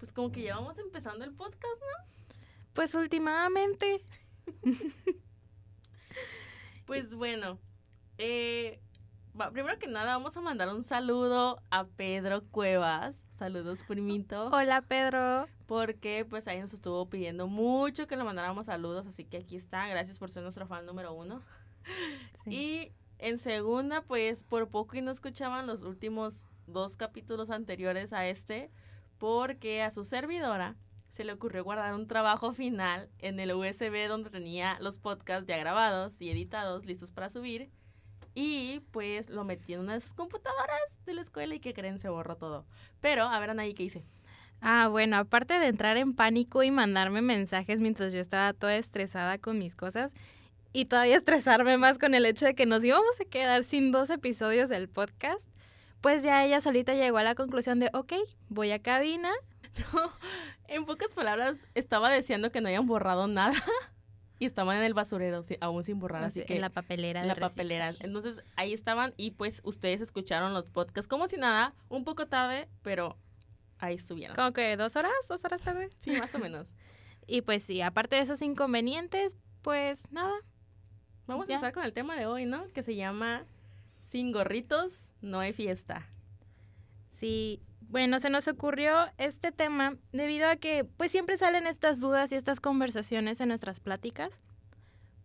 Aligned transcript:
pues 0.00 0.12
como 0.14 0.32
que 0.32 0.42
ya 0.42 0.56
vamos 0.56 0.78
empezando 0.78 1.24
el 1.24 1.32
podcast, 1.32 1.80
¿no? 1.80 2.34
Pues 2.72 2.94
últimamente. 2.94 4.02
pues 6.86 7.14
bueno, 7.14 7.58
eh, 8.16 8.80
primero 9.52 9.78
que 9.78 9.86
nada 9.86 10.16
vamos 10.16 10.36
a 10.38 10.40
mandar 10.40 10.70
un 10.70 10.82
saludo 10.82 11.62
a 11.70 11.84
Pedro 11.84 12.42
Cuevas. 12.50 13.22
Saludos, 13.34 13.82
primito. 13.82 14.48
Hola, 14.52 14.80
Pedro. 14.80 15.46
Porque 15.66 16.26
pues 16.28 16.48
ahí 16.48 16.58
nos 16.60 16.72
estuvo 16.72 17.06
pidiendo 17.10 17.46
mucho 17.46 18.06
que 18.06 18.16
le 18.16 18.24
mandáramos 18.24 18.66
saludos, 18.66 19.06
así 19.06 19.26
que 19.26 19.36
aquí 19.36 19.56
está. 19.56 19.86
Gracias 19.86 20.18
por 20.18 20.30
ser 20.30 20.42
nuestro 20.42 20.66
fan 20.66 20.86
número 20.86 21.12
uno. 21.12 21.42
Y 22.46 22.92
en 23.18 23.38
segunda, 23.38 24.00
pues 24.00 24.44
por 24.44 24.68
poco 24.68 24.96
y 24.96 25.02
no 25.02 25.10
escuchaban 25.10 25.66
los 25.66 25.82
últimos 25.82 26.46
dos 26.66 26.96
capítulos 26.96 27.50
anteriores 27.50 28.14
a 28.14 28.26
este, 28.26 28.70
porque 29.20 29.82
a 29.82 29.90
su 29.90 30.02
servidora 30.02 30.76
se 31.10 31.24
le 31.24 31.32
ocurrió 31.32 31.62
guardar 31.62 31.92
un 31.94 32.06
trabajo 32.06 32.54
final 32.54 33.10
en 33.18 33.38
el 33.38 33.52
USB 33.52 34.08
donde 34.08 34.30
tenía 34.30 34.78
los 34.80 34.96
podcasts 34.96 35.46
ya 35.46 35.58
grabados 35.58 36.20
y 36.22 36.30
editados, 36.30 36.86
listos 36.86 37.10
para 37.10 37.28
subir. 37.28 37.70
Y 38.34 38.80
pues 38.92 39.28
lo 39.28 39.44
metí 39.44 39.74
en 39.74 39.80
una 39.80 39.92
de 39.94 40.00
sus 40.00 40.14
computadoras 40.14 41.04
de 41.04 41.12
la 41.14 41.20
escuela 41.20 41.54
y 41.54 41.60
que 41.60 41.74
creen 41.74 41.98
se 41.98 42.08
borró 42.08 42.36
todo. 42.36 42.64
Pero, 43.00 43.24
a 43.24 43.38
ver, 43.40 43.50
Anaí, 43.50 43.74
¿qué 43.74 43.82
hice? 43.82 44.04
Ah, 44.62 44.88
bueno, 44.88 45.16
aparte 45.16 45.58
de 45.58 45.66
entrar 45.66 45.98
en 45.98 46.14
pánico 46.14 46.62
y 46.62 46.70
mandarme 46.70 47.20
mensajes 47.20 47.78
mientras 47.78 48.14
yo 48.14 48.20
estaba 48.20 48.54
toda 48.54 48.76
estresada 48.76 49.36
con 49.36 49.58
mis 49.58 49.76
cosas 49.76 50.14
y 50.72 50.86
todavía 50.86 51.16
estresarme 51.16 51.76
más 51.76 51.98
con 51.98 52.14
el 52.14 52.24
hecho 52.24 52.46
de 52.46 52.54
que 52.54 52.64
nos 52.64 52.82
íbamos 52.84 53.20
a 53.20 53.24
quedar 53.26 53.64
sin 53.64 53.92
dos 53.92 54.08
episodios 54.08 54.70
del 54.70 54.88
podcast, 54.88 55.50
pues 56.00 56.22
ya 56.22 56.44
ella 56.44 56.60
solita 56.60 56.94
llegó 56.94 57.18
a 57.18 57.22
la 57.22 57.34
conclusión 57.34 57.78
de, 57.78 57.90
ok, 57.92 58.14
voy 58.48 58.72
a 58.72 58.80
cabina. 58.80 59.30
No, 59.94 60.10
en 60.66 60.84
pocas 60.84 61.14
palabras, 61.14 61.58
estaba 61.76 62.10
deseando 62.10 62.50
que 62.50 62.60
no 62.60 62.68
hayan 62.68 62.86
borrado 62.86 63.28
nada 63.28 63.54
y 64.40 64.44
estaban 64.44 64.76
en 64.76 64.82
el 64.82 64.94
basurero, 64.94 65.42
aún 65.60 65.84
sin 65.84 66.00
borrar, 66.00 66.24
así 66.24 66.44
que... 66.44 66.56
En 66.56 66.60
la 66.60 66.70
papelera. 66.70 67.20
En 67.20 67.28
la 67.28 67.36
papelera. 67.36 67.92
Entonces, 68.00 68.42
ahí 68.56 68.72
estaban 68.72 69.14
y 69.16 69.30
pues 69.30 69.60
ustedes 69.62 70.00
escucharon 70.00 70.52
los 70.54 70.70
podcasts 70.70 71.06
como 71.06 71.28
si 71.28 71.36
nada, 71.36 71.72
un 71.88 72.04
poco 72.04 72.26
tarde, 72.26 72.68
pero 72.82 73.16
ahí 73.78 73.94
estuvieron. 73.94 74.34
¿Cómo 74.34 74.52
que 74.52 74.76
dos 74.76 74.96
horas? 74.96 75.12
¿Dos 75.28 75.44
horas 75.44 75.62
tarde? 75.62 75.90
Sí, 75.98 76.10
más 76.12 76.34
o 76.34 76.38
menos. 76.40 76.66
y 77.26 77.42
pues 77.42 77.62
sí, 77.62 77.80
aparte 77.80 78.16
de 78.16 78.22
esos 78.22 78.42
inconvenientes, 78.42 79.36
pues 79.62 80.00
nada. 80.10 80.34
Vamos 81.26 81.48
a 81.48 81.52
empezar 81.52 81.72
con 81.72 81.84
el 81.84 81.92
tema 81.92 82.16
de 82.16 82.26
hoy, 82.26 82.44
¿no? 82.44 82.66
Que 82.72 82.82
se 82.82 82.96
llama 82.96 83.44
Sin 84.10 84.32
gorritos 84.32 85.08
no 85.20 85.38
hay 85.38 85.52
fiesta. 85.52 86.08
Sí, 87.10 87.62
bueno, 87.82 88.18
se 88.18 88.28
nos 88.28 88.48
ocurrió 88.48 88.92
este 89.18 89.52
tema 89.52 89.98
debido 90.10 90.48
a 90.48 90.56
que 90.56 90.82
pues 90.82 91.12
siempre 91.12 91.38
salen 91.38 91.68
estas 91.68 92.00
dudas 92.00 92.32
y 92.32 92.34
estas 92.34 92.58
conversaciones 92.58 93.40
en 93.40 93.50
nuestras 93.50 93.78
pláticas, 93.78 94.42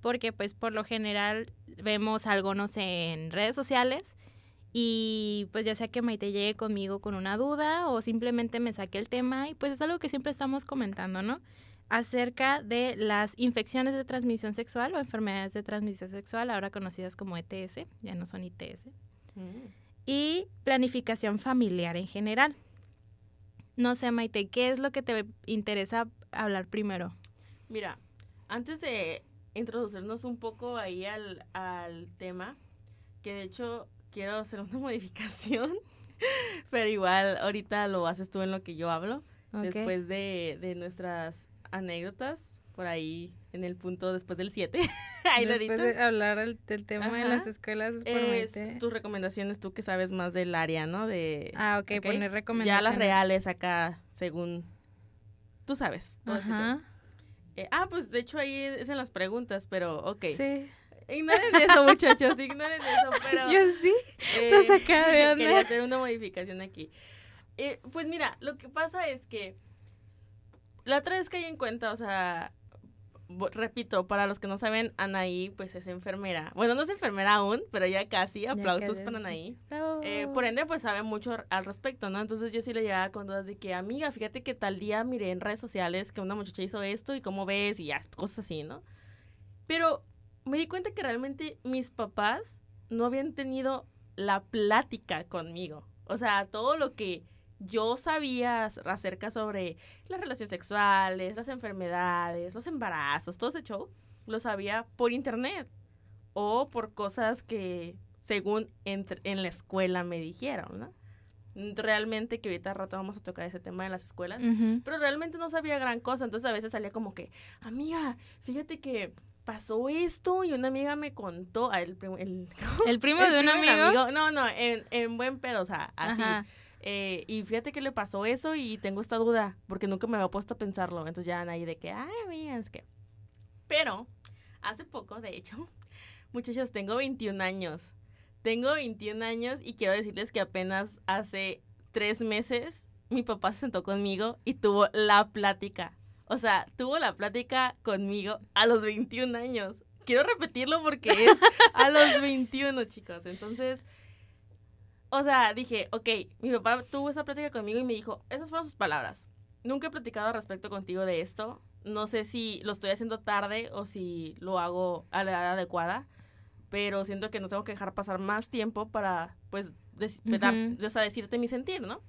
porque 0.01 0.31
pues 0.33 0.53
por 0.53 0.71
lo 0.71 0.83
general 0.83 1.51
vemos 1.65 2.27
algo, 2.27 2.53
no 2.53 2.67
sé, 2.67 3.11
en 3.13 3.31
redes 3.31 3.55
sociales 3.55 4.15
y 4.71 5.47
pues 5.51 5.65
ya 5.65 5.73
sea 5.73 5.87
que 5.87 6.03
Maite 6.03 6.31
llegue 6.31 6.53
conmigo 6.53 6.99
con 6.99 7.15
una 7.15 7.37
duda 7.37 7.87
o 7.87 8.03
simplemente 8.03 8.59
me 8.59 8.71
saque 8.71 8.99
el 8.99 9.09
tema 9.09 9.49
y 9.49 9.55
pues 9.55 9.71
es 9.71 9.81
algo 9.81 9.97
que 9.97 10.09
siempre 10.09 10.29
estamos 10.29 10.63
comentando, 10.63 11.23
¿no? 11.23 11.41
Acerca 11.87 12.61
de 12.63 12.95
las 12.97 13.33
infecciones 13.37 13.93
de 13.93 14.03
transmisión 14.05 14.53
sexual 14.53 14.93
o 14.95 14.99
enfermedades 14.99 15.53
de 15.53 15.63
transmisión 15.63 16.09
sexual, 16.09 16.49
ahora 16.49 16.71
conocidas 16.71 17.15
como 17.15 17.37
ETS, 17.37 17.85
ya 18.01 18.15
no 18.15 18.25
son 18.25 18.43
ITS. 18.43 18.87
Mm 19.35 19.85
y 20.05 20.47
planificación 20.63 21.39
familiar 21.39 21.97
en 21.97 22.07
general. 22.07 22.55
No 23.75 23.95
sé, 23.95 24.11
Maite, 24.11 24.47
¿qué 24.47 24.69
es 24.69 24.79
lo 24.79 24.91
que 24.91 25.01
te 25.01 25.25
interesa 25.45 26.07
hablar 26.31 26.67
primero? 26.67 27.13
Mira, 27.67 27.97
antes 28.47 28.79
de 28.79 29.23
introducirnos 29.53 30.23
un 30.23 30.37
poco 30.37 30.77
ahí 30.77 31.05
al, 31.05 32.07
tema, 32.17 32.55
que 33.21 33.33
de 33.33 33.43
hecho 33.43 33.87
quiero 34.11 34.37
hacer 34.37 34.61
una 34.61 34.77
modificación, 34.79 35.73
pero 36.69 36.87
igual 36.87 37.37
ahorita 37.37 37.87
lo 37.87 38.07
haces 38.07 38.29
tú 38.29 38.41
en 38.41 38.51
lo 38.51 38.63
que 38.63 38.75
yo 38.75 38.91
hablo, 38.91 39.23
después 39.51 40.07
de, 40.07 40.57
de 40.59 40.75
nuestras 40.75 41.49
anécdotas 41.71 42.59
por 42.73 42.87
ahí 42.87 43.33
en 43.53 43.63
el 43.63 43.75
punto 43.75 44.11
después 44.11 44.37
del 44.37 44.51
7. 44.51 44.79
ahí 45.33 45.45
después 45.45 45.77
de 45.77 45.97
hablar 46.01 46.37
del 46.37 46.85
tema 46.85 47.09
de 47.17 47.25
las 47.25 47.47
escuelas 47.47 47.93
por 47.93 48.79
tus 48.79 48.91
recomendaciones, 48.91 49.59
tú 49.59 49.73
que 49.73 49.81
sabes 49.81 50.11
más 50.11 50.33
del 50.33 50.53
área, 50.53 50.85
¿no? 50.85 51.07
De, 51.07 51.53
ah, 51.55 51.79
ok, 51.81 52.03
poner 52.03 52.31
recomendaciones. 52.31 52.83
Ya 52.83 52.89
las 52.89 52.97
reales 52.97 53.47
acá, 53.47 54.01
según 54.13 54.65
tú 55.65 55.75
sabes. 55.75 56.19
Ajá. 56.25 56.81
Eh, 57.55 57.67
ah, 57.71 57.87
pues 57.89 58.11
de 58.11 58.19
hecho 58.19 58.37
ahí 58.37 58.53
es 58.53 58.89
en 58.89 58.97
las 58.97 59.11
preguntas, 59.11 59.67
pero 59.67 59.99
ok. 60.03 60.25
Sí. 60.35 60.69
Ignoren 61.07 61.55
eso, 61.55 61.83
muchachos, 61.85 62.39
ignoren 62.39 62.81
eso, 62.81 63.11
pero... 63.31 63.51
Yo 63.51 63.59
sí, 63.79 63.93
eh, 64.37 64.51
no 64.51 64.73
acá 64.73 65.09
de 65.09 65.23
onda. 65.27 65.35
Quería 65.37 65.59
hacer 65.59 65.81
una 65.81 65.97
modificación 65.97 66.61
aquí. 66.61 66.91
Eh, 67.57 67.79
pues 67.91 68.07
mira, 68.07 68.37
lo 68.41 68.57
que 68.57 68.69
pasa 68.69 69.07
es 69.07 69.25
que 69.27 69.55
la 70.85 70.99
otra 70.99 71.17
vez 71.17 71.29
que 71.29 71.37
hay 71.37 71.45
en 71.45 71.57
cuenta, 71.57 71.91
o 71.91 71.95
sea, 71.97 72.53
repito, 73.51 74.07
para 74.07 74.27
los 74.27 74.39
que 74.39 74.47
no 74.47 74.57
saben, 74.57 74.93
Anaí 74.97 75.49
pues 75.57 75.75
es 75.75 75.87
enfermera. 75.87 76.51
Bueno, 76.55 76.75
no 76.75 76.83
es 76.83 76.89
enfermera 76.89 77.35
aún, 77.35 77.63
pero 77.71 77.87
ya 77.87 78.07
casi. 78.07 78.45
Aplausos 78.45 78.99
para 79.01 79.17
Anaí. 79.17 79.57
Eh, 80.03 80.27
por 80.33 80.45
ende, 80.45 80.65
pues 80.65 80.83
sabe 80.83 81.03
mucho 81.03 81.37
al 81.49 81.65
respecto, 81.65 82.09
¿no? 82.09 82.19
Entonces 82.19 82.51
yo 82.51 82.61
sí 82.61 82.73
le 82.73 82.83
llevaba 82.83 83.09
con 83.11 83.27
dudas 83.27 83.45
de 83.45 83.57
que, 83.57 83.73
amiga, 83.73 84.11
fíjate 84.11 84.43
que 84.43 84.53
tal 84.53 84.79
día 84.79 85.03
miré 85.03 85.31
en 85.31 85.41
redes 85.41 85.59
sociales 85.59 86.11
que 86.11 86.21
una 86.21 86.35
muchacha 86.35 86.61
hizo 86.61 86.81
esto 86.83 87.15
y 87.15 87.21
cómo 87.21 87.45
ves 87.45 87.79
y 87.79 87.87
ya, 87.87 88.01
cosas 88.15 88.39
así, 88.39 88.63
¿no? 88.63 88.83
Pero 89.67 90.03
me 90.45 90.57
di 90.57 90.67
cuenta 90.67 90.91
que 90.91 91.01
realmente 91.01 91.57
mis 91.63 91.89
papás 91.89 92.59
no 92.89 93.05
habían 93.05 93.33
tenido 93.33 93.87
la 94.15 94.43
plática 94.43 95.23
conmigo. 95.23 95.87
O 96.05 96.17
sea, 96.17 96.45
todo 96.45 96.77
lo 96.77 96.93
que 96.93 97.23
yo 97.59 97.97
sabía 97.97 98.65
acerca 98.65 99.31
sobre 99.31 99.77
las 100.07 100.19
relaciones 100.19 100.49
sexuales, 100.49 101.35
las 101.35 101.47
enfermedades, 101.47 102.53
los 102.53 102.67
embarazos, 102.67 103.37
todo 103.37 103.49
ese 103.49 103.63
show, 103.63 103.89
lo 104.25 104.39
sabía 104.39 104.85
por 104.95 105.11
internet 105.11 105.67
o 106.33 106.69
por 106.69 106.93
cosas 106.93 107.43
que 107.43 107.95
según 108.21 108.69
en, 108.83 109.05
la 109.41 109.47
escuela 109.47 110.03
me 110.03 110.19
dijeron, 110.19 110.79
¿no? 110.79 110.93
Realmente, 111.75 112.41
que 112.41 112.49
ahorita 112.49 112.73
rato 112.73 112.97
vamos 112.97 113.15
a 113.15 113.21
tocar 113.21 113.45
ese 113.47 113.61
tema 113.61 113.85
de 113.85 113.89
las 113.89 114.03
escuelas, 114.03 114.41
pero 114.83 114.97
realmente 114.97 115.37
no 115.37 115.49
sabía 115.49 115.79
gran 115.79 116.01
cosa, 116.01 116.25
entonces 116.25 116.49
a 116.49 116.53
veces 116.53 116.71
salía 116.71 116.91
como 116.91 117.13
que, 117.13 117.31
amiga, 117.61 118.17
fíjate 118.43 118.81
que 118.81 119.13
pasó 119.45 119.87
esto 119.87 120.43
y 120.43 120.51
una 120.51 120.67
amiga 120.67 120.97
me 120.97 121.13
contó, 121.13 121.71
el, 121.71 121.97
el, 122.19 122.49
¿El 122.85 122.99
primo 122.99 123.23
de 123.23 123.39
un 123.39 123.47
amigo? 123.47 124.11
No, 124.11 124.31
no, 124.31 124.47
en, 124.49 124.85
en 124.89 125.15
buen 125.15 125.39
pedo, 125.39 125.61
o 125.61 125.65
sea, 125.65 125.93
así. 125.95 126.21
Eh, 126.87 127.23
y 127.27 127.41
fíjate 127.43 127.71
que 127.71 127.81
le 127.81 127.91
pasó 127.91 128.25
eso 128.25 128.55
y 128.55 128.77
tengo 128.77 129.01
esta 129.01 129.17
duda, 129.17 129.57
porque 129.67 129.87
nunca 129.87 130.05
me 130.07 130.17
había 130.17 130.29
puesto 130.29 130.53
a 130.53 130.57
pensarlo. 130.57 130.99
Entonces 130.99 131.25
ya 131.25 131.41
ahí 131.41 131.65
de 131.65 131.77
que, 131.77 131.91
ay, 131.91 132.13
amiga, 132.25 132.57
es 132.57 132.69
que... 132.69 132.85
Pero, 133.67 134.07
hace 134.61 134.85
poco, 134.85 135.19
de 135.19 135.35
hecho, 135.35 135.67
muchachos, 136.31 136.71
tengo 136.71 136.95
21 136.95 137.43
años. 137.43 137.91
Tengo 138.43 138.73
21 138.73 139.25
años 139.25 139.59
y 139.63 139.73
quiero 139.73 139.93
decirles 139.93 140.31
que 140.31 140.39
apenas 140.39 141.01
hace 141.07 141.63
tres 141.91 142.21
meses 142.21 142.85
mi 143.09 143.23
papá 143.23 143.51
se 143.51 143.61
sentó 143.61 143.83
conmigo 143.83 144.39
y 144.45 144.55
tuvo 144.55 144.87
la 144.93 145.29
plática. 145.29 145.97
O 146.27 146.37
sea, 146.37 146.67
tuvo 146.75 146.99
la 146.99 147.15
plática 147.15 147.75
conmigo 147.83 148.39
a 148.53 148.65
los 148.65 148.81
21 148.81 149.37
años. 149.37 149.83
Quiero 150.05 150.23
repetirlo 150.23 150.81
porque 150.83 151.09
es 151.09 151.39
a 151.73 151.89
los 151.89 152.21
21, 152.21 152.83
chicos. 152.85 153.25
Entonces, 153.25 153.83
o 155.15 155.23
sea, 155.23 155.53
dije, 155.53 155.87
ok, 155.91 156.09
mi 156.39 156.51
papá 156.51 156.83
tuvo 156.83 157.09
esa 157.09 157.23
plática 157.23 157.51
conmigo 157.51 157.79
y 157.79 157.83
me 157.83 157.93
dijo, 157.93 158.23
esas 158.29 158.49
fueron 158.49 158.65
sus 158.65 158.75
palabras. 158.75 159.25
Nunca 159.63 159.87
he 159.87 159.91
platicado 159.91 160.27
al 160.27 160.33
respecto 160.33 160.69
contigo 160.69 161.05
de 161.05 161.21
esto. 161.21 161.61
No 161.83 162.07
sé 162.07 162.23
si 162.23 162.61
lo 162.63 162.71
estoy 162.71 162.89
haciendo 162.89 163.19
tarde 163.19 163.69
o 163.71 163.85
si 163.85 164.35
lo 164.39 164.59
hago 164.59 165.05
a 165.11 165.23
la 165.23 165.31
edad 165.31 165.53
adecuada, 165.53 166.07
pero 166.69 167.05
siento 167.05 167.31
que 167.31 167.39
no 167.39 167.47
tengo 167.47 167.63
que 167.63 167.71
dejar 167.71 167.93
pasar 167.93 168.19
más 168.19 168.49
tiempo 168.49 168.89
para, 168.89 169.37
pues, 169.49 169.71
o 169.97 170.89
sea, 170.89 171.01
decirte 171.01 171.37
mi 171.37 171.47
sentir, 171.47 171.81
¿no? 171.81 172.01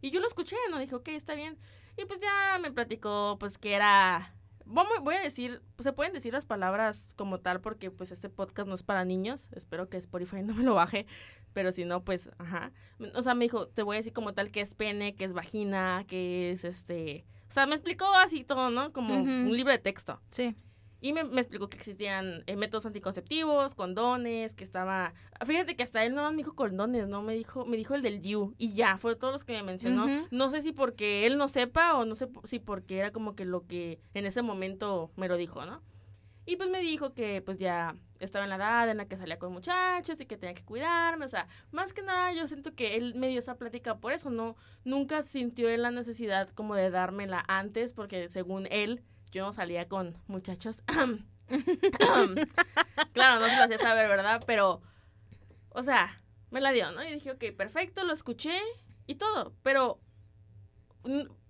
Y 0.00 0.10
yo 0.10 0.20
lo 0.20 0.26
escuché, 0.26 0.56
¿no? 0.70 0.78
Dijo, 0.78 0.96
ok, 0.96 1.08
está 1.08 1.34
bien. 1.34 1.58
Y 1.96 2.04
pues 2.04 2.20
ya 2.20 2.58
me 2.60 2.70
platicó, 2.70 3.36
pues, 3.40 3.58
que 3.58 3.74
era 3.74 4.33
voy 4.66 5.14
a 5.14 5.20
decir, 5.20 5.62
se 5.78 5.92
pueden 5.92 6.12
decir 6.12 6.32
las 6.32 6.46
palabras 6.46 7.08
como 7.16 7.40
tal 7.40 7.60
porque 7.60 7.90
pues 7.90 8.12
este 8.12 8.28
podcast 8.28 8.68
no 8.68 8.74
es 8.74 8.82
para 8.82 9.04
niños, 9.04 9.48
espero 9.52 9.88
que 9.88 9.96
Spotify 9.96 10.42
no 10.42 10.54
me 10.54 10.64
lo 10.64 10.74
baje, 10.74 11.06
pero 11.52 11.72
si 11.72 11.84
no, 11.84 12.04
pues, 12.04 12.30
ajá. 12.38 12.72
O 13.14 13.22
sea, 13.22 13.34
me 13.34 13.44
dijo, 13.44 13.68
te 13.68 13.82
voy 13.82 13.96
a 13.96 13.98
decir 13.98 14.12
como 14.12 14.34
tal 14.34 14.50
que 14.50 14.60
es 14.60 14.74
pene, 14.74 15.14
que 15.14 15.24
es 15.24 15.32
vagina, 15.32 16.04
que 16.06 16.50
es 16.50 16.64
este... 16.64 17.24
O 17.48 17.52
sea, 17.54 17.66
me 17.66 17.74
explicó 17.74 18.06
así 18.14 18.42
todo, 18.42 18.70
¿no? 18.70 18.92
Como 18.92 19.14
un 19.14 19.56
libro 19.56 19.70
de 19.72 19.78
texto. 19.78 20.20
Sí. 20.28 20.56
Y 21.04 21.12
me, 21.12 21.22
me 21.22 21.42
explicó 21.42 21.68
que 21.68 21.76
existían 21.76 22.44
eh, 22.46 22.56
métodos 22.56 22.86
anticonceptivos, 22.86 23.74
condones, 23.74 24.54
que 24.54 24.64
estaba... 24.64 25.12
Fíjate 25.44 25.76
que 25.76 25.82
hasta 25.82 26.02
él 26.02 26.14
no 26.14 26.30
me 26.30 26.38
dijo 26.38 26.54
condones, 26.54 27.08
¿no? 27.08 27.20
Me 27.20 27.34
dijo, 27.34 27.66
me 27.66 27.76
dijo 27.76 27.94
el 27.94 28.00
del 28.00 28.22
DIU. 28.22 28.54
Y 28.56 28.72
ya, 28.72 28.96
fue 28.96 29.14
todos 29.14 29.30
los 29.30 29.44
que 29.44 29.52
me 29.52 29.62
mencionó. 29.62 30.06
Ujú. 30.06 30.28
No 30.30 30.48
sé 30.48 30.62
si 30.62 30.72
porque 30.72 31.26
él 31.26 31.36
no 31.36 31.48
sepa 31.48 31.98
o 31.98 32.06
no 32.06 32.14
sé 32.14 32.30
si 32.44 32.58
porque 32.58 32.96
era 32.96 33.10
como 33.10 33.36
que 33.36 33.44
lo 33.44 33.66
que 33.66 34.00
en 34.14 34.24
ese 34.24 34.40
momento 34.40 35.10
me 35.16 35.28
lo 35.28 35.36
dijo, 35.36 35.66
¿no? 35.66 35.82
Y 36.46 36.56
pues 36.56 36.70
me 36.70 36.80
dijo 36.80 37.12
que 37.12 37.42
pues 37.42 37.58
ya 37.58 37.96
estaba 38.18 38.44
en 38.44 38.48
la 38.48 38.56
edad 38.56 38.88
en 38.88 38.96
la 38.96 39.04
que 39.04 39.18
salía 39.18 39.38
con 39.38 39.52
muchachos 39.52 40.18
y 40.22 40.24
que 40.24 40.38
tenía 40.38 40.54
que 40.54 40.64
cuidarme. 40.64 41.26
O 41.26 41.28
sea, 41.28 41.48
más 41.70 41.92
que 41.92 42.00
nada 42.00 42.32
yo 42.32 42.46
siento 42.46 42.74
que 42.74 42.96
él 42.96 43.14
me 43.14 43.28
dio 43.28 43.40
esa 43.40 43.56
plática 43.58 43.98
por 43.98 44.12
eso, 44.12 44.30
¿no? 44.30 44.56
Nunca 44.84 45.20
sintió 45.20 45.68
él 45.68 45.82
la 45.82 45.90
necesidad 45.90 46.48
como 46.54 46.74
de 46.74 46.88
dármela 46.88 47.44
antes 47.46 47.92
porque 47.92 48.30
según 48.30 48.68
él 48.70 49.02
yo 49.34 49.44
no 49.44 49.52
salía 49.52 49.88
con 49.88 50.16
muchachos. 50.28 50.82
claro, 53.12 53.40
no 53.40 53.48
se 53.48 53.56
lo 53.56 53.64
hacía 53.64 53.78
saber, 53.78 54.08
¿verdad? 54.08 54.42
Pero, 54.46 54.80
o 55.70 55.82
sea, 55.82 56.22
me 56.50 56.60
la 56.60 56.70
dio, 56.72 56.92
¿no? 56.92 57.02
Y 57.04 57.12
dije, 57.12 57.32
ok, 57.32 57.44
perfecto, 57.56 58.04
lo 58.04 58.12
escuché 58.12 58.56
y 59.06 59.16
todo. 59.16 59.52
Pero 59.62 60.00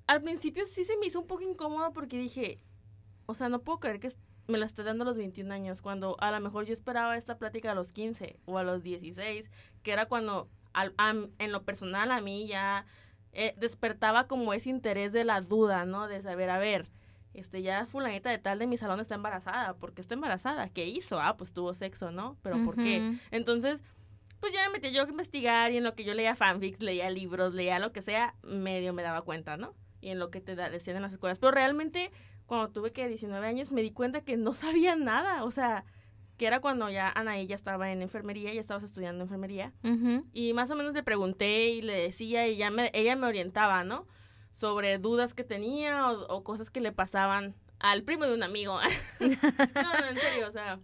al 0.07 0.23
principio 0.23 0.65
sí 0.65 0.85
se 0.85 0.97
me 0.97 1.07
hizo 1.07 1.21
un 1.21 1.27
poco 1.27 1.43
incómodo 1.43 1.93
porque 1.93 2.19
dije, 2.19 2.59
o 3.27 3.35
sea, 3.35 3.51
no 3.51 3.61
puedo 3.61 3.81
creer 3.81 4.01
que 4.01 4.13
me 4.47 4.59
la 4.59 4.67
esté 4.67 4.83
dando 4.83 5.03
a 5.03 5.07
los 5.07 5.17
21 5.17 5.53
años, 5.53 5.83
cuando 5.83 6.17
a 6.21 6.31
lo 6.31 6.41
mejor 6.41 6.65
yo 6.65 6.73
esperaba 6.73 7.17
esta 7.17 7.39
plática 7.39 7.73
a 7.73 7.75
los 7.75 7.93
15 7.93 8.39
o 8.47 8.59
a 8.59 8.65
los 8.65 8.83
16, 8.83 9.51
que 9.83 9.93
era 9.93 10.07
cuando 10.07 10.49
en 11.39 11.53
lo 11.53 11.63
personal 11.63 12.11
a 12.11 12.21
mí 12.21 12.47
ya 12.47 12.85
eh, 13.33 13.55
despertaba 13.59 14.27
como 14.27 14.53
ese 14.53 14.71
interés 14.71 15.13
de 15.13 15.25
la 15.25 15.41
duda, 15.41 15.85
¿no? 15.85 16.09
De 16.09 16.23
saber, 16.23 16.51
a 16.51 16.59
ver, 16.59 16.89
este, 17.35 17.63
ya 17.63 17.85
fulanita 17.87 18.31
de 18.31 18.39
tal 18.39 18.59
de 18.59 18.67
mi 18.67 18.77
salón 18.77 19.01
está 19.01 19.15
embarazada. 19.17 19.75
¿Por 19.75 19.93
qué 19.93 20.01
está 20.01 20.15
embarazada? 20.15 20.69
¿Qué 20.69 20.87
hizo? 20.87 21.21
Ah, 21.21 21.37
pues 21.37 21.53
tuvo 21.53 21.75
sexo, 21.75 22.11
¿no? 22.11 22.37
Pero 22.43 22.65
¿por 22.65 22.77
qué? 22.77 23.17
Entonces, 23.31 23.83
pues 24.41 24.53
ya 24.53 24.63
me 24.69 24.75
metí 24.75 24.93
yo 24.93 25.03
a 25.03 25.09
investigar 25.09 25.73
y 25.73 25.79
en 25.79 25.85
lo 25.85 25.95
que 25.95 26.05
yo 26.05 26.15
leía 26.15 26.37
fanfics, 26.37 26.81
leía 26.81 27.11
libros, 27.11 27.55
leía 27.55 27.79
lo 27.79 27.93
que 27.93 28.03
sea, 28.03 28.35
medio 28.43 28.93
me 28.93 29.03
daba 29.03 29.23
cuenta, 29.23 29.57
¿no? 29.57 29.75
Y 30.01 30.11
en 30.11 30.19
lo 30.19 30.31
que 30.31 30.41
te 30.41 30.55
decían 30.55 30.97
en 30.97 31.03
las 31.03 31.13
escuelas. 31.13 31.39
Pero 31.39 31.51
realmente, 31.53 32.11
cuando 32.47 32.71
tuve 32.71 32.93
que 32.93 33.09
19 33.09 33.47
años, 33.47 33.73
me 33.73 33.83
di 33.83 33.91
cuenta 33.91 34.21
que 34.21 34.37
no 34.37 34.53
sabía 34.55 34.97
nada. 34.97 35.45
O 35.45 35.51
sea, 35.51 35.85
que 36.37 36.47
era 36.47 36.61
cuando 36.61 36.91
ya 36.91 37.09
Anaí 37.09 37.47
ya 37.47 37.55
estaba 37.55 37.91
en 37.93 38.03
enfermería, 38.03 38.53
ya 38.53 38.61
estabas 38.61 38.83
estudiando 38.83 39.25
enfermería. 39.25 39.73
Y 40.33 40.53
más 40.53 40.71
o 40.71 40.77
menos 40.77 40.95
le 40.95 41.03
pregunté 41.03 41.69
y 41.71 41.83
le 41.83 41.95
decía 41.95 42.47
y 42.49 42.57
ya 42.57 42.71
me, 42.71 42.91
ella 42.93 43.17
me 43.17 43.27
orientaba, 43.27 43.85
¿no? 43.85 44.07
Sobre 44.55 44.97
dudas 44.99 45.35
que 45.35 45.45
tenía 45.45 46.11
o, 46.11 46.35
o 46.35 46.45
cosas 46.45 46.71
que 46.71 46.81
le 46.81 46.93
pasaban 46.93 47.55
al 47.85 48.03
primo 48.03 48.25
de 48.25 48.35
un 48.35 48.43
amigo. 48.43 48.81
no, 49.21 49.29
no, 49.29 50.06
en 50.06 50.19
serio, 50.19 50.49
o 50.49 50.51
sea. 50.51 50.81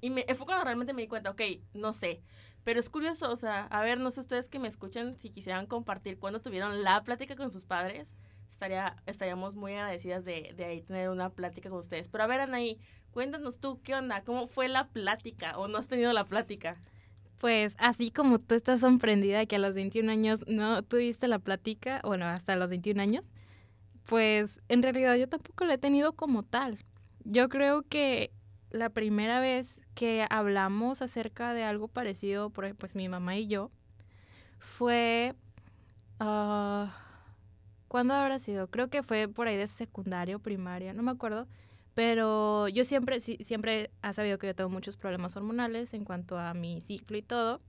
Y 0.00 0.08
me, 0.08 0.22
fue 0.34 0.46
cuando 0.46 0.64
realmente 0.64 0.94
me 0.94 1.02
di 1.02 1.08
cuenta, 1.08 1.30
ok, 1.30 1.42
no 1.74 1.92
sé. 1.92 2.22
Pero 2.64 2.80
es 2.80 2.88
curioso, 2.88 3.30
o 3.30 3.36
sea, 3.36 3.66
a 3.66 3.82
ver, 3.82 3.98
no 3.98 4.10
sé 4.10 4.20
ustedes 4.20 4.48
que 4.48 4.58
me 4.58 4.68
escuchan, 4.68 5.18
si 5.18 5.28
quisieran 5.28 5.66
compartir 5.66 6.18
cuando 6.18 6.40
tuvieron 6.40 6.82
la 6.82 7.02
plática 7.04 7.36
con 7.36 7.50
sus 7.50 7.66
padres, 7.66 8.14
estaría, 8.50 8.96
estaríamos 9.04 9.54
muy 9.54 9.74
agradecidas 9.74 10.24
de, 10.24 10.54
de 10.56 10.64
ahí 10.64 10.82
tener 10.82 11.10
una 11.10 11.28
plática 11.28 11.68
con 11.68 11.80
ustedes. 11.80 12.08
Pero 12.08 12.24
a 12.24 12.26
ver, 12.26 12.40
Anaí, 12.40 12.78
cuéntanos 13.10 13.60
tú, 13.60 13.82
¿qué 13.82 13.94
onda? 13.94 14.24
¿Cómo 14.24 14.46
fue 14.46 14.68
la 14.68 14.88
plática 14.88 15.58
o 15.58 15.68
no 15.68 15.76
has 15.76 15.88
tenido 15.88 16.12
la 16.14 16.24
plática? 16.24 16.80
Pues 17.44 17.76
así 17.78 18.10
como 18.10 18.38
tú 18.38 18.54
estás 18.54 18.80
sorprendida 18.80 19.36
de 19.36 19.46
que 19.46 19.56
a 19.56 19.58
los 19.58 19.74
21 19.74 20.10
años 20.10 20.40
no 20.46 20.82
tuviste 20.82 21.28
la 21.28 21.38
plática, 21.38 22.00
bueno, 22.02 22.24
hasta 22.24 22.56
los 22.56 22.70
21 22.70 23.02
años, 23.02 23.22
pues 24.06 24.62
en 24.70 24.82
realidad 24.82 25.14
yo 25.16 25.28
tampoco 25.28 25.66
la 25.66 25.74
he 25.74 25.78
tenido 25.78 26.14
como 26.14 26.42
tal. 26.42 26.78
Yo 27.22 27.50
creo 27.50 27.82
que 27.82 28.32
la 28.70 28.88
primera 28.88 29.40
vez 29.40 29.82
que 29.94 30.26
hablamos 30.30 31.02
acerca 31.02 31.52
de 31.52 31.64
algo 31.64 31.86
parecido, 31.86 32.48
pues 32.48 32.96
mi 32.96 33.10
mamá 33.10 33.36
y 33.36 33.46
yo, 33.46 33.70
fue... 34.58 35.34
ah, 36.20 36.96
¿Cuándo 37.88 38.14
habrá 38.14 38.38
sido? 38.38 38.68
Creo 38.68 38.88
que 38.88 39.02
fue 39.02 39.28
por 39.28 39.48
ahí 39.48 39.58
de 39.58 39.66
secundario, 39.66 40.38
primaria, 40.38 40.94
no 40.94 41.02
me 41.02 41.10
acuerdo. 41.10 41.46
Pero 41.94 42.68
yo 42.68 42.84
siempre, 42.84 43.20
sí, 43.20 43.38
siempre 43.40 43.90
ha 44.02 44.12
sabido 44.12 44.38
que 44.38 44.48
yo 44.48 44.54
tengo 44.54 44.70
muchos 44.70 44.96
problemas 44.96 45.36
hormonales 45.36 45.94
en 45.94 46.04
cuanto 46.04 46.38
a 46.38 46.52
mi 46.52 46.80
ciclo 46.80 47.16
y 47.16 47.22
todo. 47.22 47.60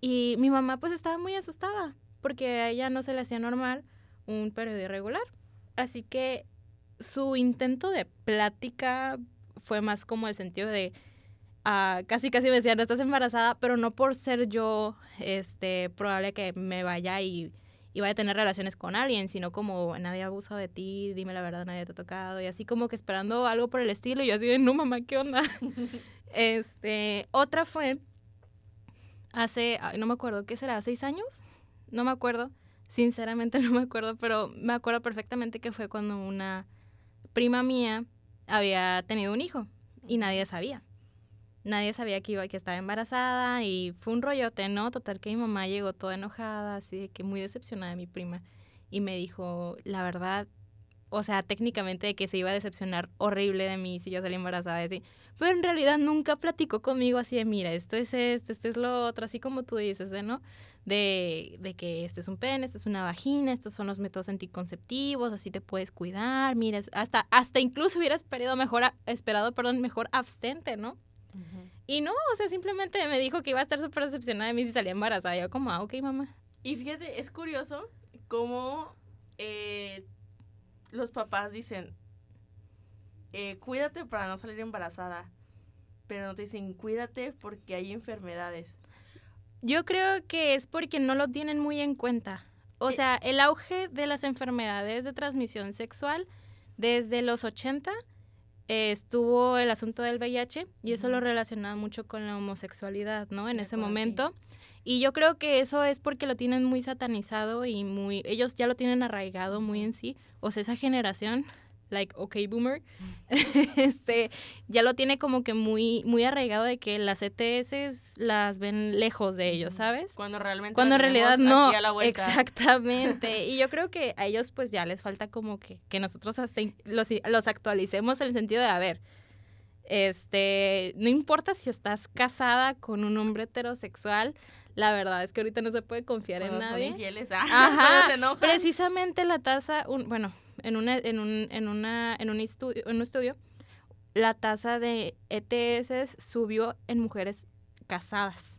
Y 0.00 0.36
mi 0.38 0.50
mamá 0.50 0.78
pues 0.78 0.92
estaba 0.92 1.16
muy 1.18 1.34
asustada 1.34 1.94
porque 2.20 2.60
a 2.60 2.70
ella 2.70 2.90
no 2.90 3.02
se 3.02 3.14
le 3.14 3.20
hacía 3.20 3.38
normal 3.38 3.84
un 4.26 4.50
periodo 4.52 4.80
irregular. 4.80 5.22
Así 5.76 6.02
que 6.02 6.44
su 6.98 7.36
intento 7.36 7.90
de 7.90 8.06
plática 8.24 9.18
fue 9.62 9.80
más 9.80 10.04
como 10.04 10.26
el 10.28 10.34
sentido 10.34 10.68
de 10.68 10.92
ah, 11.64 12.02
casi 12.06 12.30
casi 12.30 12.48
me 12.48 12.56
decían, 12.56 12.80
estás 12.80 13.00
embarazada, 13.00 13.56
pero 13.58 13.76
no 13.76 13.90
por 13.90 14.14
ser 14.14 14.48
yo 14.48 14.96
este 15.18 15.90
probable 15.90 16.32
que 16.32 16.52
me 16.54 16.82
vaya 16.82 17.20
y, 17.20 17.52
y 17.96 18.00
vaya 18.00 18.12
a 18.12 18.14
tener 18.14 18.36
relaciones 18.36 18.76
con 18.76 18.94
alguien, 18.94 19.30
sino 19.30 19.52
como 19.52 19.96
nadie 19.98 20.22
ha 20.22 20.26
abusado 20.26 20.60
de 20.60 20.68
ti, 20.68 21.14
dime 21.14 21.32
la 21.32 21.40
verdad, 21.40 21.64
nadie 21.64 21.86
te 21.86 21.92
ha 21.92 21.94
tocado, 21.94 22.42
y 22.42 22.44
así 22.44 22.66
como 22.66 22.88
que 22.88 22.94
esperando 22.94 23.46
algo 23.46 23.68
por 23.68 23.80
el 23.80 23.88
estilo, 23.88 24.22
y 24.22 24.26
yo 24.26 24.34
así 24.34 24.46
de, 24.46 24.58
no 24.58 24.74
mamá, 24.74 25.00
¿qué 25.00 25.16
onda? 25.16 25.40
este, 26.34 27.26
otra 27.30 27.64
fue 27.64 27.96
hace, 29.32 29.78
ay, 29.80 29.96
no 29.96 30.04
me 30.04 30.12
acuerdo, 30.12 30.44
¿qué 30.44 30.58
será? 30.58 30.82
¿Seis 30.82 31.02
años? 31.04 31.40
No 31.90 32.04
me 32.04 32.10
acuerdo, 32.10 32.50
sinceramente 32.86 33.58
no 33.60 33.70
me 33.70 33.80
acuerdo, 33.80 34.16
pero 34.16 34.48
me 34.48 34.74
acuerdo 34.74 35.00
perfectamente 35.00 35.58
que 35.58 35.72
fue 35.72 35.88
cuando 35.88 36.18
una 36.18 36.66
prima 37.32 37.62
mía 37.62 38.04
había 38.46 39.04
tenido 39.06 39.32
un 39.32 39.40
hijo 39.40 39.68
y 40.06 40.18
nadie 40.18 40.44
sabía. 40.44 40.82
Nadie 41.66 41.92
sabía 41.94 42.20
que 42.20 42.30
iba, 42.30 42.46
que 42.46 42.56
estaba 42.56 42.76
embarazada 42.76 43.64
y 43.64 43.92
fue 43.98 44.12
un 44.12 44.22
rollote, 44.22 44.68
¿no? 44.68 44.92
Total 44.92 45.18
que 45.18 45.30
mi 45.30 45.36
mamá 45.36 45.66
llegó 45.66 45.92
toda 45.92 46.14
enojada, 46.14 46.76
así 46.76 46.96
de 46.96 47.08
que 47.08 47.24
muy 47.24 47.40
decepcionada 47.40 47.90
de 47.90 47.96
mi 47.96 48.06
prima 48.06 48.40
y 48.88 49.00
me 49.00 49.16
dijo, 49.16 49.76
la 49.82 50.04
verdad, 50.04 50.46
o 51.08 51.24
sea, 51.24 51.42
técnicamente 51.42 52.06
de 52.06 52.14
que 52.14 52.28
se 52.28 52.38
iba 52.38 52.50
a 52.50 52.52
decepcionar 52.52 53.08
horrible 53.18 53.64
de 53.64 53.78
mí 53.78 53.98
si 53.98 54.10
yo 54.10 54.22
salí 54.22 54.36
embarazada 54.36 54.80
así. 54.80 55.02
Pero 55.40 55.50
en 55.50 55.64
realidad 55.64 55.98
nunca 55.98 56.36
platicó 56.36 56.82
conmigo 56.82 57.18
así 57.18 57.34
de, 57.34 57.44
mira, 57.44 57.72
esto 57.72 57.96
es 57.96 58.14
esto, 58.14 58.52
esto 58.52 58.68
es 58.68 58.76
lo 58.76 59.04
otro, 59.04 59.24
así 59.24 59.40
como 59.40 59.64
tú 59.64 59.74
dices, 59.74 60.12
¿eh, 60.12 60.22
¿no? 60.22 60.42
De, 60.84 61.56
de 61.58 61.74
que 61.74 62.04
esto 62.04 62.20
es 62.20 62.28
un 62.28 62.36
pene, 62.36 62.64
esto 62.64 62.78
es 62.78 62.86
una 62.86 63.02
vagina, 63.02 63.52
estos 63.52 63.74
son 63.74 63.88
los 63.88 63.98
métodos 63.98 64.28
anticonceptivos, 64.28 65.32
así 65.32 65.50
te 65.50 65.60
puedes 65.60 65.90
cuidar, 65.90 66.54
mira, 66.54 66.80
hasta, 66.92 67.26
hasta 67.32 67.58
incluso 67.58 67.98
hubieras 67.98 68.20
esperado 68.20 68.54
mejor, 68.54 68.84
esperado, 69.04 69.50
perdón, 69.50 69.80
mejor 69.80 70.08
abstente, 70.12 70.76
¿no? 70.76 70.96
Y 71.86 72.00
no, 72.00 72.10
o 72.32 72.36
sea, 72.36 72.48
simplemente 72.48 73.06
me 73.08 73.18
dijo 73.18 73.42
que 73.42 73.50
iba 73.50 73.60
a 73.60 73.62
estar 73.62 73.78
súper 73.78 74.04
decepcionada 74.06 74.48
de 74.48 74.54
mí 74.54 74.64
si 74.64 74.72
salía 74.72 74.92
embarazada. 74.92 75.36
Yo 75.36 75.50
como, 75.50 75.70
ah, 75.70 75.82
ok, 75.82 75.94
mamá. 76.02 76.34
Y 76.62 76.76
fíjate, 76.76 77.20
es 77.20 77.30
curioso 77.30 77.88
cómo 78.28 78.94
eh, 79.38 80.04
los 80.90 81.12
papás 81.12 81.52
dicen, 81.52 81.94
eh, 83.32 83.56
cuídate 83.58 84.04
para 84.04 84.26
no 84.28 84.36
salir 84.38 84.58
embarazada, 84.60 85.30
pero 86.06 86.26
no 86.26 86.34
te 86.34 86.42
dicen, 86.42 86.72
cuídate 86.74 87.32
porque 87.32 87.74
hay 87.74 87.92
enfermedades. 87.92 88.68
Yo 89.62 89.84
creo 89.84 90.26
que 90.26 90.54
es 90.54 90.66
porque 90.66 91.00
no 91.00 91.14
lo 91.14 91.28
tienen 91.28 91.58
muy 91.60 91.80
en 91.80 91.94
cuenta. 91.94 92.46
O 92.78 92.90
Eh. 92.90 92.92
sea, 92.92 93.16
el 93.16 93.40
auge 93.40 93.88
de 93.88 94.06
las 94.06 94.24
enfermedades 94.24 95.04
de 95.04 95.12
transmisión 95.12 95.72
sexual 95.72 96.26
desde 96.76 97.22
los 97.22 97.44
80 97.44 97.92
eh, 98.68 98.90
estuvo 98.90 99.58
el 99.58 99.70
asunto 99.70 100.02
del 100.02 100.16
VIH 100.18 100.66
y 100.82 100.92
eso 100.92 101.08
lo 101.08 101.20
relacionaba 101.20 101.76
mucho 101.76 102.04
con 102.04 102.26
la 102.26 102.36
homosexualidad, 102.36 103.28
¿no? 103.30 103.48
En 103.48 103.56
De 103.56 103.62
ese 103.62 103.76
acuerdo, 103.76 103.88
sí. 103.88 103.90
momento. 103.90 104.34
Y 104.84 105.00
yo 105.00 105.12
creo 105.12 105.36
que 105.36 105.58
eso 105.60 105.82
es 105.84 105.98
porque 105.98 106.26
lo 106.26 106.36
tienen 106.36 106.64
muy 106.64 106.80
satanizado 106.82 107.64
y 107.64 107.82
muy 107.84 108.22
ellos 108.24 108.54
ya 108.54 108.66
lo 108.66 108.76
tienen 108.76 109.02
arraigado 109.02 109.60
muy 109.60 109.82
en 109.82 109.92
sí, 109.92 110.16
o 110.40 110.50
sea, 110.50 110.60
esa 110.60 110.76
generación 110.76 111.44
like 111.90 112.12
okay 112.16 112.46
boomer 112.48 112.82
este 113.76 114.30
ya 114.66 114.82
lo 114.82 114.94
tiene 114.94 115.18
como 115.18 115.44
que 115.44 115.54
muy 115.54 116.02
muy 116.04 116.24
arraigado 116.24 116.64
de 116.64 116.78
que 116.78 116.98
las 116.98 117.22
ETS 117.22 118.18
las 118.18 118.58
ven 118.58 118.98
lejos 118.98 119.36
de 119.36 119.50
ellos. 119.50 119.76
¿sabes? 119.76 120.12
Cuando 120.14 120.38
realmente 120.38 120.74
Cuando 120.74 120.96
en 120.96 121.00
realidad 121.00 121.38
no, 121.38 121.68
a 121.68 121.80
la 121.80 121.94
exactamente. 122.04 123.46
Y 123.46 123.58
yo 123.58 123.68
creo 123.68 123.90
que 123.90 124.14
a 124.16 124.26
ellos 124.26 124.50
pues 124.50 124.70
ya 124.70 124.84
les 124.86 125.02
falta 125.02 125.28
como 125.28 125.58
que, 125.58 125.78
que 125.88 126.00
nosotros 126.00 126.38
hasta 126.38 126.62
los, 126.84 127.08
los 127.28 127.46
actualicemos 127.46 128.20
en 128.20 128.28
el 128.28 128.32
sentido 128.32 128.62
de, 128.62 128.68
a 128.68 128.78
ver, 128.78 129.00
este, 129.84 130.94
no 130.96 131.08
importa 131.08 131.54
si 131.54 131.70
estás 131.70 132.08
casada 132.08 132.74
con 132.74 133.04
un 133.04 133.16
hombre 133.18 133.44
heterosexual, 133.44 134.34
la 134.76 134.92
verdad 134.92 135.24
es 135.24 135.32
que 135.32 135.40
ahorita 135.40 135.62
no 135.62 135.70
se 135.72 135.82
puede 135.82 136.04
confiar 136.04 136.42
en 136.42 136.48
Cuando 136.48 136.64
son 136.66 136.72
nadie. 136.74 136.86
infieles, 136.86 137.32
ah, 137.32 137.42
Ajá. 137.42 138.36
Precisamente 138.40 139.24
la 139.24 139.40
tasa, 139.40 139.84
un, 139.88 140.08
bueno, 140.08 140.32
en, 140.62 140.76
una, 140.76 140.96
en, 140.98 141.18
un, 141.18 141.48
en, 141.50 141.66
una, 141.66 142.14
en, 142.18 142.30
un 142.30 142.40
estudio, 142.40 142.84
en 142.86 142.96
un 142.96 143.02
estudio, 143.02 143.36
la 144.14 144.34
tasa 144.34 144.78
de 144.78 145.16
ETS 145.28 146.16
subió 146.22 146.76
en 146.86 147.00
mujeres 147.00 147.46
casadas. 147.86 148.55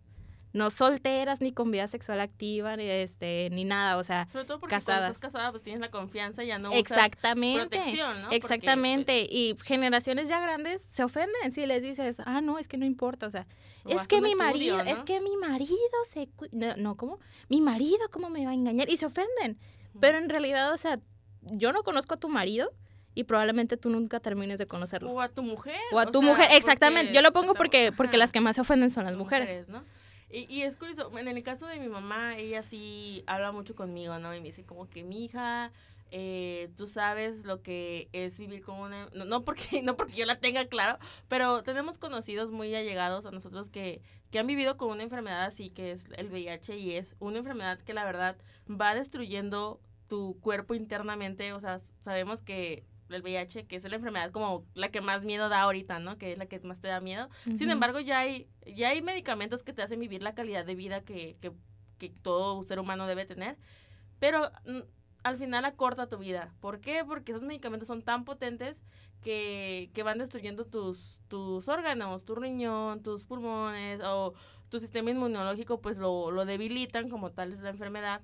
No 0.54 0.70
solteras 0.70 1.42
ni 1.42 1.52
con 1.52 1.70
vida 1.72 1.88
sexual 1.88 2.20
activa, 2.20 2.76
ni, 2.78 2.86
este, 2.86 3.50
ni 3.52 3.64
nada, 3.66 3.98
o 3.98 4.04
sea, 4.04 4.28
Sobre 4.32 4.46
todo 4.46 4.60
porque 4.60 4.76
casadas. 4.76 5.00
cuando 5.02 5.14
estás 5.16 5.32
casada 5.34 5.52
pues 5.52 5.62
tienes 5.64 5.82
la 5.82 5.92
confianza 5.92 6.44
y 6.44 6.48
ya 6.48 6.58
no 6.58 6.72
Exactamente. 6.72 7.60
usas 7.60 7.70
protección, 7.70 8.16
¿no? 8.18 8.22
Porque, 8.24 8.36
Exactamente. 8.38 9.14
pues, 9.28 9.28
Y 9.32 9.56
generaciones 9.64 10.30
ya 10.30 10.40
grandes 10.40 10.82
se 10.82 11.04
ofenden 11.04 11.52
si 11.52 11.66
les 11.66 11.82
dices, 11.82 12.22
ah, 12.26 12.42
no, 12.42 12.60
es 12.60 12.68
que 12.68 12.78
no 12.78 12.86
importa. 12.86 13.28
O 13.28 13.30
sea, 13.32 13.46
o 13.84 13.90
es 13.90 14.08
que 14.08 14.22
mi 14.22 14.30
estudio, 14.32 14.46
marido, 14.78 14.80
es 14.82 15.00
que 15.00 15.22
mi 15.22 15.36
marido 15.38 15.70
se... 16.08 16.28
cu- 16.36 16.48
No, 16.52 16.76
no, 16.78 16.96
¿cómo? 16.96 17.20
Mi 17.50 17.62
marido, 17.62 18.10
¿cómo 18.12 18.30
me 18.30 18.44
va 18.46 18.52
a 18.52 18.56
engañar? 18.56 18.90
Y 18.90 18.98
se 18.98 19.06
ofenden. 19.06 19.58
Pero 20.00 20.18
en 20.18 20.30
realidad, 20.30 20.74
o 20.74 20.78
sea, 20.78 21.00
yo 21.42 21.72
no 21.72 21.84
conozco 21.84 22.16
a 22.16 22.18
tu 22.18 22.30
marido 22.30 22.72
y 23.16 23.24
probablemente 23.24 23.78
tú 23.78 23.90
nunca 23.90 24.20
termines 24.20 24.60
de 24.60 24.68
conocerlo. 24.68 25.12
O 25.12 25.22
a 25.22 25.30
tu 25.30 25.42
mujer. 25.44 25.80
O 25.92 26.00
a 26.00 26.06
tu 26.06 26.20
sea, 26.20 26.28
mujer, 26.30 26.48
exactamente. 26.52 27.14
Yo 27.14 27.22
lo 27.22 27.32
pongo 27.34 27.54
estamos- 27.54 27.58
porque, 27.58 27.92
porque 27.92 28.18
las 28.18 28.32
que 28.32 28.40
más 28.42 28.56
se 28.56 28.62
ofenden 28.62 28.90
son 28.92 29.06
las 29.06 29.16
mujeres. 29.16 29.50
mujeres, 29.50 29.70
¿no? 29.70 29.84
Y, 30.30 30.54
y 30.54 30.64
es 30.64 30.76
curioso, 30.76 31.16
en 31.18 31.28
el 31.28 31.44
caso 31.44 31.68
de 31.68 31.80
mi 31.80 31.88
mamá, 31.88 32.38
ella 32.38 32.64
sí 32.64 33.24
habla 33.28 33.52
mucho 33.52 33.76
conmigo, 33.76 34.20
¿no? 34.20 34.36
Y 34.36 34.40
me 34.40 34.48
dice 34.48 34.66
como 34.66 34.90
que 34.90 35.04
mi 35.04 35.26
hija, 35.26 35.72
eh, 36.12 36.70
tú 36.76 36.88
sabes 36.88 37.44
lo 37.46 37.62
que 37.62 38.10
es 38.14 38.38
vivir 38.38 38.64
con 38.64 38.80
una... 38.80 39.10
No, 39.14 39.26
no 39.26 39.44
porque, 39.44 39.82
no 39.84 39.96
porque 39.96 40.16
yo 40.16 40.26
la 40.26 40.40
tenga 40.40 40.66
claro, 40.66 41.00
pero 41.28 41.64
tenemos 41.64 41.98
conocidos 41.98 42.52
muy 42.52 42.74
allegados 42.76 43.26
a 43.26 43.32
nosotros 43.32 43.70
que, 43.70 44.02
que 44.32 44.40
han 44.40 44.48
vivido 44.48 44.78
con 44.78 44.90
una 44.90 45.04
enfermedad 45.04 45.46
así, 45.46 45.70
que 45.70 45.92
es 45.92 46.06
el 46.18 46.28
VIH, 46.28 46.78
y 46.78 46.94
es 46.94 47.16
una 47.20 47.40
enfermedad 47.40 47.80
que 47.80 47.94
la 47.94 48.06
verdad 48.06 48.38
va 48.70 48.96
destruyendo 48.96 49.80
tu 50.08 50.40
cuerpo 50.42 50.74
internamente, 50.74 51.54
o 51.54 51.60
sea, 51.60 51.80
sabemos 52.02 52.42
que 52.42 52.86
el 53.10 53.22
VIH, 53.22 53.66
que 53.66 53.76
es 53.76 53.84
la 53.84 53.96
enfermedad 53.96 54.32
como 54.32 54.66
la 54.74 54.90
que 54.90 55.02
más 55.02 55.24
miedo 55.24 55.50
da 55.50 55.62
ahorita, 55.62 56.00
¿no? 56.00 56.18
Que 56.18 56.34
es 56.34 56.38
la 56.38 56.46
que 56.48 56.60
más 56.60 56.80
te 56.80 56.88
da 56.88 57.00
miedo. 57.00 57.30
Sin 57.56 57.70
embargo, 57.70 58.00
ya 58.00 58.20
hay, 58.20 58.48
ya 58.66 58.90
hay 58.90 59.02
medicamentos 59.02 59.64
que 59.64 59.74
te 59.74 59.82
hacen 59.82 60.00
vivir 60.00 60.24
la 60.24 60.36
calidad 60.36 60.66
de 60.66 60.76
vida 60.76 61.02
que, 61.02 61.38
que, 61.42 61.52
que 61.98 62.10
todo 62.10 62.62
ser 62.64 62.80
humano 62.80 63.08
debe 63.08 63.26
tener. 63.26 63.58
Pero 64.20 64.52
mm, 64.66 64.80
al 65.24 65.38
final 65.38 65.66
acorta 65.66 66.08
tu 66.08 66.18
vida. 66.18 66.54
¿Por 66.60 66.80
qué? 66.80 67.04
Porque 67.06 67.32
esos 67.32 67.44
medicamentos 67.44 67.88
son 67.88 68.02
tan 68.02 68.26
potentes 68.26 68.82
que, 69.22 69.90
que 69.94 70.04
van 70.04 70.20
destruyendo 70.20 70.66
tus, 70.66 71.22
tus 71.28 71.68
órganos, 71.68 72.24
tu 72.24 72.36
riñón, 72.36 73.04
tus 73.04 73.26
pulmones 73.26 74.02
o 74.04 74.34
tu 74.70 74.80
sistema 74.80 75.12
inmunológico, 75.12 75.82
pues 75.82 75.98
lo, 75.98 76.32
lo 76.32 76.46
debilitan 76.46 77.10
como 77.10 77.32
tal 77.32 77.54
es 77.54 77.62
la 77.62 77.70
enfermedad. 77.70 78.22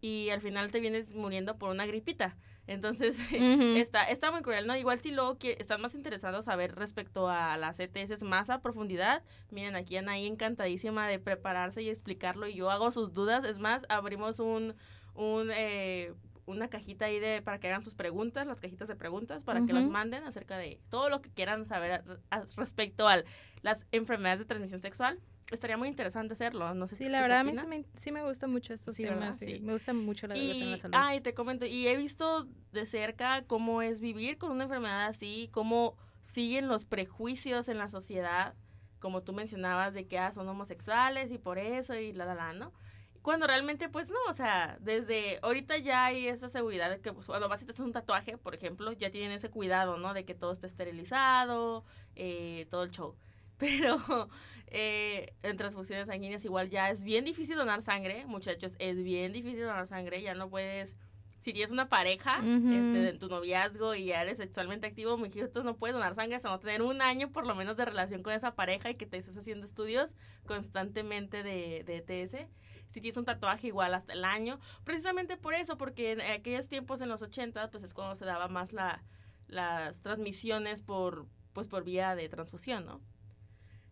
Y 0.00 0.30
al 0.30 0.40
final 0.40 0.70
te 0.70 0.80
vienes 0.80 1.14
muriendo 1.14 1.56
por 1.58 1.70
una 1.70 1.86
gripita. 1.86 2.36
Entonces, 2.66 3.16
está, 3.78 4.04
está 4.04 4.30
muy 4.30 4.42
cruel, 4.42 4.66
¿no? 4.66 4.76
Igual 4.76 4.98
si 5.00 5.12
luego 5.12 5.38
que 5.38 5.56
están 5.60 5.80
más 5.80 5.94
interesados 5.94 6.48
a 6.48 6.56
ver 6.56 6.74
respecto 6.74 7.28
a 7.28 7.56
las 7.56 7.78
ETS 7.80 8.22
más 8.22 8.50
a 8.50 8.60
profundidad, 8.60 9.22
miren, 9.50 9.76
aquí 9.76 9.96
Anaí 9.96 10.26
encantadísima 10.26 11.06
de 11.08 11.18
prepararse 11.18 11.82
y 11.82 11.88
explicarlo 11.90 12.46
y 12.48 12.54
yo 12.54 12.70
hago 12.70 12.90
sus 12.90 13.12
dudas. 13.12 13.44
Es 13.44 13.58
más, 13.58 13.84
abrimos 13.88 14.40
un, 14.40 14.74
un 15.14 15.50
eh, 15.52 16.12
una 16.48 16.68
cajita 16.68 17.06
ahí 17.06 17.18
de 17.18 17.42
para 17.42 17.58
que 17.58 17.66
hagan 17.66 17.82
sus 17.82 17.94
preguntas, 17.96 18.46
las 18.46 18.60
cajitas 18.60 18.86
de 18.86 18.94
preguntas, 18.94 19.42
para 19.42 19.64
que 19.66 19.72
las 19.72 19.84
manden 19.90 20.22
acerca 20.24 20.56
de 20.56 20.78
todo 20.90 21.08
lo 21.10 21.20
que 21.20 21.30
quieran 21.30 21.66
saber 21.66 21.90
a- 21.92 22.04
a- 22.30 22.44
respecto 22.56 23.08
a 23.08 23.22
las 23.62 23.84
enfermedades 23.90 24.38
de 24.40 24.44
transmisión 24.44 24.80
sexual. 24.80 25.18
Estaría 25.50 25.76
muy 25.76 25.88
interesante 25.88 26.32
hacerlo, 26.34 26.74
no 26.74 26.86
sé 26.88 26.96
Sí, 26.96 27.08
la 27.08 27.20
verdad, 27.20 27.38
a 27.40 27.44
mí 27.44 27.56
sí 27.56 27.66
me, 27.66 27.84
sí 27.96 28.10
me 28.10 28.22
gustan 28.24 28.50
mucho 28.50 28.74
estos 28.74 28.96
Sí, 28.96 29.04
temas. 29.04 29.38
sí. 29.38 29.60
Me 29.60 29.72
gusta 29.72 29.92
mucho 29.92 30.26
la 30.26 30.34
educación 30.34 30.62
en 30.64 30.68
Y, 30.68 30.70
la 30.72 30.78
salud. 30.78 30.94
ay, 30.98 31.20
te 31.20 31.34
comento, 31.34 31.66
y 31.66 31.86
he 31.86 31.96
visto 31.96 32.48
de 32.72 32.84
cerca 32.86 33.42
cómo 33.46 33.80
es 33.80 34.00
vivir 34.00 34.38
con 34.38 34.50
una 34.50 34.64
enfermedad 34.64 35.06
así, 35.06 35.48
cómo 35.52 35.96
siguen 36.22 36.66
los 36.66 36.84
prejuicios 36.84 37.68
en 37.68 37.78
la 37.78 37.88
sociedad, 37.88 38.54
como 38.98 39.22
tú 39.22 39.32
mencionabas, 39.32 39.94
de 39.94 40.08
que 40.08 40.18
ah, 40.18 40.32
son 40.32 40.48
homosexuales 40.48 41.30
y 41.30 41.38
por 41.38 41.58
eso 41.58 41.94
y 41.94 42.12
la, 42.12 42.24
la, 42.24 42.34
la, 42.34 42.52
¿no? 42.52 42.72
Cuando 43.22 43.46
realmente, 43.46 43.88
pues 43.88 44.10
no, 44.10 44.18
o 44.28 44.32
sea, 44.32 44.76
desde 44.80 45.38
ahorita 45.42 45.78
ya 45.78 46.06
hay 46.06 46.26
esa 46.28 46.48
seguridad 46.48 46.90
de 46.90 47.00
que 47.00 47.12
pues, 47.12 47.26
cuando 47.26 47.48
vas 47.48 47.62
y 47.62 47.66
te 47.66 47.72
haces 47.72 47.84
un 47.84 47.92
tatuaje, 47.92 48.36
por 48.38 48.54
ejemplo, 48.54 48.92
ya 48.92 49.10
tienen 49.10 49.32
ese 49.32 49.48
cuidado, 49.50 49.96
¿no? 49.96 50.12
De 50.14 50.24
que 50.24 50.34
todo 50.34 50.52
esté 50.52 50.66
esterilizado, 50.68 51.84
eh, 52.16 52.66
todo 52.70 52.82
el 52.84 52.90
show. 52.90 53.16
Pero 53.58 54.28
eh, 54.68 55.32
en 55.42 55.56
transfusiones 55.56 56.08
sanguíneas 56.08 56.44
igual 56.44 56.68
ya 56.70 56.90
es 56.90 57.02
bien 57.02 57.24
difícil 57.24 57.56
donar 57.56 57.82
sangre, 57.82 58.26
muchachos, 58.26 58.76
es 58.78 59.02
bien 59.02 59.32
difícil 59.32 59.60
donar 59.60 59.86
sangre, 59.86 60.22
ya 60.22 60.34
no 60.34 60.50
puedes, 60.50 60.96
si 61.40 61.52
tienes 61.52 61.70
una 61.70 61.88
pareja, 61.88 62.38
este, 62.38 63.08
en 63.10 63.18
tu 63.18 63.28
noviazgo 63.28 63.94
y 63.94 64.06
ya 64.06 64.22
eres 64.22 64.38
sexualmente 64.38 64.88
activo, 64.88 65.16
mijitos, 65.16 65.64
no 65.64 65.76
puedes 65.76 65.94
donar 65.94 66.14
sangre 66.14 66.36
hasta 66.36 66.48
no 66.48 66.58
tener 66.58 66.82
un 66.82 67.00
año 67.00 67.30
por 67.30 67.46
lo 67.46 67.54
menos 67.54 67.76
de 67.76 67.84
relación 67.84 68.22
con 68.22 68.32
esa 68.32 68.54
pareja 68.54 68.90
y 68.90 68.96
que 68.96 69.06
te 69.06 69.18
estés 69.18 69.36
haciendo 69.36 69.64
estudios 69.64 70.16
constantemente 70.46 71.42
de, 71.42 71.84
de 71.84 71.98
ETS. 71.98 72.48
Si 72.88 73.00
tienes 73.00 73.16
un 73.16 73.24
tatuaje 73.24 73.68
igual 73.68 73.94
hasta 73.94 74.12
el 74.12 74.24
año, 74.24 74.60
precisamente 74.84 75.36
por 75.36 75.54
eso, 75.54 75.76
porque 75.76 76.12
en 76.12 76.20
aquellos 76.20 76.68
tiempos 76.68 77.00
en 77.00 77.08
los 77.08 77.22
80, 77.22 77.70
pues 77.70 77.82
es 77.82 77.94
cuando 77.94 78.14
se 78.14 78.24
daba 78.24 78.48
más 78.48 78.72
la, 78.72 79.02
las 79.48 80.00
transmisiones 80.02 80.82
por, 80.82 81.26
pues 81.52 81.68
por 81.68 81.84
vía 81.84 82.14
de 82.14 82.28
transfusión, 82.28 82.86
¿no? 82.86 83.00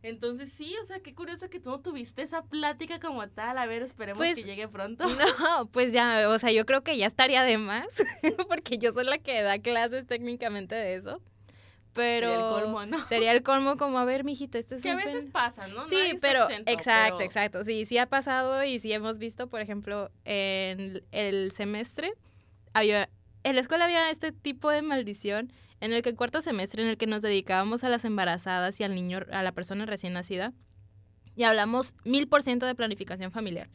Entonces 0.07 0.53
sí, 0.53 0.75
o 0.83 0.85
sea, 0.85 1.01
qué 1.01 1.15
curioso 1.15 1.49
que 1.49 1.59
tú 1.61 1.71
no 1.71 1.81
tuviste 1.81 2.21
esa 2.21 2.43
plática 2.43 3.01
como 3.01 3.27
tal. 3.29 3.57
A 3.57 3.65
ver, 3.65 3.83
esperemos 3.83 4.19
Pues, 4.19 4.37
que 4.37 4.45
llegue 4.45 4.69
pronto. 4.69 5.05
No, 5.41 5.67
pues 5.73 5.93
ya, 5.93 6.29
o 6.29 6.39
sea, 6.39 6.53
yo 6.53 6.67
creo 6.67 6.83
que 6.85 6.97
ya 6.99 7.07
estaría 7.07 7.43
de 7.43 7.57
más, 7.57 7.87
porque 8.49 8.77
yo 8.77 8.93
soy 8.93 9.05
la 9.07 9.17
que 9.19 9.41
da 9.43 9.59
clases 9.59 10.07
técnicamente 10.07 10.75
de 10.75 10.95
eso. 10.95 11.23
Pero 11.95 12.29
Sería 12.29 12.45
el 12.45 12.53
colmo, 12.65 12.87
¿no? 12.87 13.09
sería 13.09 13.33
el 13.33 13.43
colmo 13.45 13.77
como, 13.79 13.99
a 13.99 14.05
ver, 14.05 14.25
mijita, 14.25 14.59
este 14.59 14.75
es 14.75 14.83
Que 14.83 14.91
a 14.91 14.97
veces 14.97 15.23
pen- 15.25 15.33
pasa, 15.33 15.69
¿no? 15.69 15.89
Sí, 15.89 15.95
Nadie 15.95 16.19
pero 16.21 16.43
exento, 16.45 16.71
exacto, 16.73 17.17
pero- 17.19 17.25
exacto. 17.27 17.65
Sí, 17.65 17.87
sí 17.87 17.97
ha 17.99 18.07
pasado 18.07 18.63
y 18.65 18.81
sí 18.81 18.93
hemos 18.93 19.17
visto, 19.19 19.47
por 19.49 19.61
ejemplo, 19.61 20.11
en 20.25 21.03
el 21.13 21.53
semestre, 21.53 22.13
había, 22.73 23.09
en 23.45 23.55
la 23.55 23.61
escuela 23.61 23.85
había 23.85 24.11
este 24.11 24.33
tipo 24.33 24.71
de 24.71 24.83
maldición 24.83 25.53
en 25.81 25.93
el 25.93 26.03
que 26.03 26.11
el 26.11 26.17
cuarto 26.17 26.41
semestre 26.41 26.83
en 26.83 26.89
el 26.89 26.97
que 26.97 27.07
nos 27.07 27.23
dedicábamos 27.23 27.85
a 27.85 27.89
las 27.89 28.05
embarazadas 28.05 28.81
y 28.81 28.85
al 28.85 28.95
niño, 28.95 29.21
a 29.31 29.43
la 29.43 29.53
persona 29.53 29.87
recién 29.87 30.13
nacida, 30.13 30.53
y 31.37 31.45
hablamos 31.45 31.95
mil 32.05 32.29
por 32.29 32.43
ciento 32.43 32.67
de 32.67 32.75
planificación 32.75 33.31
familiar. 33.31 33.69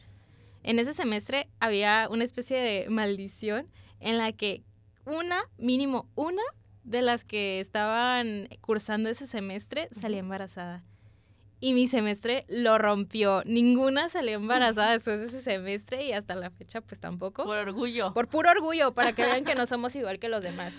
En 0.62 0.78
ese 0.78 0.92
semestre 0.92 1.48
había 1.58 2.08
una 2.10 2.24
especie 2.24 2.58
de 2.58 2.90
maldición 2.90 3.68
en 3.98 4.18
la 4.18 4.32
que 4.32 4.62
una, 5.04 5.44
mínimo 5.58 6.08
una, 6.14 6.42
de 6.84 7.02
las 7.02 7.24
que 7.24 7.60
estaban 7.60 8.48
cursando 8.60 9.08
ese 9.08 9.26
semestre 9.26 9.88
salía 9.92 10.20
embarazada. 10.20 10.82
Y 11.60 11.74
mi 11.74 11.86
semestre 11.88 12.44
lo 12.48 12.78
rompió. 12.78 13.42
Ninguna 13.44 14.08
salió 14.08 14.36
embarazada 14.36 14.92
después 14.96 15.18
de 15.18 15.26
ese 15.26 15.42
semestre 15.42 16.04
y 16.04 16.12
hasta 16.12 16.34
la 16.34 16.50
fecha 16.50 16.80
pues 16.80 17.00
tampoco. 17.00 17.44
Por 17.44 17.56
orgullo. 17.56 18.14
Por 18.14 18.28
puro 18.28 18.50
orgullo, 18.50 18.92
para 18.92 19.12
que 19.12 19.24
vean 19.24 19.44
que 19.44 19.54
no 19.54 19.66
somos 19.66 19.94
igual 19.94 20.18
que 20.18 20.28
los 20.28 20.42
demás. 20.42 20.72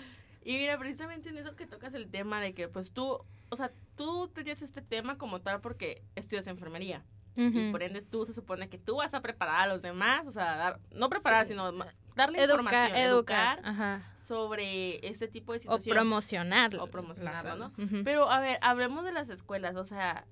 Y 0.44 0.56
mira, 0.56 0.78
precisamente 0.78 1.28
en 1.28 1.38
eso 1.38 1.54
que 1.56 1.66
tocas 1.66 1.94
el 1.94 2.08
tema 2.10 2.40
de 2.40 2.52
que, 2.54 2.68
pues 2.68 2.92
tú, 2.92 3.18
o 3.50 3.56
sea, 3.56 3.72
tú 3.96 4.28
tenías 4.28 4.62
este 4.62 4.82
tema 4.82 5.16
como 5.18 5.40
tal 5.40 5.60
porque 5.60 6.02
estudias 6.16 6.46
enfermería. 6.46 7.04
Y 7.34 7.70
por 7.72 7.82
ende 7.82 8.02
tú 8.02 8.26
se 8.26 8.34
supone 8.34 8.68
que 8.68 8.76
tú 8.76 8.96
vas 8.96 9.14
a 9.14 9.22
preparar 9.22 9.60
a 9.62 9.66
los 9.66 9.80
demás, 9.80 10.26
o 10.26 10.30
sea, 10.30 10.54
dar, 10.58 10.80
no 10.90 11.08
preparar, 11.08 11.46
Sí. 11.46 11.52
sino 11.54 11.72
darle 12.14 12.42
información, 12.42 12.94
educar, 12.94 13.58
educar 13.60 14.02
sobre 14.18 15.06
este 15.08 15.28
tipo 15.28 15.52
de 15.52 15.58
O 15.58 15.62
situación. 15.62 15.96
promocionarlo. 15.96 16.84
O 16.84 16.88
promocionarlo, 16.88 17.56
¿no? 17.56 17.72
Pero 18.04 18.30
a 18.30 18.38
ver, 18.38 18.58
hablemos 18.60 19.02
de 19.04 19.12
las 19.12 19.30
escuelas, 19.30 19.76
o 19.76 19.84
sea, 19.86 20.26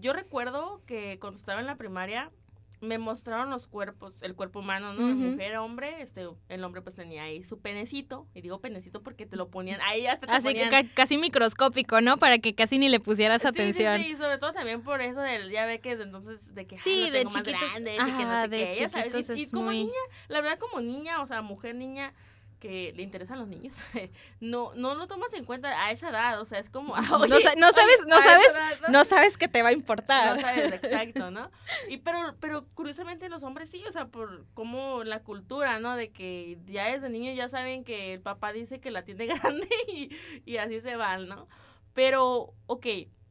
yo 0.00 0.14
recuerdo 0.14 0.80
que 0.86 1.18
cuando 1.20 1.38
estaba 1.38 1.60
en 1.60 1.66
la 1.66 1.76
primaria 1.76 2.30
me 2.80 2.98
mostraron 2.98 3.50
los 3.50 3.66
cuerpos, 3.66 4.14
el 4.22 4.34
cuerpo 4.34 4.60
humano, 4.60 4.92
¿no? 4.94 5.14
Mujer, 5.14 5.56
hombre, 5.56 6.00
este, 6.02 6.26
el 6.48 6.64
hombre 6.64 6.82
pues 6.82 6.94
tenía 6.94 7.24
ahí 7.24 7.42
su 7.44 7.60
penecito, 7.60 8.26
y 8.34 8.40
digo 8.40 8.60
penecito 8.60 9.02
porque 9.02 9.26
te 9.26 9.36
lo 9.36 9.48
ponían, 9.48 9.80
ahí 9.82 10.06
hasta 10.06 10.26
te 10.26 10.32
Así 10.32 10.48
que 10.54 10.66
ponían... 10.66 10.70
ca- 10.70 10.94
casi 10.94 11.18
microscópico, 11.18 12.00
¿no? 12.00 12.18
Para 12.18 12.38
que 12.38 12.54
casi 12.54 12.78
ni 12.78 12.88
le 12.88 13.00
pusieras 13.00 13.42
Sí, 13.42 13.48
atención. 13.48 13.98
Sí, 14.00 14.10
sí, 14.10 14.16
sobre 14.16 14.38
todo 14.38 14.52
también 14.52 14.82
por 14.82 15.00
eso 15.00 15.20
del, 15.20 15.50
ya 15.50 15.66
ve 15.66 15.80
que 15.80 15.90
desde 15.90 16.04
entonces, 16.04 16.54
de 16.54 16.66
que 16.66 16.76
ay, 16.76 16.80
Sí, 16.82 16.96
lo 16.96 17.04
de 17.06 17.10
tengo 17.18 17.30
más 17.30 17.34
chiquitos, 17.44 17.60
grandes 17.72 17.94
y 17.94 17.96
que 17.96 18.02
no 18.24 18.30
ajá, 18.30 18.42
sé 18.42 18.48
de 18.48 18.56
qué, 18.70 18.76
ya 18.80 18.88
sabes, 18.88 19.12
chiquitos 19.12 19.38
y, 19.38 19.50
como 19.50 19.64
muy- 19.66 19.78
niña, 19.78 20.00
la 20.28 20.40
verdad 20.40 20.58
como 20.58 20.80
niña, 20.80 21.20
o 21.22 21.26
sea, 21.26 21.42
mujer, 21.42 21.74
niña, 21.74 22.12
que 22.58 22.92
le 22.96 23.02
interesan 23.02 23.38
los 23.38 23.48
niños, 23.48 23.74
no, 24.40 24.72
no 24.74 24.94
lo 24.94 25.06
tomas 25.06 25.32
en 25.34 25.44
cuenta 25.44 25.84
a 25.84 25.90
esa 25.92 26.10
edad, 26.10 26.40
o 26.40 26.44
sea, 26.44 26.58
es 26.58 26.68
como, 26.70 26.94
ah, 26.96 27.00
No 27.10 27.18
oye, 27.18 27.40
sa- 27.42 27.54
no 27.56 27.68
sabes- 27.72 28.06
no 28.06 28.16
sabes- 28.20 28.50
edad, 28.50 28.80
¿no? 28.82 28.88
No 28.98 29.04
sabes 29.04 29.38
que 29.38 29.48
te 29.48 29.62
va 29.62 29.68
a 29.68 29.72
importar. 29.72 30.34
No 30.36 30.40
sabes, 30.40 30.72
exacto, 30.72 31.30
¿no? 31.30 31.50
Y 31.88 31.98
pero, 31.98 32.34
pero 32.40 32.66
curiosamente 32.74 33.28
los 33.28 33.42
hombres 33.42 33.70
sí, 33.70 33.82
o 33.86 33.92
sea, 33.92 34.06
por 34.06 34.44
como 34.54 35.04
la 35.04 35.22
cultura, 35.22 35.78
¿no? 35.80 35.94
De 35.96 36.10
que 36.10 36.58
ya 36.66 36.90
desde 36.92 37.08
niños 37.10 37.36
ya 37.36 37.48
saben 37.48 37.84
que 37.84 38.14
el 38.14 38.20
papá 38.20 38.52
dice 38.52 38.80
que 38.80 38.90
la 38.90 39.04
tiene 39.04 39.26
grande 39.26 39.68
y, 39.88 40.10
y 40.44 40.56
así 40.58 40.80
se 40.80 40.96
van, 40.96 41.28
¿no? 41.28 41.48
Pero, 41.94 42.54
ok, 42.66 42.86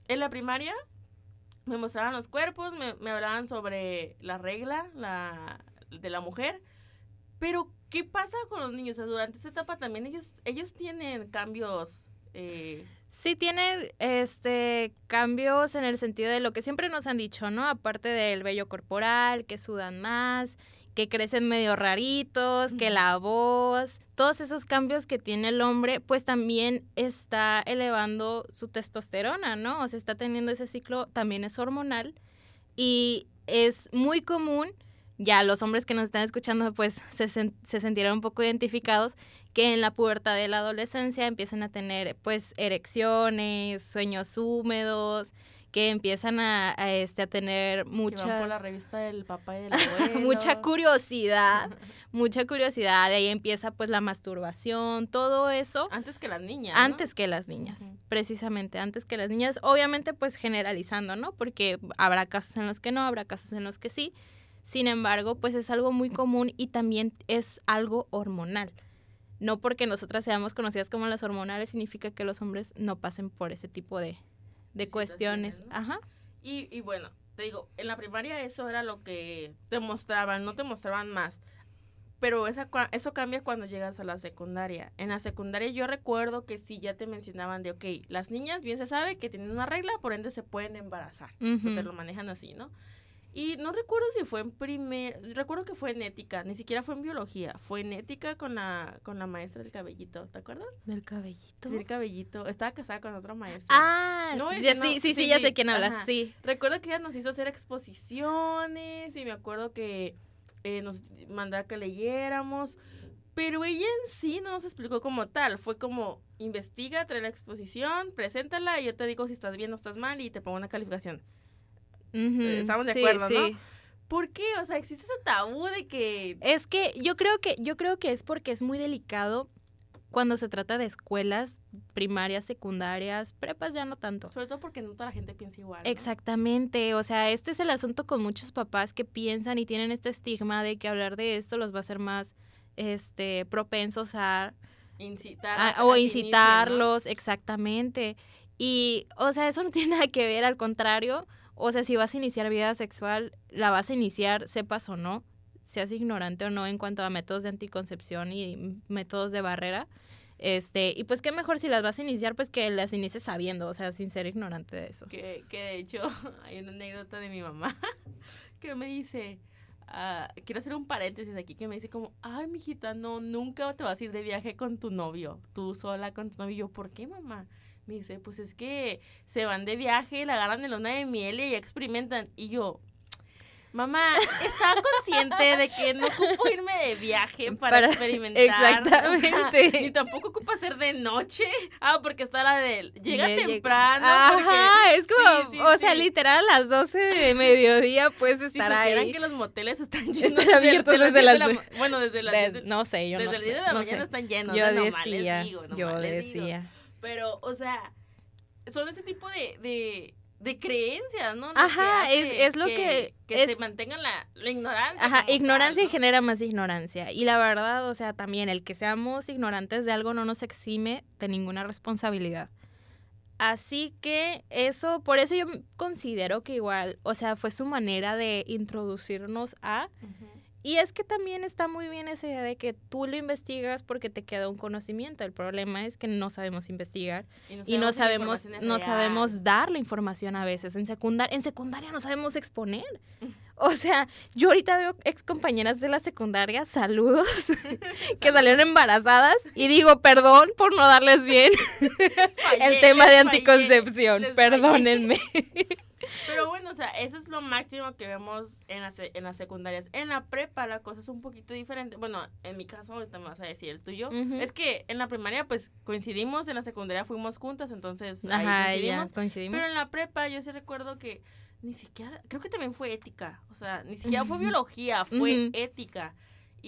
en 0.08 0.20
la 0.20 0.30
primaria 0.30 0.74
me 1.66 1.78
mostraban 1.78 2.14
los 2.14 2.28
cuerpos, 2.30 2.72
me, 2.74 2.94
me 2.96 3.12
hablaban 3.12 3.48
sobre 3.50 4.16
la 4.22 4.38
regla 4.38 4.88
la, 4.96 5.60
de 5.90 6.10
la 6.10 6.22
mujer, 6.22 6.62
pero 7.40 7.72
¿qué 7.90 8.04
pasa 8.04 8.38
con 8.50 8.60
los 8.60 8.74
niños? 8.74 8.98
O 8.98 9.02
sea, 9.02 9.06
durante 9.06 9.38
esa 9.38 9.50
etapa 9.50 9.78
también 9.78 10.06
ellos, 10.06 10.34
ellos 10.46 10.74
tienen 10.74 11.30
cambios 11.30 12.02
Eh, 12.34 12.86
Sí 13.10 13.36
tiene 13.36 13.94
este 14.00 14.94
cambios 15.08 15.76
en 15.76 15.86
el 15.86 15.98
sentido 15.98 16.30
de 16.30 16.40
lo 16.40 16.52
que 16.52 16.62
siempre 16.62 16.90
nos 16.90 17.08
han 17.08 17.18
dicho, 17.18 17.50
¿no? 17.50 17.68
Aparte 17.68 18.10
del 18.10 18.44
vello 18.44 18.68
corporal, 18.68 19.46
que 19.46 19.58
sudan 19.58 20.02
más, 20.02 20.58
que 20.94 21.08
crecen 21.08 21.48
medio 21.48 21.76
raritos, 21.76 22.74
que 22.74 22.90
la 22.90 23.18
voz, 23.18 24.02
todos 24.16 24.42
esos 24.42 24.66
cambios 24.66 25.08
que 25.08 25.20
tiene 25.20 25.50
el 25.50 25.62
hombre, 25.62 26.00
pues 26.02 26.26
también 26.26 26.84
está 26.96 27.64
elevando 27.66 28.46
su 28.50 28.68
testosterona, 28.68 29.56
¿no? 29.56 29.82
O 29.82 29.88
sea, 29.88 29.98
está 29.98 30.16
teniendo 30.16 30.52
ese 30.52 30.68
ciclo, 30.68 31.08
también 31.08 31.44
es 31.44 31.58
hormonal 31.60 32.14
y 32.76 33.28
es 33.48 33.90
muy 33.94 34.22
común 34.22 34.68
ya 35.18 35.44
los 35.44 35.62
hombres 35.62 35.86
que 35.86 35.94
nos 35.94 36.06
están 36.06 36.24
escuchando 36.24 36.74
pues 36.74 37.02
se, 37.14 37.28
se 37.28 37.80
sentirán 37.80 38.14
un 38.14 38.22
poco 38.22 38.44
identificados 38.44 39.16
que 39.54 39.74
en 39.74 39.82
la 39.82 39.92
pubertad 39.92 40.36
de 40.36 40.48
la 40.48 40.60
adolescencia 40.60 41.26
empiezan 41.26 41.64
a 41.64 41.70
tener 41.70 42.16
pues 42.18 42.54
erecciones, 42.58 43.84
sueños 43.84 44.38
húmedos, 44.38 45.34
que 45.72 45.90
empiezan 45.90 46.40
a, 46.40 46.74
este, 46.96 47.24
a 47.24 47.28
tener 47.28 47.86
mucha... 47.86 48.48
la 48.48 48.58
revista 48.58 48.98
del 48.98 49.26
papá 49.26 49.58
y 49.60 49.64
del 49.64 49.74
abuelo. 49.74 50.20
mucha 50.22 50.62
curiosidad, 50.62 51.70
mucha 52.12 52.46
curiosidad. 52.46 53.10
De 53.10 53.16
ahí 53.16 53.28
empieza 53.28 53.72
pues 53.72 53.90
la 53.90 54.02
masturbación, 54.02 55.08
todo 55.08 55.50
eso. 55.50 55.88
Antes 55.92 56.20
que 56.20 56.28
las 56.28 56.42
niñas. 56.42 56.76
Antes 56.78 57.14
que 57.14 57.28
las 57.28 57.48
niñas, 57.48 57.92
precisamente, 58.10 58.80
antes 58.80 59.06
que 59.06 59.18
las 59.18 59.30
niñas. 59.30 59.60
Obviamente 59.62 60.14
pues 60.14 60.36
generalizando, 60.36 61.16
¿no? 61.16 61.34
Porque 61.34 61.80
habrá 61.98 62.26
casos 62.26 62.58
en 62.58 62.66
los 62.66 62.80
que 62.80 62.92
no, 62.92 63.02
habrá 63.02 63.26
casos 63.26 63.54
en 63.54 63.64
los 63.64 63.78
que 63.78 63.90
sí. 63.90 64.14
Sin 64.68 64.88
embargo, 64.88 65.36
pues 65.36 65.56
es 65.56 65.70
algo 65.70 65.94
muy 65.94 66.10
común 66.10 66.52
y 66.58 66.68
también 66.68 67.14
es 67.28 67.62
algo 67.68 68.06
hormonal. 68.10 68.74
No 69.40 69.60
porque 69.60 69.88
nosotras 69.88 70.26
seamos 70.26 70.54
conocidas 70.54 70.90
como 70.90 71.08
las 71.08 71.24
hormonales 71.24 71.70
significa 71.70 72.12
que 72.12 72.26
los 72.26 72.42
hombres 72.42 72.74
no 72.76 72.98
pasen 72.98 73.30
por 73.30 73.54
ese 73.54 73.70
tipo 73.70 73.98
de, 73.98 74.18
de 74.74 74.90
cuestiones. 74.90 75.64
Ajá. 75.70 76.02
Y, 76.42 76.68
y 76.70 76.82
bueno, 76.82 77.12
te 77.38 77.44
digo, 77.44 77.70
en 77.78 77.88
la 77.88 77.96
primaria 77.96 78.42
eso 78.42 78.68
era 78.68 78.84
lo 78.84 79.04
que 79.04 79.56
te 79.70 79.80
mostraban, 79.80 80.44
no 80.44 80.54
te 80.54 80.64
mostraban 80.64 81.12
más. 81.12 81.40
Pero 82.20 82.46
esa, 82.48 82.68
eso 82.92 83.14
cambia 83.14 83.46
cuando 83.46 83.68
llegas 83.68 84.02
a 84.02 84.04
la 84.04 84.18
secundaria. 84.18 84.92
En 84.98 85.08
la 85.08 85.20
secundaria 85.20 85.70
yo 85.70 85.88
recuerdo 85.88 86.46
que 86.46 86.58
sí 86.58 86.80
ya 86.80 86.98
te 86.98 87.08
mencionaban 87.08 87.64
de, 87.64 87.72
ok, 87.72 87.86
las 88.10 88.32
niñas 88.32 88.64
bien 88.64 88.78
se 88.78 88.88
sabe 88.88 89.18
que 89.18 89.30
tienen 89.30 89.50
una 89.50 89.66
regla, 89.66 89.94
por 90.02 90.12
ende 90.12 90.30
se 90.30 90.44
pueden 90.44 90.76
embarazar. 90.76 91.30
Eso 91.40 91.70
te 91.70 91.84
lo 91.84 91.94
manejan 91.94 92.28
así, 92.28 92.54
¿no? 92.54 92.70
Y 93.38 93.56
no 93.58 93.72
recuerdo 93.72 94.08
si 94.18 94.26
fue 94.26 94.40
en 94.40 94.50
primer, 94.50 95.22
recuerdo 95.36 95.64
que 95.64 95.76
fue 95.76 95.92
en 95.92 96.02
ética, 96.02 96.44
ni 96.44 96.56
siquiera 96.56 96.82
fue 96.82 96.96
en 96.96 97.04
biología, 97.04 97.54
fue 97.60 97.82
en 97.82 97.94
ética 97.94 98.36
con 98.36 98.56
la, 98.56 99.00
con 99.04 99.20
la 99.20 99.28
maestra 99.28 99.62
del 99.62 99.72
cabellito, 99.72 100.28
¿te 100.30 100.40
acuerdas? 100.40 100.66
¿Del 100.86 101.04
cabellito? 101.04 101.70
Del 101.70 101.86
cabellito, 101.86 102.48
estaba 102.48 102.72
casada 102.72 103.00
con 103.00 103.14
otra 103.14 103.36
maestra. 103.36 103.68
Ah, 103.70 104.34
no, 104.38 104.50
sí, 104.54 105.00
sí, 105.00 105.14
sí, 105.14 105.28
ya 105.28 105.40
sé 105.40 105.54
quién 105.54 105.70
hablas, 105.70 106.04
sí. 106.08 106.34
Recuerdo 106.42 106.82
que 106.82 106.90
ella 106.90 106.98
nos 106.98 107.16
hizo 107.16 107.30
hacer 107.30 107.48
exposiciones 107.48 109.16
y 109.16 109.24
me 109.24 109.34
acuerdo 109.34 109.72
que 109.72 110.16
eh, 110.64 110.82
nos 110.82 111.04
mandaba 111.30 111.66
que 111.66 111.78
leyéramos, 111.78 112.80
pero 113.36 113.64
ella 113.64 113.86
en 113.86 114.12
sí 114.12 114.42
no 114.42 114.50
nos 114.50 114.64
explicó 114.64 115.00
como 115.00 115.28
tal, 115.28 115.60
fue 115.60 115.78
como 115.78 116.24
investiga, 116.40 117.06
trae 117.06 117.22
la 117.22 117.28
exposición, 117.28 118.12
preséntala 118.16 118.82
y 118.82 118.86
yo 118.86 118.96
te 118.96 119.06
digo 119.06 119.28
si 119.28 119.34
estás 119.34 119.56
bien 119.56 119.72
o 119.74 119.76
estás 119.76 119.96
mal 119.96 120.22
y 120.22 120.32
te 120.32 120.42
pongo 120.42 120.58
una 120.58 120.70
calificación. 120.70 121.22
Estamos 122.18 122.86
de 122.86 122.92
acuerdo, 122.94 123.30
¿no? 123.30 123.58
¿Por 124.08 124.30
qué? 124.30 124.44
O 124.62 124.66
sea, 124.66 124.78
existe 124.78 125.04
ese 125.04 125.22
tabú 125.24 125.66
de 125.66 125.86
que 125.88 126.38
es 126.42 126.66
que 126.66 126.94
yo 126.96 127.18
creo 127.18 127.40
que 127.40 127.56
yo 127.60 127.76
creo 127.76 127.98
que 127.98 128.12
es 128.12 128.24
porque 128.24 128.52
es 128.52 128.62
muy 128.62 128.78
delicado 128.78 129.50
cuando 130.12 130.38
se 130.38 130.48
trata 130.48 130.78
de 130.78 130.86
escuelas 130.86 131.58
primarias, 131.94 132.46
secundarias, 132.46 133.34
prepas 133.34 133.74
ya 133.74 133.84
no 133.86 133.98
tanto. 133.98 134.32
Sobre 134.32 134.48
todo 134.48 134.60
porque 134.60 134.82
no 134.82 134.92
toda 134.92 135.08
la 135.08 135.12
gente 135.12 135.34
piensa 135.34 135.60
igual. 135.60 135.82
Exactamente, 135.86 136.96
o 136.96 137.04
sea, 137.04 137.30
este 137.30 137.52
es 137.52 137.60
el 137.60 137.70
asunto 137.70 138.06
con 138.06 138.24
muchos 138.24 138.52
papás 138.52 138.94
que 138.94 139.04
piensan 139.04 139.58
y 139.58 139.66
tienen 139.66 139.92
este 139.92 140.10
estigma 140.10 140.64
de 140.64 140.78
que 140.78 140.88
hablar 140.88 141.18
de 141.18 141.36
esto 141.36 141.58
los 141.58 141.74
va 141.74 141.78
a 141.78 141.80
hacer 141.82 142.00
más 142.00 142.36
este 142.78 143.46
propensos 143.46 144.16
a 144.16 144.54
incitar 144.98 145.76
o 145.82 145.96
incitarlos, 145.98 147.06
exactamente. 147.06 148.16
Y 148.58 149.08
o 149.18 149.34
sea, 149.34 149.50
eso 149.50 149.62
no 149.62 149.72
tiene 149.72 149.96
nada 149.96 150.08
que 150.08 150.26
ver, 150.26 150.46
al 150.46 150.56
contrario, 150.56 151.28
o 151.58 151.72
sea, 151.72 151.84
si 151.84 151.96
vas 151.96 152.14
a 152.14 152.18
iniciar 152.18 152.50
vida 152.50 152.74
sexual, 152.76 153.34
la 153.50 153.72
vas 153.72 153.90
a 153.90 153.94
iniciar, 153.94 154.48
sepas 154.48 154.88
o 154.90 154.98
no, 154.98 155.24
seas 155.64 155.92
ignorante 155.92 156.46
o 156.46 156.50
no 156.50 156.66
en 156.68 156.78
cuanto 156.78 157.04
a 157.04 157.10
métodos 157.10 157.44
de 157.44 157.50
anticoncepción 157.50 158.32
y 158.32 158.80
métodos 158.88 159.32
de 159.32 159.42
barrera. 159.42 159.88
Este, 160.40 160.94
y 160.96 161.04
pues 161.04 161.22
qué 161.22 161.32
mejor 161.32 161.58
si 161.58 161.68
las 161.68 161.82
vas 161.82 161.98
a 161.98 162.04
iniciar, 162.04 162.36
pues 162.36 162.50
que 162.50 162.70
las 162.70 162.94
inicies 162.94 163.24
sabiendo, 163.24 163.68
o 163.68 163.74
sea, 163.74 163.92
sin 163.92 164.12
ser 164.12 164.28
ignorante 164.28 164.76
de 164.76 164.88
eso. 164.88 165.08
Que, 165.08 165.44
que 165.50 165.58
de 165.58 165.76
hecho, 165.78 166.02
hay 166.44 166.60
una 166.60 166.72
anécdota 166.72 167.20
de 167.20 167.30
mi 167.30 167.42
mamá 167.42 167.76
que 168.60 168.76
me 168.76 168.86
dice, 168.86 169.40
uh, 169.88 170.28
quiero 170.46 170.60
hacer 170.60 170.76
un 170.76 170.86
paréntesis 170.86 171.36
aquí, 171.36 171.56
que 171.56 171.68
me 171.68 171.76
dice 171.76 171.90
como, 171.90 172.14
ay, 172.22 172.48
mijita, 172.48 172.94
no, 172.94 173.20
nunca 173.20 173.74
te 173.74 173.84
vas 173.84 174.00
a 174.00 174.04
ir 174.04 174.12
de 174.12 174.22
viaje 174.22 174.56
con 174.56 174.78
tu 174.78 174.92
novio, 174.92 175.40
tú 175.54 175.74
sola 175.74 176.14
con 176.14 176.30
tu 176.30 176.38
novio. 176.38 176.56
yo, 176.56 176.68
¿por 176.70 176.92
qué, 176.92 177.08
mamá? 177.08 177.48
Me 177.88 177.96
dice, 177.96 178.20
pues 178.20 178.38
es 178.40 178.54
que 178.54 179.00
se 179.26 179.46
van 179.46 179.64
de 179.64 179.78
viaje, 179.78 180.26
la 180.26 180.34
agarran 180.34 180.62
de 180.62 180.68
luna 180.68 180.90
de 180.90 181.06
miel 181.06 181.40
y 181.40 181.56
experimentan. 181.56 182.28
Y 182.36 182.50
yo, 182.50 182.82
mamá, 183.72 184.16
estaba 184.46 184.82
consciente 184.82 185.56
de 185.56 185.70
que 185.70 185.94
no 185.94 186.06
ocupo 186.06 186.50
irme 186.50 186.74
de 186.86 186.96
viaje 186.96 187.52
para, 187.60 187.86
experimentar. 187.86 188.44
Exactamente. 188.44 189.72
ni 189.82 189.92
tampoco 189.92 190.30
ocupa 190.30 190.58
ser 190.58 190.76
de 190.78 190.94
noche. 190.94 191.46
Ah, 191.80 192.00
porque 192.04 192.24
está 192.24 192.44
la 192.44 192.58
de 192.58 192.92
llega 193.02 193.28
temprano. 193.28 194.06
Ajá, 194.06 194.94
es 194.96 195.08
como, 195.08 195.66
o 195.66 195.78
sea, 195.78 195.96
literal 195.96 196.44
a 196.50 196.60
las 196.60 196.70
12 196.70 196.98
de 196.98 197.34
mediodía 197.36 198.10
puedes 198.10 198.42
estar 198.42 198.72
si 198.72 198.94
ahí. 198.94 199.14
que 199.14 199.20
los 199.20 199.32
moteles 199.32 199.80
están 199.80 200.12
llenos. 200.12 200.40
Están 200.40 200.56
abiertos 200.56 201.00
desde, 201.00 201.22
las... 201.22 201.40
bueno, 201.78 202.00
desde 202.00 202.22
las... 202.22 202.64
no 202.66 202.84
sé, 202.84 203.10
yo 203.10 203.18
desde 203.18 203.32
no 203.32 203.38
el 203.38 203.44
10 203.44 203.56
de 203.56 203.62
la 203.62 203.74
mañana 203.74 204.04
están 204.04 204.28
llenos. 204.28 204.58
Yo 204.58 204.74
decía, 204.74 205.46
yo 205.76 206.00
decía. 206.00 206.70
Pero, 207.00 207.40
o 207.42 207.56
sea, 207.56 207.94
son 208.74 208.90
ese 208.90 209.04
tipo 209.04 209.28
de, 209.30 210.14
de, 210.40 210.60
creencias, 210.60 211.36
¿no? 211.36 211.52
Ajá, 211.56 212.12
es, 212.12 212.50
es, 212.50 212.56
lo 212.56 212.66
que... 212.66 213.14
Que 213.28 213.48
se 213.48 213.56
mantenga 213.58 213.98
la, 213.98 214.28
la 214.34 214.50
ignorancia. 214.50 215.06
Ajá, 215.06 215.26
ignorancia 215.28 215.88
genera 215.90 216.22
más 216.22 216.42
ignorancia. 216.42 217.12
Y 217.12 217.26
la 217.26 217.38
verdad, 217.38 217.90
o 217.90 217.96
sea, 217.96 218.14
también 218.14 218.50
el 218.50 218.64
que 218.64 218.76
seamos 218.76 219.30
ignorantes 219.30 219.86
de 219.86 219.92
algo 219.92 220.14
no 220.14 220.26
nos 220.26 220.44
exime 220.44 221.04
de 221.20 221.28
ninguna 221.28 221.64
responsabilidad. 221.64 222.50
Así 223.38 223.96
que 224.02 224.44
eso, 224.50 225.02
por 225.02 225.20
eso 225.20 225.36
yo 225.36 225.46
considero 225.76 226.42
que 226.42 226.56
igual, 226.56 226.98
o 227.04 227.14
sea, 227.14 227.36
fue 227.36 227.52
su 227.52 227.66
manera 227.66 228.16
de 228.16 228.44
introducirnos 228.48 229.56
a... 229.62 229.90
Y 230.68 230.80
es 230.80 230.92
que 230.92 231.06
también 231.06 231.46
está 231.46 231.70
muy 231.70 231.88
bien 231.88 232.10
esa 232.10 232.28
idea 232.28 232.44
de 232.44 232.58
que 232.58 232.74
tú 232.74 233.08
lo 233.08 233.16
investigas 233.16 233.84
porque 233.84 234.10
te 234.10 234.26
queda 234.26 234.50
un 234.50 234.58
conocimiento. 234.58 235.24
El 235.24 235.32
problema 235.32 235.86
es 235.86 235.98
que 235.98 236.10
no 236.10 236.30
sabemos 236.30 236.70
investigar 236.70 237.26
y 237.66 237.78
no 237.78 237.94
sabemos, 237.94 238.50
no 238.62 238.78
sabemos, 238.78 239.46
dar 239.46 239.72
la 239.72 239.78
información 239.78 240.36
a 240.36 240.44
veces. 240.44 240.76
En 240.76 240.86
secundaria, 240.86 241.34
en 241.34 241.42
secundaria 241.42 241.90
no 241.94 242.02
sabemos 242.02 242.36
exponer. 242.36 242.84
O 243.56 243.72
sea, 243.72 244.10
yo 244.36 244.50
ahorita 244.50 244.78
veo 244.78 244.96
ex 245.06 245.24
compañeras 245.24 245.80
de 245.80 245.88
la 245.88 246.02
secundaria, 246.02 246.66
saludos, 246.66 247.30
que 248.20 248.34
salieron 248.34 248.60
embarazadas 248.60 249.38
y 249.56 249.70
digo, 249.70 250.02
perdón 250.02 250.50
por 250.58 250.76
no 250.76 250.86
darles 250.86 251.24
bien 251.24 251.54
el 252.60 252.82
tema 252.82 253.08
de 253.08 253.20
anticoncepción, 253.20 254.26
perdónenme. 254.36 255.16
Pero 256.28 256.48
bueno, 256.48 256.70
o 256.72 256.74
sea, 256.74 256.88
eso 256.90 257.18
es 257.18 257.28
lo 257.28 257.42
máximo 257.42 257.96
que 257.96 258.08
vemos 258.08 258.52
en 258.68 258.82
las, 258.82 258.96
en 259.00 259.24
las 259.24 259.38
secundarias. 259.38 259.88
En 259.94 260.10
la 260.10 260.26
prepa 260.26 260.68
la 260.68 260.80
cosa 260.80 261.00
es 261.00 261.08
un 261.08 261.22
poquito 261.22 261.54
diferente. 261.54 261.96
Bueno, 261.98 262.28
en 262.44 262.58
mi 262.58 262.66
caso, 262.66 262.94
ahorita 262.94 263.18
me 263.20 263.26
vas 263.26 263.40
a 263.40 263.46
decir 263.46 263.70
el 263.70 263.80
tuyo. 263.82 264.10
Es 264.12 264.52
que 264.52 264.86
en 264.88 264.98
la 264.98 265.08
primaria, 265.08 265.46
pues, 265.46 265.72
coincidimos, 265.84 266.48
en 266.48 266.56
la 266.56 266.62
secundaria 266.62 267.06
fuimos 267.06 267.38
juntas, 267.38 267.72
entonces 267.72 268.24
ahí 268.26 268.46
coincidimos. 269.12 269.12
Pero 269.58 269.68
en 269.68 269.76
la 269.76 269.90
prepa 269.90 270.28
yo 270.28 270.42
sí 270.42 270.52
recuerdo 270.52 271.00
que 271.00 271.22
ni 271.62 271.74
siquiera, 271.74 272.22
creo 272.28 272.40
que 272.42 272.50
también 272.50 272.74
fue 272.74 272.94
ética. 272.94 273.42
O 273.50 273.56
sea, 273.56 273.84
ni 273.84 273.98
siquiera 273.98 274.24
fue 274.26 274.38
biología, 274.38 275.06
fue 275.06 275.50
ética. 275.54 276.14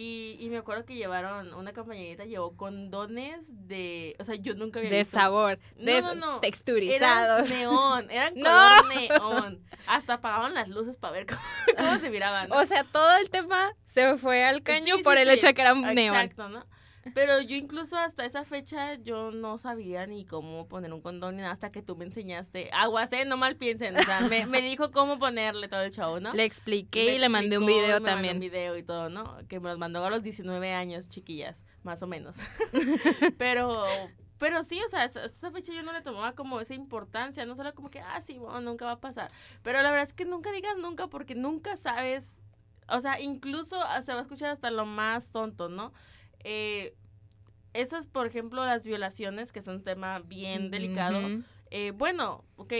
Y, 0.01 0.38
y, 0.39 0.47
me 0.47 0.55
acuerdo 0.55 0.85
que 0.85 0.95
llevaron, 0.95 1.53
una 1.55 1.73
compañerita 1.73 2.23
llevó 2.23 2.55
condones 2.55 3.67
de, 3.67 4.15
o 4.17 4.23
sea, 4.23 4.35
yo 4.35 4.55
nunca 4.55 4.79
había 4.79 4.91
de 4.91 5.03
sabor, 5.03 5.59
de 5.75 6.01
no, 6.01 6.15
no, 6.15 6.39
texturizados. 6.39 7.51
Eran 7.51 7.59
neón, 7.59 8.07
eran 8.09 8.33
color 8.41 8.88
neón. 8.95 9.65
Hasta 9.88 10.13
apagaban 10.13 10.53
las 10.53 10.69
luces 10.69 10.95
para 10.95 11.12
ver 11.12 11.27
cómo, 11.77 11.99
se 11.99 12.09
miraban. 12.09 12.49
O 12.49 12.65
sea, 12.65 12.85
todo 12.85 13.17
el 13.17 13.29
tema 13.29 13.73
se 13.88 14.15
fue 14.15 14.45
al 14.45 14.63
caño 14.63 14.99
por 15.03 15.17
el 15.17 15.29
hecho 15.29 15.47
de 15.47 15.53
que 15.53 15.63
eran 15.63 15.81
neón. 15.81 16.15
Exacto, 16.15 16.47
¿no? 16.47 16.65
Pero 17.13 17.41
yo 17.41 17.55
incluso 17.55 17.97
hasta 17.97 18.25
esa 18.25 18.43
fecha 18.45 18.95
yo 18.95 19.31
no 19.31 19.57
sabía 19.57 20.05
ni 20.05 20.25
cómo 20.25 20.67
poner 20.67 20.93
un 20.93 21.01
condón 21.01 21.35
ni 21.35 21.41
nada 21.41 21.53
hasta 21.53 21.71
que 21.71 21.81
tú 21.81 21.95
me 21.95 22.05
enseñaste. 22.05 22.69
Aguas, 22.73 23.12
¿eh? 23.13 23.25
No 23.25 23.38
mal 23.38 23.55
piensen. 23.55 23.95
O 23.97 24.03
sea, 24.03 24.21
me, 24.21 24.45
me 24.47 24.62
dijo 24.62 24.91
cómo 24.91 25.19
ponerle 25.19 25.67
todo 25.67 25.81
el 25.81 25.91
show, 25.91 26.19
¿no? 26.19 26.33
Le 26.33 26.43
expliqué 26.43 27.15
y 27.15 27.19
le 27.19 27.29
mandé 27.29 27.57
un 27.57 27.65
video 27.65 28.01
también. 28.01 28.35
un 28.35 28.39
video 28.41 28.77
y 28.77 28.83
todo, 28.83 29.09
¿no? 29.09 29.38
Que 29.47 29.59
me 29.59 29.69
los 29.69 29.77
mandó 29.77 30.03
a 30.03 30.09
los 30.09 30.23
19 30.23 30.73
años, 30.73 31.07
chiquillas, 31.07 31.63
más 31.83 32.01
o 32.03 32.07
menos. 32.07 32.35
Pero 33.38 33.85
pero 34.39 34.63
sí, 34.63 34.81
o 34.81 34.88
sea, 34.88 35.03
hasta 35.03 35.25
esa 35.25 35.51
fecha 35.51 35.73
yo 35.73 35.83
no 35.83 35.91
le 35.91 36.01
tomaba 36.01 36.31
como 36.31 36.62
esa 36.62 36.73
importancia, 36.73 37.45
no 37.45 37.55
solo 37.57 37.75
como 37.75 37.89
que, 37.89 37.99
ah, 37.99 38.21
sí, 38.21 38.38
bueno, 38.38 38.62
nunca 38.62 38.85
va 38.85 38.93
a 38.93 38.99
pasar. 39.01 39.31
Pero 39.63 39.81
la 39.81 39.91
verdad 39.91 40.07
es 40.07 40.13
que 40.13 40.23
nunca 40.23 40.51
digas 40.53 40.77
nunca 40.77 41.07
porque 41.07 41.35
nunca 41.35 41.75
sabes, 41.75 42.38
o 42.88 43.01
sea, 43.01 43.19
incluso 43.19 43.77
se 44.01 44.13
va 44.13 44.19
a 44.19 44.21
escuchar 44.21 44.51
hasta 44.51 44.71
lo 44.71 44.85
más 44.85 45.31
tonto, 45.31 45.67
¿no? 45.67 45.91
Eh, 46.43 46.95
esas, 47.73 48.08
por 48.08 48.28
ejemplo, 48.28 48.65
las 48.65 48.84
violaciones, 48.86 49.52
que 49.52 49.60
es 49.60 49.67
un 49.67 49.84
tema 49.84 50.19
bien 50.19 50.71
delicado. 50.71 51.19
eh, 51.71 51.91
bueno, 51.91 52.43
ok, 52.56 52.73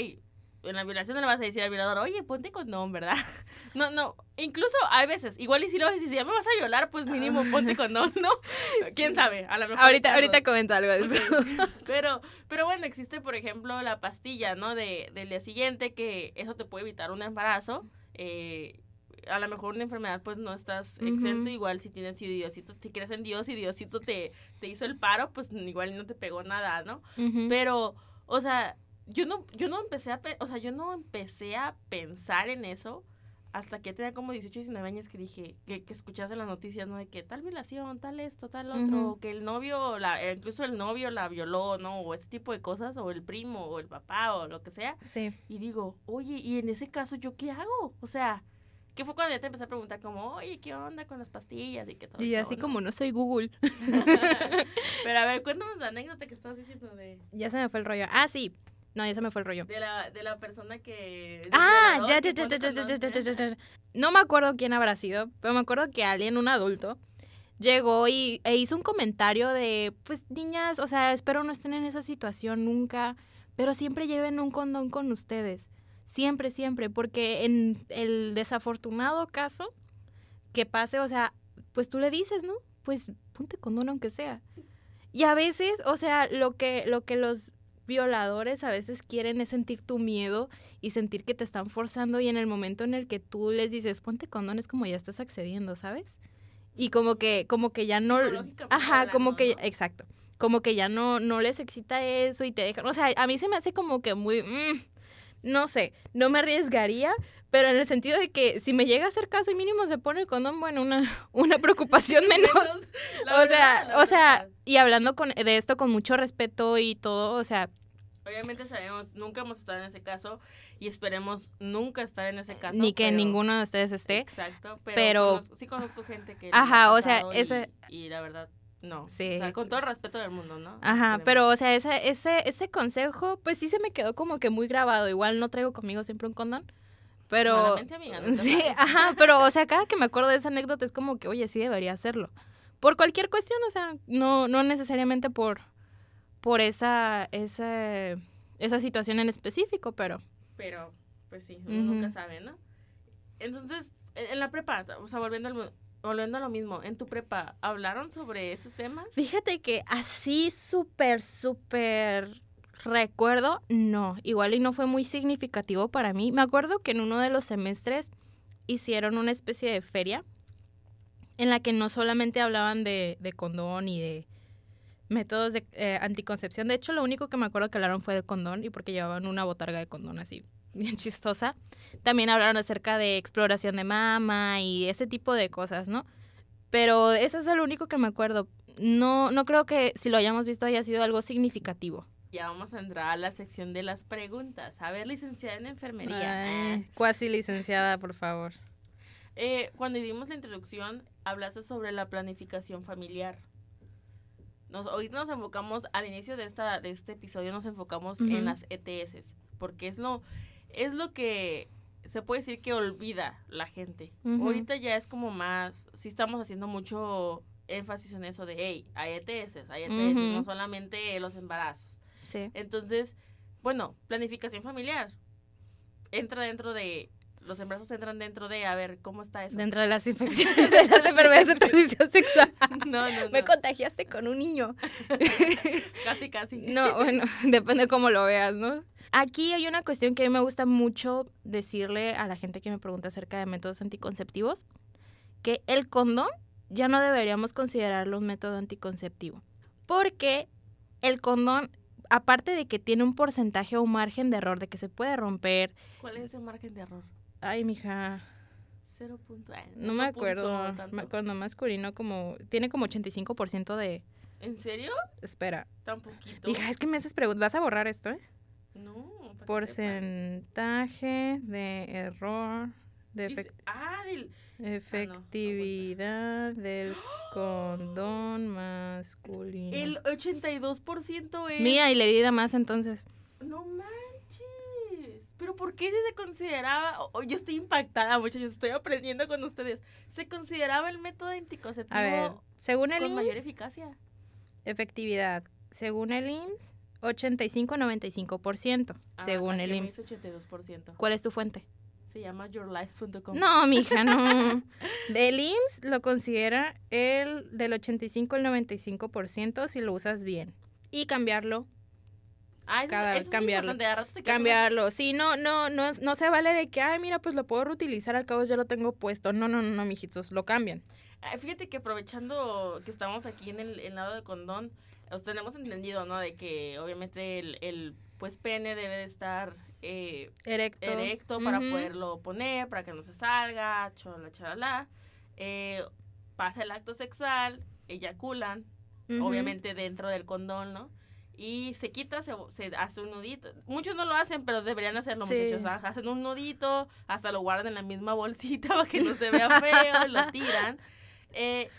en 0.64 0.76
la 0.76 0.84
violación 0.84 1.16
no 1.16 1.22
le 1.22 1.28
vas 1.28 1.38
a 1.38 1.44
decir 1.44 1.62
al 1.62 1.70
violador, 1.70 2.00
oye, 2.00 2.22
ponte 2.24 2.52
condón, 2.52 2.92
¿verdad? 2.92 3.16
No, 3.76 3.92
no, 3.92 4.16
incluso 4.36 4.76
hay 4.90 5.06
veces, 5.06 5.40
igual 5.40 5.64
y 5.64 5.70
si 5.70 5.78
lo 5.78 5.86
vas 5.86 5.92
a 5.92 5.96
decir, 5.96 6.10
si 6.10 6.16
ya 6.16 6.26
me 6.26 6.32
vas 6.32 6.46
a 6.46 6.60
violar, 6.60 6.90
pues 6.90 7.06
mínimo 7.06 7.44
ponte 7.52 7.76
condón, 7.76 8.12
¿no? 8.20 8.30
¿Quién 8.96 9.14
sabe? 9.14 9.46
A 9.46 9.60
lo 9.60 9.68
mejor. 9.68 9.86
Ahorita, 9.86 10.16
ahorita 10.16 10.42
comenta 10.42 10.78
algo 10.78 10.92
de 10.92 11.02
eso. 11.02 11.24
Pero, 11.86 12.22
pero 12.48 12.66
bueno, 12.66 12.86
existe, 12.86 13.22
por 13.22 13.36
ejemplo, 13.36 13.80
la 13.84 14.00
pastilla, 14.00 14.56
¿no? 14.56 14.74
De, 14.76 15.12
del 15.14 15.30
día 15.30 15.40
siguiente, 15.40 15.94
que 15.94 16.34
eso 16.36 16.56
te 16.56 16.66
puede 16.66 16.84
evitar 16.86 17.12
un 17.12 17.22
embarazo. 17.22 17.86
Eh, 18.16 18.80
a 19.30 19.40
lo 19.40 19.48
mejor 19.48 19.74
una 19.76 19.84
enfermedad 19.84 20.22
pues 20.24 20.38
no 20.38 20.54
estás 20.54 20.98
exento, 21.00 21.50
igual 21.50 21.82
si 21.82 21.90
tienes 21.90 22.18
si 22.18 22.28
Diosito, 22.28 22.76
si 22.80 22.90
crees 22.92 23.12
en 23.12 23.24
Dios 23.24 23.50
y 23.50 23.56
Diosito 23.56 24.00
te, 24.00 24.32
te 24.60 24.68
hizo 24.68 24.86
el 24.86 24.98
paro, 24.98 25.32
pues 25.32 25.52
igual 25.52 25.98
no 25.98 26.06
te 26.06 26.16
pegó 26.16 26.44
nada, 26.44 26.84
¿no? 26.84 27.02
Pero, 27.50 27.96
o 28.26 28.42
sea, 28.42 28.78
yo 29.08 29.26
no, 29.26 29.46
yo 29.56 29.70
no 29.70 29.82
empecé 29.82 30.12
a, 30.12 30.22
o 30.40 30.46
sea, 30.46 30.58
yo 30.58 30.72
no 30.72 30.94
empecé 30.94 31.56
a 31.56 31.76
pensar 31.90 32.50
en 32.50 32.66
eso 32.66 33.04
hasta 33.52 33.82
que 33.82 33.94
tenía 33.94 34.14
como 34.14 34.32
18, 34.32 34.60
19 34.60 34.88
años 34.88 35.10
que 35.10 35.18
dije, 35.18 35.56
que, 35.66 35.84
que 35.84 35.94
escuchaste 35.94 36.36
las 36.36 36.48
noticias, 36.48 36.88
¿no? 36.88 36.98
De 36.98 37.08
que 37.08 37.24
tal 37.24 37.42
violación, 37.42 38.00
tal 38.00 38.20
esto, 38.20 38.50
tal 38.50 38.72
otro, 38.72 39.18
que 39.20 39.32
el 39.32 39.44
novio, 39.44 39.98
la, 39.98 40.24
eh, 40.24 40.34
incluso 40.34 40.64
el 40.64 40.78
novio 40.78 41.10
la 41.10 41.28
violó, 41.28 41.78
¿no? 41.78 42.02
O 42.02 42.14
ese 42.14 42.28
tipo 42.28 42.52
de 42.52 42.62
cosas, 42.62 42.98
o 42.98 43.10
el 43.10 43.24
primo, 43.24 43.66
o 43.66 43.80
el 43.80 43.88
papá, 43.88 44.36
o 44.36 44.48
lo 44.48 44.62
que 44.62 44.72
sea. 44.72 44.98
Sí. 45.02 45.34
Y 45.48 45.58
digo, 45.58 45.98
oye, 46.06 46.36
¿y 46.36 46.60
en 46.60 46.70
ese 46.70 46.90
caso 46.90 47.16
yo 47.16 47.36
qué 47.36 47.50
hago? 47.52 47.96
O 48.00 48.08
sea, 48.08 48.44
que 49.00 49.06
fue 49.06 49.16
cuando 49.16 49.34
ya 49.34 49.40
te 49.40 49.46
empecé 49.46 49.64
a 49.64 49.68
preguntar 49.68 50.02
como, 50.02 50.34
oye, 50.34 50.60
¿qué 50.60 50.76
onda 50.76 51.06
con 51.06 51.20
las 51.20 51.30
pastillas? 51.30 51.88
Y, 51.88 51.96
que 51.96 52.10
todo 52.10 52.22
y 52.22 52.36
así 52.36 52.58
como 52.58 52.82
no 52.82 52.92
soy 52.92 53.12
Google. 53.12 53.50
Pero 55.06 55.20
a 55.20 55.26
ver, 55.26 55.42
cuéntanos 55.42 55.78
la 55.78 55.88
anécdota 55.88 56.28
que 56.28 56.34
estabas 56.34 56.58
diciendo 56.58 56.94
de... 56.98 57.18
Ya 57.32 57.50
se 57.50 57.56
me 57.56 57.70
fue 57.70 57.80
el 57.80 57.86
rollo. 57.86 58.08
Ah, 58.12 58.28
sí, 58.28 58.54
no, 58.96 59.06
ya 59.06 59.14
se 59.14 59.22
me 59.22 59.32
fue 59.32 59.40
el 59.40 59.46
rollo. 59.46 59.64
De 59.64 59.80
la, 59.80 60.10
de 60.10 60.22
la 60.22 60.38
persona 60.38 60.80
que... 60.80 61.44
Ah, 61.54 62.04
ya, 62.10 62.20
ya, 62.20 62.32
ya, 62.32 62.46
ya, 62.46 62.58
ya, 62.58 62.72
ya, 62.72 62.98
ya, 62.98 63.22
ya, 63.22 63.32
ya, 63.32 63.58
No 63.94 64.12
me 64.12 64.20
acuerdo 64.20 64.58
quién 64.58 64.74
habrá 64.74 64.98
sido, 64.98 65.30
pero 65.40 65.54
me 65.54 65.62
acuerdo 65.62 65.90
que 65.92 66.04
alguien, 66.04 66.36
un 66.36 66.50
adulto, 66.50 66.98
llegó 67.58 68.06
y, 68.10 68.42
e 68.44 68.58
hizo 68.58 68.76
un 68.76 68.82
comentario 68.82 69.48
de, 69.48 69.94
pues, 70.04 70.30
niñas, 70.30 70.78
o 70.78 70.88
sea, 70.88 71.14
espero 71.14 71.46
no 71.46 71.54
estén 71.54 71.74
en 71.74 71.86
esa 71.86 72.02
situación 72.02 72.66
nunca, 72.66 73.16
pero 73.56 73.74
siempre 73.74 74.08
lleven 74.08 74.42
un 74.42 74.52
condón 74.52 74.90
con 74.90 75.10
ustedes. 75.14 75.70
Siempre, 76.12 76.50
siempre, 76.50 76.90
porque 76.90 77.46
en 77.46 77.86
el 77.90 78.34
desafortunado 78.34 79.28
caso 79.28 79.74
que 80.54 80.66
pase, 80.66 81.00
o 81.00 81.08
sea, 81.08 81.34
pues 81.74 81.88
tú 81.90 82.00
le 82.00 82.10
dices, 82.10 82.44
¿no? 82.44 82.54
Pues 82.84 83.12
ponte 83.34 83.58
condón 83.58 83.90
aunque 83.90 84.10
sea. 84.10 84.42
Y 85.12 85.24
a 85.24 85.36
veces, 85.36 85.82
o 85.86 85.98
sea, 85.98 86.28
lo 86.28 86.54
que, 86.54 86.86
lo 86.88 87.02
que 87.02 87.16
los 87.16 87.52
violadores 87.86 88.64
a 88.64 88.70
veces 88.70 89.04
quieren 89.04 89.42
es 89.42 89.50
sentir 89.50 89.82
tu 89.82 90.00
miedo 90.00 90.50
y 90.82 90.92
sentir 90.92 91.24
que 91.24 91.34
te 91.34 91.44
están 91.44 91.70
forzando 91.70 92.20
y 92.20 92.28
en 92.28 92.38
el 92.38 92.48
momento 92.48 92.84
en 92.84 92.94
el 92.94 93.08
que 93.08 93.20
tú 93.20 93.52
les 93.52 93.72
dices 93.72 94.00
ponte 94.00 94.28
condón 94.28 94.60
es 94.60 94.68
como 94.68 94.86
ya 94.86 94.96
estás 94.96 95.20
accediendo, 95.20 95.76
¿sabes? 95.76 96.20
Y 96.76 96.92
como 96.92 97.16
que 97.16 97.46
como 97.48 97.72
que 97.72 97.88
ya 97.88 98.00
no 98.00 98.20
ajá, 98.70 99.10
como 99.12 99.36
que 99.36 99.56
exacto, 99.64 100.06
como 100.38 100.62
que 100.62 100.76
ya 100.76 100.88
no 100.88 101.20
no 101.20 101.42
les 101.42 101.60
excita 101.60 102.06
eso 102.06 102.44
y 102.44 102.52
te 102.52 102.62
dejan, 102.62 102.86
o 102.86 102.94
sea, 102.94 103.10
a 103.18 103.26
mí 103.26 103.40
se 103.40 103.50
me 103.50 103.58
hace 103.58 103.74
como 103.74 104.04
que 104.04 104.14
muy 104.14 104.44
mm, 104.44 104.82
no 105.44 105.68
sé, 105.68 105.94
no 106.14 106.30
me 106.30 106.40
arriesgaría, 106.40 107.14
pero 107.50 107.70
en 107.70 107.78
el 107.78 107.88
sentido 107.88 108.20
de 108.20 108.30
que 108.30 108.60
si 108.60 108.74
me 108.74 108.86
llega 108.86 109.06
a 109.06 109.08
hacer 109.08 109.28
caso 109.28 109.52
y 109.52 109.56
mínimo 109.56 109.88
se 109.88 109.98
pone 109.98 110.22
el 110.22 110.28
condón, 110.28 110.60
bueno, 110.60 110.82
una, 110.82 111.10
una 111.32 111.58
preocupación 111.60 112.28
menos. 112.28 112.52
o 112.54 113.48
sea, 113.48 113.94
o 113.98 114.06
sea, 114.06 114.48
y 114.66 114.78
hablando 114.78 115.16
con, 115.16 115.30
de 115.30 115.58
esto 115.58 115.78
con 115.78 115.90
mucho 115.90 116.18
respeto 116.18 116.78
y 116.78 116.96
todo, 116.96 117.34
o 117.34 117.44
sea, 117.44 117.70
Obviamente 118.26 118.68
sabemos, 118.68 119.16
nunca 119.16 119.42
hemos 119.42 119.58
estado 119.58 119.80
en 119.80 119.86
ese 119.86 120.02
caso 120.02 120.40
y 120.80 120.88
esperemos 120.88 121.50
nunca 121.60 122.04
estar 122.04 122.28
en 122.28 122.38
ese 122.38 122.56
caso. 122.56 122.78
Ni 122.78 122.94
que 122.94 123.12
ninguno 123.12 123.58
de 123.58 123.64
ustedes 123.64 123.92
esté. 123.92 124.20
Exacto, 124.20 124.80
pero, 124.84 125.42
sí 125.58 125.66
conozco 125.66 126.04
gente 126.04 126.36
que... 126.36 126.52
Ajá, 126.54 126.92
o 126.94 127.02
sea, 127.02 127.24
ese... 127.34 127.72
Y, 127.88 128.10
la 128.10 128.22
verdad, 128.22 128.48
no. 128.82 129.08
Sí. 129.08 129.36
O 129.36 129.40
sea, 129.40 129.54
con 129.54 129.70
todo 129.70 129.80
el 129.80 129.86
respeto 129.86 130.18
del 130.18 130.32
mundo, 130.32 130.60
¿no? 130.60 130.78
Ajá, 130.82 131.22
pero 131.26 131.48
o 131.48 131.56
sea, 131.56 131.74
ese, 131.76 132.10
ese, 132.10 132.48
ese 132.48 132.70
consejo, 132.70 133.40
pues 133.44 133.58
sí 133.58 133.70
se 133.70 133.80
me 133.80 133.92
quedó 133.92 134.14
como 134.16 134.40
que 134.40 134.50
muy 134.50 134.68
grabado. 134.68 135.10
Igual 135.10 135.40
no 135.40 135.50
traigo 135.50 135.74
conmigo 135.74 136.04
siempre 136.04 136.28
un 136.28 136.34
condón. 136.34 136.72
Pero... 137.28 137.78
Amiga, 137.78 138.22
sí, 138.36 138.62
ajá, 138.76 139.14
pero 139.18 139.40
o 139.40 139.52
sea, 139.52 139.68
cada 139.68 139.86
que 139.86 139.96
me 139.96 140.06
acuerdo 140.06 140.30
de 140.30 140.38
esa 140.38 140.48
anécdota 140.48 140.86
es 140.86 140.92
como 140.92 141.18
que, 141.18 141.28
oye, 141.28 141.48
sí 141.48 141.60
debería 141.60 141.94
hacerlo. 141.94 142.30
Por 142.80 142.96
cualquier 142.96 143.30
cuestión, 143.30 143.60
o 143.68 143.70
sea, 143.70 143.96
no, 144.08 144.48
no 144.48 144.64
necesariamente 144.64 145.30
por 145.30 145.60
por 146.42 146.62
esa, 146.62 147.28
esa, 147.32 148.16
esa 148.60 148.80
situación 148.80 149.20
en 149.20 149.30
específico, 149.30 149.92
pero... 149.92 150.22
Pero, 150.58 150.94
pues 151.30 151.44
sí, 151.44 151.62
uno 151.66 151.94
nunca 151.94 152.10
sabe, 152.10 152.40
¿no? 152.42 152.58
Entonces, 153.40 153.92
en 154.16 154.40
la 154.40 154.52
prepa, 154.52 154.86
o 155.00 155.08
sea, 155.08 155.20
volviendo 155.20 155.50
al, 155.50 155.72
volviendo 156.02 156.38
a 156.38 156.42
lo 156.42 156.50
mismo, 156.50 156.82
en 156.84 156.96
tu 156.96 157.06
prepa, 157.06 157.56
¿hablaron 157.62 158.12
sobre 158.12 158.54
estos 158.54 158.74
temas? 158.74 159.06
Fíjate 159.14 159.60
que 159.60 159.84
así 159.88 160.52
súper, 160.52 161.22
súper 161.22 162.42
recuerdo, 162.84 163.62
no, 163.70 164.16
igual 164.24 164.54
y 164.54 164.60
no 164.60 164.74
fue 164.74 164.86
muy 164.86 165.06
significativo 165.06 165.90
para 165.90 166.14
mí. 166.14 166.32
Me 166.32 166.42
acuerdo 166.42 166.80
que 166.80 166.92
en 166.92 167.02
uno 167.02 167.20
de 167.20 167.30
los 167.30 167.46
semestres 167.46 168.12
hicieron 168.68 169.18
una 169.18 169.32
especie 169.32 169.72
de 169.72 169.82
feria 169.82 170.24
en 171.38 171.50
la 171.50 171.60
que 171.60 171.74
no 171.74 171.90
solamente 171.90 172.42
hablaban 172.42 172.84
de, 172.84 173.18
de 173.20 173.34
condón 173.34 173.88
y 173.88 174.00
de 174.00 174.28
métodos 175.10 175.54
de 175.54 175.66
eh, 175.74 175.98
anticoncepción. 176.02 176.68
De 176.68 176.76
hecho, 176.76 176.94
lo 176.94 177.04
único 177.04 177.28
que 177.28 177.38
me 177.38 177.46
acuerdo 177.46 177.70
que 177.70 177.78
hablaron 177.78 178.02
fue 178.02 178.14
de 178.14 178.24
condón 178.24 178.64
y 178.64 178.70
porque 178.70 178.92
llevaban 178.92 179.26
una 179.26 179.44
botarga 179.44 179.80
de 179.80 179.88
condón 179.88 180.20
así, 180.20 180.44
bien 180.74 180.96
chistosa. 180.96 181.56
También 182.04 182.30
hablaron 182.30 182.58
acerca 182.58 182.98
de 182.98 183.18
exploración 183.18 183.76
de 183.76 183.84
mama 183.84 184.62
y 184.62 184.86
ese 184.86 185.08
tipo 185.08 185.34
de 185.34 185.50
cosas, 185.50 185.88
¿no? 185.88 186.06
Pero 186.70 187.14
eso 187.14 187.40
es 187.40 187.46
lo 187.46 187.64
único 187.64 187.88
que 187.88 187.98
me 187.98 188.08
acuerdo. 188.08 188.48
No, 188.78 189.32
no 189.32 189.46
creo 189.46 189.66
que 189.66 189.94
si 189.96 190.10
lo 190.10 190.18
hayamos 190.18 190.46
visto 190.46 190.66
haya 190.66 190.84
sido 190.84 191.04
algo 191.04 191.22
significativo. 191.22 192.06
Ya 192.32 192.48
vamos 192.48 192.74
a 192.76 192.80
entrar 192.80 193.10
a 193.10 193.18
la 193.18 193.32
sección 193.32 193.74
de 193.74 193.82
las 193.82 194.04
preguntas. 194.04 194.80
A 194.82 194.92
ver, 194.92 195.08
licenciada 195.08 195.58
en 195.58 195.66
enfermería. 195.66 196.76
Eh. 196.76 196.86
Cuasi 196.94 197.28
licenciada, 197.28 197.98
por 197.98 198.14
favor. 198.14 198.54
Eh, 199.36 199.72
cuando 199.76 199.98
dimos 200.00 200.30
la 200.30 200.36
introducción, 200.36 201.04
hablaste 201.24 201.64
sobre 201.64 201.92
la 201.92 202.08
planificación 202.08 202.84
familiar 202.84 203.40
nos, 204.70 204.86
ahorita 204.88 205.18
nos 205.18 205.30
enfocamos, 205.30 205.84
al 205.94 206.06
inicio 206.06 206.38
de, 206.38 206.44
esta, 206.44 206.80
de 206.80 206.92
este 206.92 207.14
episodio, 207.14 207.52
nos 207.52 207.66
enfocamos 207.66 208.22
en 208.22 208.46
las 208.46 208.66
ETS, 208.70 209.36
porque 209.58 209.88
es 209.88 209.98
lo, 209.98 210.22
es 210.70 210.94
lo 210.94 211.14
que 211.14 211.70
se 212.06 212.22
puede 212.22 212.42
decir 212.42 212.62
que 212.62 212.74
olvida 212.74 213.44
la 213.48 213.68
gente. 213.68 214.14
Ahorita 214.24 214.76
ya 214.76 214.96
es 214.96 215.08
como 215.08 215.32
más, 215.32 215.86
sí 215.94 216.08
estamos 216.08 216.42
haciendo 216.42 216.68
mucho 216.68 217.44
énfasis 217.68 218.14
en 218.14 218.26
eso 218.26 218.46
de, 218.46 218.56
hey, 218.58 218.88
hay 218.96 219.14
ETS, 219.14 219.70
hay 219.70 219.84
ETS, 219.84 220.16
no 220.16 220.44
solamente 220.44 221.20
los 221.20 221.36
embarazos. 221.36 222.00
Sí. 222.24 222.50
Entonces, 222.54 223.16
bueno, 223.62 223.96
planificación 224.08 224.64
familiar 224.64 225.14
entra 226.12 226.44
dentro 226.44 226.74
de 226.74 227.12
los 227.42 227.60
embarazos 227.60 227.90
entran 227.92 228.20
dentro 228.20 228.48
de, 228.48 228.66
a 228.66 228.76
ver, 228.76 229.00
¿cómo 229.02 229.22
está 229.22 229.46
eso? 229.46 229.58
Dentro 229.58 229.82
de 229.82 229.88
las 229.88 230.06
infecciones, 230.08 230.70
de 230.70 230.88
las 230.88 231.06
enfermedades 231.06 231.48
de 231.48 231.56
transmisión 231.56 232.12
sexual. 232.12 232.54
No, 232.86 233.10
no, 233.10 233.26
no. 233.26 233.30
Me 233.30 233.44
contagiaste 233.44 234.06
con 234.06 234.28
un 234.28 234.40
niño. 234.40 234.76
casi, 236.06 236.30
casi. 236.30 236.58
No, 236.58 236.96
bueno, 236.96 237.24
depende 237.44 237.84
de 237.84 237.88
cómo 237.88 238.10
lo 238.10 238.24
veas, 238.26 238.54
¿no? 238.54 238.84
Aquí 239.12 239.54
hay 239.54 239.68
una 239.68 239.84
cuestión 239.84 240.16
que 240.16 240.24
a 240.24 240.28
mí 240.28 240.34
me 240.34 240.40
gusta 240.40 240.66
mucho 240.66 241.26
decirle 241.44 242.16
a 242.16 242.28
la 242.28 242.36
gente 242.36 242.62
que 242.62 242.70
me 242.70 242.80
pregunta 242.80 243.10
acerca 243.10 243.38
de 243.38 243.46
métodos 243.46 243.82
anticonceptivos, 243.82 244.66
que 245.42 245.62
el 245.68 245.88
condón 245.90 246.30
ya 246.70 246.88
no 246.88 247.02
deberíamos 247.02 247.54
considerarlo 247.54 248.18
un 248.20 248.26
método 248.26 248.58
anticonceptivo, 248.58 249.44
porque 249.86 250.48
el 251.02 251.22
condón 251.22 251.72
aparte 252.10 252.52
de 252.52 252.68
que 252.68 252.80
tiene 252.80 253.04
un 253.04 253.16
porcentaje 253.16 253.78
o 253.78 253.84
un 253.84 253.92
margen 253.92 254.30
de 254.30 254.38
error 254.38 254.60
de 254.60 254.68
que 254.68 254.78
se 254.78 254.90
puede 254.90 255.16
romper. 255.16 255.74
¿Cuál 256.02 256.18
es 256.18 256.26
ese 256.26 256.40
margen 256.40 256.74
de 256.74 256.82
error? 256.82 257.04
Ay, 257.42 257.64
mija. 257.64 258.22
Cero 258.98 259.18
punto. 259.28 259.54
no 259.78 259.94
me 259.94 260.04
acuerdo. 260.04 260.76
Cuando 261.10 261.34
masculino 261.34 261.94
como... 261.94 262.36
Tiene 262.50 262.68
como 262.70 262.86
85% 262.86 263.76
de... 263.78 264.04
¿En 264.42 264.58
serio? 264.58 264.92
Espera. 265.22 265.68
Tan 265.86 266.02
poquito. 266.02 266.50
Hija, 266.50 266.70
es 266.70 266.78
que 266.78 266.88
me 266.88 266.98
haces 266.98 267.14
preguntas. 267.14 267.40
¿Vas 267.40 267.56
a 267.56 267.60
borrar 267.62 267.88
esto, 267.88 268.10
eh? 268.10 268.20
No. 268.74 269.34
Porcentaje 269.46 271.40
de 271.42 271.86
error 271.92 272.70
De 273.14 273.28
Dice- 273.30 273.52
ah, 273.66 274.04
del... 274.06 274.32
efectividad 274.60 276.54
del 276.54 276.96
condón 277.34 278.48
masculino. 278.50 279.76
El 279.76 279.98
82% 280.04 281.50
es... 281.52 281.62
Mira, 281.62 281.90
y 281.92 281.96
le 281.96 282.12
di 282.12 282.32
más 282.32 282.54
entonces. 282.54 283.08
No. 283.40 283.66
Pero 285.40 285.56
¿por 285.56 285.74
qué 285.74 285.86
si 285.90 285.96
se 286.08 286.14
consideraba? 286.16 287.00
o- 287.02 287.10
o 287.14 287.24
yo 287.24 287.38
estoy 287.38 287.56
impactada, 287.56 288.20
muchachos, 288.20 288.52
estoy 288.52 288.70
aprendiendo 288.70 289.28
con 289.28 289.44
ustedes. 289.44 289.80
Se 290.10 290.28
consideraba 290.28 290.90
el 290.92 291.00
método 291.00 291.30
anticonceptivo 291.30 291.98
A 291.98 292.04
ver, 292.04 292.32
según 292.60 292.92
el 292.92 293.02
con 293.02 293.16
mayor 293.16 293.36
eficacia. 293.36 293.90
efectividad. 294.66 295.44
Según 295.72 296.12
el 296.12 296.30
IMSS, 296.30 296.76
85-95%. 297.02 298.96
Ah, 299.18 299.26
según 299.26 299.60
el 299.60 299.74
IMSS. 299.76 299.98
dice 299.98 300.16
82%. 300.18 300.94
¿Cuál 300.98 301.14
es 301.14 301.22
tu 301.22 301.32
fuente? 301.32 301.66
Se 302.12 302.22
llama 302.22 302.48
yourlife.com. 302.48 303.38
No, 303.38 303.68
mija, 303.68 304.04
no. 304.04 304.64
Del 305.10 305.40
IMSS 305.40 305.84
lo 305.84 306.02
considera 306.02 306.76
el 306.90 307.48
del 307.56 307.74
85 307.74 308.36
al 308.36 308.44
95% 308.46 309.68
si 309.68 309.82
lo 309.82 309.94
usas 309.94 310.24
bien. 310.24 310.54
Y 310.92 311.06
cambiarlo, 311.06 311.68
Ah, 312.72 312.84
eso, 312.84 312.92
cada 312.92 313.14
eso 313.14 313.22
es 313.22 313.26
muy 313.28 313.32
cambiarlo. 313.32 313.76
cambiarlo. 314.24 314.92
Sí, 314.92 315.14
no, 315.14 315.36
no, 315.38 315.70
no, 315.70 315.92
no 315.92 316.16
se 316.16 316.30
vale 316.30 316.54
de 316.54 316.70
que, 316.70 316.82
ay, 316.82 317.00
mira, 317.00 317.20
pues 317.20 317.34
lo 317.34 317.46
puedo 317.46 317.64
reutilizar, 317.64 318.16
al 318.16 318.26
cabo 318.26 318.44
ya 318.44 318.56
lo 318.58 318.66
tengo 318.66 318.92
puesto. 318.92 319.34
No, 319.34 319.48
no, 319.48 319.62
no, 319.62 319.70
no, 319.70 319.86
mijitos, 319.86 320.32
lo 320.32 320.46
cambian. 320.46 320.84
Ah, 321.22 321.38
Fíjate 321.38 321.68
que 321.68 321.78
aprovechando 321.78 322.82
que 322.86 322.92
estamos 322.92 323.26
aquí 323.26 323.50
en 323.50 323.60
el, 323.60 323.80
en 323.80 323.96
lado 323.96 324.14
de 324.16 324.24
condón, 324.24 324.72
os 325.12 325.24
tenemos 325.24 325.56
entendido, 325.56 326.06
¿no? 326.06 326.18
De 326.20 326.36
que 326.36 326.78
obviamente 326.80 327.40
el, 327.40 327.58
el 327.62 327.96
pues 328.20 328.38
pene 328.38 328.76
debe 328.76 328.98
de 328.98 329.04
estar 329.06 329.56
eh, 329.82 330.32
Erecto. 330.46 330.86
erecto 330.92 331.40
para 331.40 331.60
poderlo 331.60 332.20
poner, 332.22 332.68
para 332.68 332.84
que 332.84 332.94
no 332.94 333.02
se 333.02 333.14
salga, 333.14 333.92
chalala, 333.96 334.32
chalala. 334.32 334.88
Eh, 335.38 335.82
pasa 336.36 336.64
el 336.64 336.72
acto 336.72 336.94
sexual, 336.94 337.64
eyaculan, 337.88 338.66
obviamente 339.22 339.74
dentro 339.74 340.08
del 340.08 340.26
condón, 340.26 340.74
¿no? 340.74 340.92
Y 341.42 341.74
se 341.74 341.90
quita, 341.90 342.22
se, 342.22 342.34
se 342.52 342.76
hace 342.76 343.00
un 343.00 343.12
nudito. 343.12 343.50
Muchos 343.66 343.96
no 343.96 344.04
lo 344.04 344.14
hacen, 344.14 344.44
pero 344.44 344.62
deberían 344.62 344.98
hacerlo, 344.98 345.26
Sí. 345.26 345.36
muchachos. 345.36 345.66
¿ah? 345.66 345.88
Hacen 345.88 346.06
un 346.10 346.22
nudito, 346.22 346.90
hasta 347.08 347.32
lo 347.32 347.40
guardan 347.40 347.68
en 347.68 347.76
la 347.76 347.82
misma 347.82 348.14
bolsita 348.14 348.68
para 348.76 348.86
que 348.86 349.00
no 349.02 349.16
se 349.16 349.32
vea 349.32 349.50
feo, 349.62 350.06
y 350.06 350.12
lo 350.12 350.32
tiran. 350.32 350.78
Eh, 351.32 351.70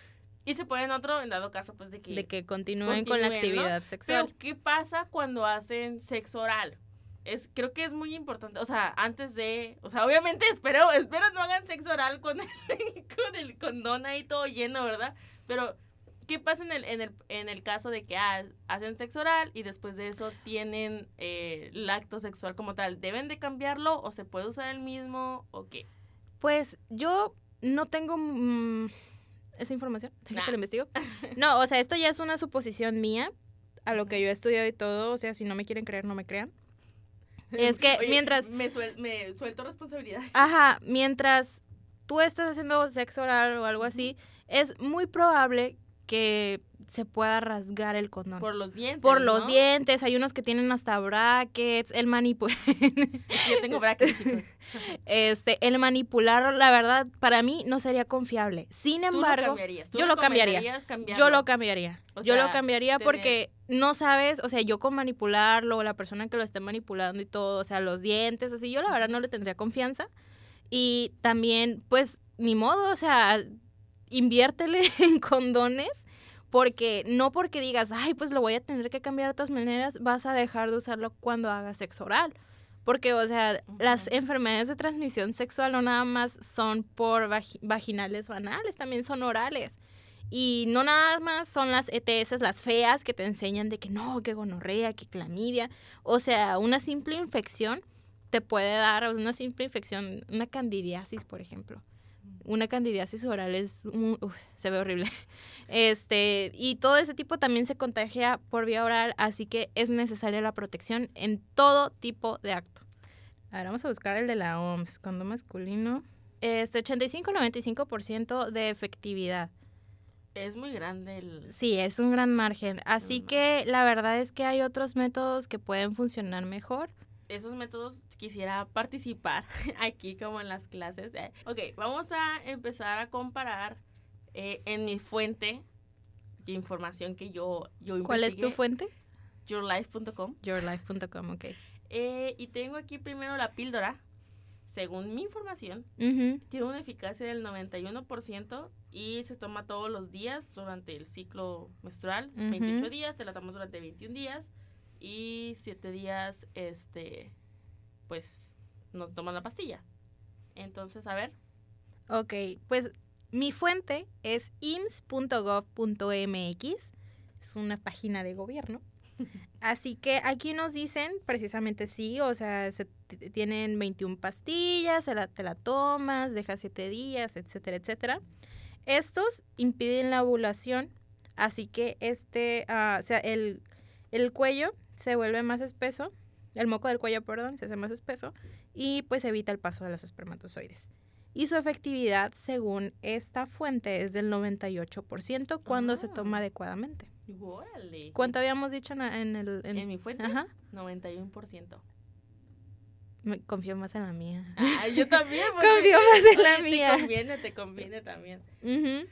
y 0.46 0.54
se 0.54 0.64
ponen 0.64 0.90
otro, 0.90 1.20
en 1.20 1.28
dado 1.28 1.50
caso, 1.50 1.74
pues 1.74 1.90
de 1.90 2.00
que... 2.00 2.14
De 2.14 2.26
que 2.26 2.46
continúen, 2.46 3.04
con 3.04 3.20
la 3.20 3.26
actividad 3.26 3.82
sexual. 3.84 4.24
Pero, 4.28 4.38
¿qué 4.38 4.54
pasa 4.54 5.06
cuando 5.10 5.44
hacen 5.44 6.00
sexo 6.00 6.40
oral? 6.40 6.78
Es, 7.26 7.50
creo 7.52 7.74
que 7.74 7.84
es 7.84 7.92
muy 7.92 8.14
importante, 8.14 8.60
o 8.60 8.64
sea, 8.64 8.94
antes 8.96 9.34
de, 9.34 9.76
o 9.82 9.90
sea, 9.90 10.06
obviamente 10.06 10.46
espero, 10.50 10.90
espero 10.92 11.30
no 11.34 11.40
hagan 11.42 11.66
sexo 11.66 11.90
oral 11.90 12.20
con 12.20 12.40
el, 12.40 12.48
con 13.14 13.36
el 13.36 13.58
condón 13.58 14.06
ahí 14.06 14.24
todo 14.24 14.46
lleno, 14.46 14.82
¿verdad? 14.86 15.14
Pero, 15.46 15.76
¿qué 16.30 16.38
pasa 16.38 16.62
en 16.62 16.70
el, 16.70 16.84
en 16.84 17.00
el, 17.00 17.10
en 17.28 17.48
el 17.48 17.64
caso 17.64 17.90
de 17.90 18.04
que 18.04 18.16
ah, 18.16 18.44
hacen 18.68 18.96
sexo 18.96 19.18
oral 19.18 19.50
y 19.52 19.64
después 19.64 19.96
de 19.96 20.06
eso 20.06 20.30
tienen 20.44 21.08
eh, 21.18 21.70
el 21.74 21.90
acto 21.90 22.20
sexual 22.20 22.54
como 22.54 22.76
tal? 22.76 23.00
¿Deben 23.00 23.26
de 23.26 23.40
cambiarlo 23.40 24.00
o 24.00 24.12
se 24.12 24.24
puede 24.24 24.46
usar 24.46 24.68
el 24.72 24.78
mismo 24.80 25.44
o 25.50 25.68
qué? 25.68 25.88
Pues 26.38 26.78
yo 26.88 27.34
no 27.62 27.86
tengo 27.86 28.16
mm, 28.16 28.90
esa 29.58 29.74
información, 29.74 30.12
Nah. 30.30 30.44
que 30.44 30.52
lo 30.52 30.54
investigo. 30.54 30.86
No, 31.36 31.58
o 31.58 31.66
sea, 31.66 31.80
esto 31.80 31.96
ya 31.96 32.08
es 32.08 32.20
una 32.20 32.36
suposición 32.38 33.00
mía, 33.00 33.32
a 33.84 33.94
lo 33.94 34.06
que 34.06 34.20
yo 34.20 34.28
he 34.28 34.30
estudiado 34.30 34.68
y 34.68 34.72
todo, 34.72 35.12
o 35.12 35.16
sea, 35.18 35.34
si 35.34 35.42
no 35.44 35.56
me 35.56 35.64
quieren 35.64 35.84
creer, 35.84 36.04
no 36.04 36.14
me 36.14 36.24
crean. 36.24 36.52
Es 37.50 37.80
que 37.80 37.96
Oye, 37.98 38.08
mientras- 38.08 38.50
Me, 38.50 38.70
suel- 38.70 38.96
me 38.98 39.34
suelto 39.36 39.64
responsabilidad. 39.64 40.22
Ajá, 40.34 40.78
mientras 40.82 41.64
tú 42.06 42.20
estás 42.20 42.50
haciendo 42.52 42.88
sexo 42.90 43.22
oral 43.22 43.56
o 43.58 43.64
algo 43.64 43.82
así, 43.82 44.16
es 44.46 44.78
muy 44.78 45.06
probable 45.06 45.76
que 46.10 46.60
se 46.88 47.04
pueda 47.04 47.38
rasgar 47.38 47.94
el 47.94 48.10
condón. 48.10 48.40
Por 48.40 48.56
los 48.56 48.74
dientes, 48.74 49.00
Por 49.00 49.20
los 49.20 49.40
¿no? 49.42 49.46
dientes, 49.46 50.02
hay 50.02 50.16
unos 50.16 50.32
que 50.32 50.42
tienen 50.42 50.72
hasta 50.72 50.98
brackets, 50.98 51.92
el 51.92 52.08
manipu 52.08 52.46
Es 52.48 52.56
que 52.66 53.22
yo 53.48 53.60
tengo 53.60 53.78
brackets, 53.78 54.18
chicos. 54.18 54.42
este, 55.06 55.64
el 55.64 55.78
manipular, 55.78 56.52
la 56.54 56.72
verdad, 56.72 57.06
para 57.20 57.44
mí 57.44 57.62
no 57.68 57.78
sería 57.78 58.04
confiable. 58.04 58.66
Sin 58.70 59.02
Tú 59.02 59.08
lo 59.12 59.14
embargo, 59.18 59.46
cambiarías, 59.46 59.88
tú 59.90 59.98
yo 59.98 60.06
lo 60.06 60.16
cambiaría. 60.16 60.60
yo 61.16 61.30
lo 61.30 61.44
cambiaría. 61.44 62.02
O 62.14 62.22
yo 62.22 62.34
lo 62.34 62.42
sea, 62.44 62.52
cambiaría 62.52 62.98
tener- 62.98 63.04
porque 63.06 63.50
no 63.68 63.94
sabes, 63.94 64.40
o 64.42 64.48
sea, 64.48 64.60
yo 64.62 64.80
con 64.80 64.94
manipularlo, 64.96 65.76
o 65.76 65.82
la 65.84 65.94
persona 65.94 66.26
que 66.28 66.36
lo 66.38 66.42
esté 66.42 66.58
manipulando 66.58 67.22
y 67.22 67.26
todo, 67.26 67.60
o 67.60 67.64
sea, 67.64 67.78
los 67.78 68.02
dientes, 68.02 68.52
así, 68.52 68.68
yo 68.72 68.82
la 68.82 68.90
verdad 68.90 69.08
no 69.08 69.20
le 69.20 69.28
tendría 69.28 69.54
confianza. 69.54 70.08
Y 70.70 71.12
también, 71.20 71.84
pues, 71.88 72.20
ni 72.36 72.56
modo, 72.56 72.90
o 72.90 72.96
sea, 72.96 73.38
inviértele 74.10 74.82
en 74.98 75.18
condones. 75.20 75.88
Porque 76.50 77.04
no 77.06 77.30
porque 77.30 77.60
digas, 77.60 77.92
ay, 77.92 78.12
pues 78.14 78.32
lo 78.32 78.40
voy 78.40 78.54
a 78.54 78.60
tener 78.60 78.90
que 78.90 79.00
cambiar 79.00 79.28
de 79.28 79.34
todas 79.34 79.50
maneras, 79.50 79.98
vas 80.00 80.26
a 80.26 80.32
dejar 80.32 80.72
de 80.72 80.78
usarlo 80.78 81.10
cuando 81.20 81.48
hagas 81.48 81.76
sexo 81.76 82.04
oral. 82.04 82.34
Porque, 82.84 83.14
o 83.14 83.24
sea, 83.28 83.62
las 83.78 84.08
enfermedades 84.08 84.66
de 84.66 84.74
transmisión 84.74 85.32
sexual 85.32 85.70
no 85.70 85.80
nada 85.80 86.04
más 86.04 86.38
son 86.44 86.82
por 86.82 87.28
vagi- 87.28 87.60
vaginales 87.62 88.28
o 88.30 88.32
anales, 88.32 88.74
también 88.74 89.04
son 89.04 89.22
orales. 89.22 89.78
Y 90.28 90.64
no 90.68 90.82
nada 90.82 91.20
más 91.20 91.46
son 91.48 91.70
las 91.70 91.88
ETS, 91.92 92.40
las 92.40 92.62
feas, 92.62 93.04
que 93.04 93.14
te 93.14 93.24
enseñan 93.24 93.68
de 93.68 93.78
que 93.78 93.90
no, 93.90 94.20
que 94.22 94.34
gonorrea, 94.34 94.92
que 94.92 95.06
clamidia. 95.06 95.70
O 96.02 96.18
sea, 96.18 96.58
una 96.58 96.80
simple 96.80 97.14
infección 97.14 97.80
te 98.30 98.40
puede 98.40 98.74
dar, 98.76 99.14
una 99.14 99.32
simple 99.32 99.66
infección, 99.66 100.24
una 100.28 100.48
candidiasis, 100.48 101.22
por 101.22 101.40
ejemplo. 101.40 101.80
Una 102.50 102.66
candidiasis 102.66 103.24
oral 103.24 103.54
es, 103.54 103.84
un- 103.86 104.18
uf, 104.20 104.34
se 104.56 104.70
ve 104.70 104.78
horrible. 104.78 105.06
Este, 105.68 106.50
y 106.54 106.74
todo 106.76 106.96
ese 106.96 107.14
tipo 107.14 107.38
también 107.38 107.64
se 107.64 107.76
contagia 107.76 108.40
por 108.50 108.66
vía 108.66 108.84
oral, 108.84 109.14
así 109.18 109.46
que 109.46 109.70
es 109.76 109.88
necesaria 109.88 110.40
la 110.40 110.50
protección 110.52 111.10
en 111.14 111.40
todo 111.54 111.90
tipo 111.90 112.38
de 112.38 112.52
acto. 112.54 112.82
Ahora 113.52 113.66
vamos 113.66 113.84
a 113.84 113.88
buscar 113.88 114.16
el 114.16 114.26
de 114.26 114.34
la 114.34 114.60
OMS, 114.60 114.98
condón 114.98 115.28
masculino. 115.28 116.02
Este, 116.40 116.82
85-95% 116.82 118.50
de 118.50 118.70
efectividad. 118.70 119.48
Es 120.34 120.56
muy 120.56 120.72
grande 120.72 121.18
el... 121.18 121.52
Sí, 121.52 121.78
es 121.78 122.00
un 122.00 122.10
gran 122.10 122.32
margen. 122.34 122.80
Así 122.84 123.18
Gran 123.18 123.26
que 123.28 123.64
la 123.66 123.84
verdad 123.84 124.18
es 124.18 124.32
que 124.32 124.44
hay 124.44 124.62
otros 124.62 124.96
métodos 124.96 125.46
que 125.46 125.60
pueden 125.60 125.94
funcionar 125.94 126.46
mejor. 126.46 126.90
Esos 127.30 127.54
métodos 127.54 128.02
quisiera 128.16 128.66
participar 128.66 129.44
aquí 129.80 130.16
como 130.16 130.40
en 130.40 130.48
las 130.48 130.66
clases. 130.66 131.14
eh. 131.14 131.32
Ok, 131.46 131.58
vamos 131.76 132.10
a 132.10 132.42
empezar 132.44 132.98
a 132.98 133.08
comparar 133.08 133.76
eh, 134.34 134.62
en 134.64 134.84
mi 134.84 134.98
fuente 134.98 135.62
de 136.44 136.52
información 136.52 137.14
que 137.14 137.30
yo, 137.30 137.68
yo 137.80 138.02
¿Cuál 138.02 138.24
es 138.24 138.36
tu 138.36 138.50
fuente? 138.50 138.88
Yourlife.com. 139.46 140.34
Yourlife.com, 140.42 141.30
ok. 141.30 141.44
Eh, 141.88 142.34
y 142.36 142.48
tengo 142.48 142.76
aquí 142.76 142.98
primero 142.98 143.36
la 143.36 143.52
píldora. 143.52 144.00
Según 144.68 145.14
mi 145.16 145.22
información, 145.22 145.84
tiene 145.96 146.62
una 146.62 146.78
eficacia 146.78 147.26
del 147.26 147.44
91% 147.44 148.70
y 148.92 149.24
se 149.24 149.34
toma 149.34 149.66
todos 149.66 149.90
los 149.90 150.12
días 150.12 150.52
durante 150.52 150.96
el 150.96 151.06
ciclo 151.06 151.70
menstrual. 151.82 152.30
Ujú. 152.36 152.50
28 152.50 152.88
días, 152.88 153.16
te 153.16 153.24
la 153.24 153.32
tomas 153.32 153.54
durante 153.54 153.80
21 153.80 154.14
días 154.14 154.48
y 155.00 155.56
7 155.62 155.90
días, 155.90 156.46
este, 156.54 157.32
pues, 158.06 158.46
no 158.92 159.08
tomas 159.08 159.34
la 159.34 159.42
pastilla. 159.42 159.82
Entonces, 160.54 161.06
a 161.06 161.14
ver, 161.14 161.32
Ok, 162.12 162.34
pues 162.66 162.90
mi 163.30 163.52
fuente 163.52 164.08
es 164.24 164.50
ims.gov.mx, 164.58 165.04
es 167.40 167.54
una 167.54 167.76
página 167.76 168.24
de 168.24 168.34
gobierno. 168.34 168.80
Así 169.60 169.94
que 169.94 170.20
aquí 170.24 170.52
nos 170.52 170.72
dicen 170.72 171.12
precisamente 171.24 171.86
sí, 171.86 172.20
o 172.20 172.34
sea, 172.34 172.72
se 172.72 172.86
tienen 173.32 173.78
21 173.78 174.16
pastillas, 174.16 175.04
se 175.04 175.14
la, 175.14 175.28
te 175.28 175.44
la 175.44 175.54
tomas, 175.54 176.32
dejas 176.32 176.58
7 176.58 176.88
días, 176.88 177.36
etcétera, 177.36 177.76
etcétera. 177.76 178.20
Estos 178.86 179.44
impiden 179.56 180.10
la 180.10 180.24
ovulación, 180.24 180.90
así 181.36 181.68
que 181.68 181.96
este, 182.00 182.64
ah, 182.66 182.98
o 182.98 183.06
sea, 183.06 183.18
el, 183.18 183.62
el 184.10 184.32
cuello 184.32 184.72
se 185.00 185.16
vuelve 185.16 185.42
más 185.42 185.60
espeso, 185.60 186.12
el 186.54 186.66
moco 186.66 186.88
del 186.88 186.98
cuello, 186.98 187.22
perdón, 187.22 187.56
se 187.58 187.64
hace 187.66 187.76
más 187.76 187.90
espeso 187.90 188.34
y 188.74 189.02
pues 189.02 189.24
evita 189.24 189.50
el 189.52 189.58
paso 189.58 189.84
de 189.84 189.90
los 189.90 190.04
espermatozoides. 190.04 190.90
Y 191.32 191.46
su 191.46 191.56
efectividad, 191.56 192.32
según 192.34 192.92
esta 193.02 193.46
fuente, 193.46 194.02
es 194.02 194.12
del 194.12 194.28
98% 194.30 195.62
cuando 195.62 195.96
se 195.96 196.06
Ah. 196.06 196.12
toma 196.12 196.38
adecuadamente. 196.38 197.08
¿Cuánto 198.14 198.40
habíamos 198.40 198.72
dicho 198.72 198.94
en, 198.94 199.02
en 199.02 199.36
el...? 199.36 199.60
en- 199.64 199.78
En 199.78 199.86
mi 199.88 199.96
fuente, 199.98 200.24
Ajá. 200.24 200.48
91%. 200.72 201.80
Me 203.22 203.40
confío 203.42 203.76
más 203.76 203.94
en 203.94 204.02
la 204.02 204.12
mía. 204.12 204.54
Ay, 204.80 204.94
yo 204.96 205.06
también. 205.06 205.44
Confío 205.54 205.98
más 205.98 206.32
en 206.34 206.42
la 206.42 206.54
Oye, 206.58 206.62
mía. 206.70 206.92
Te 206.94 206.98
conviene, 207.00 207.38
te 207.38 207.54
conviene 207.54 208.00
también. 208.02 208.40
Ujú. 208.62 209.06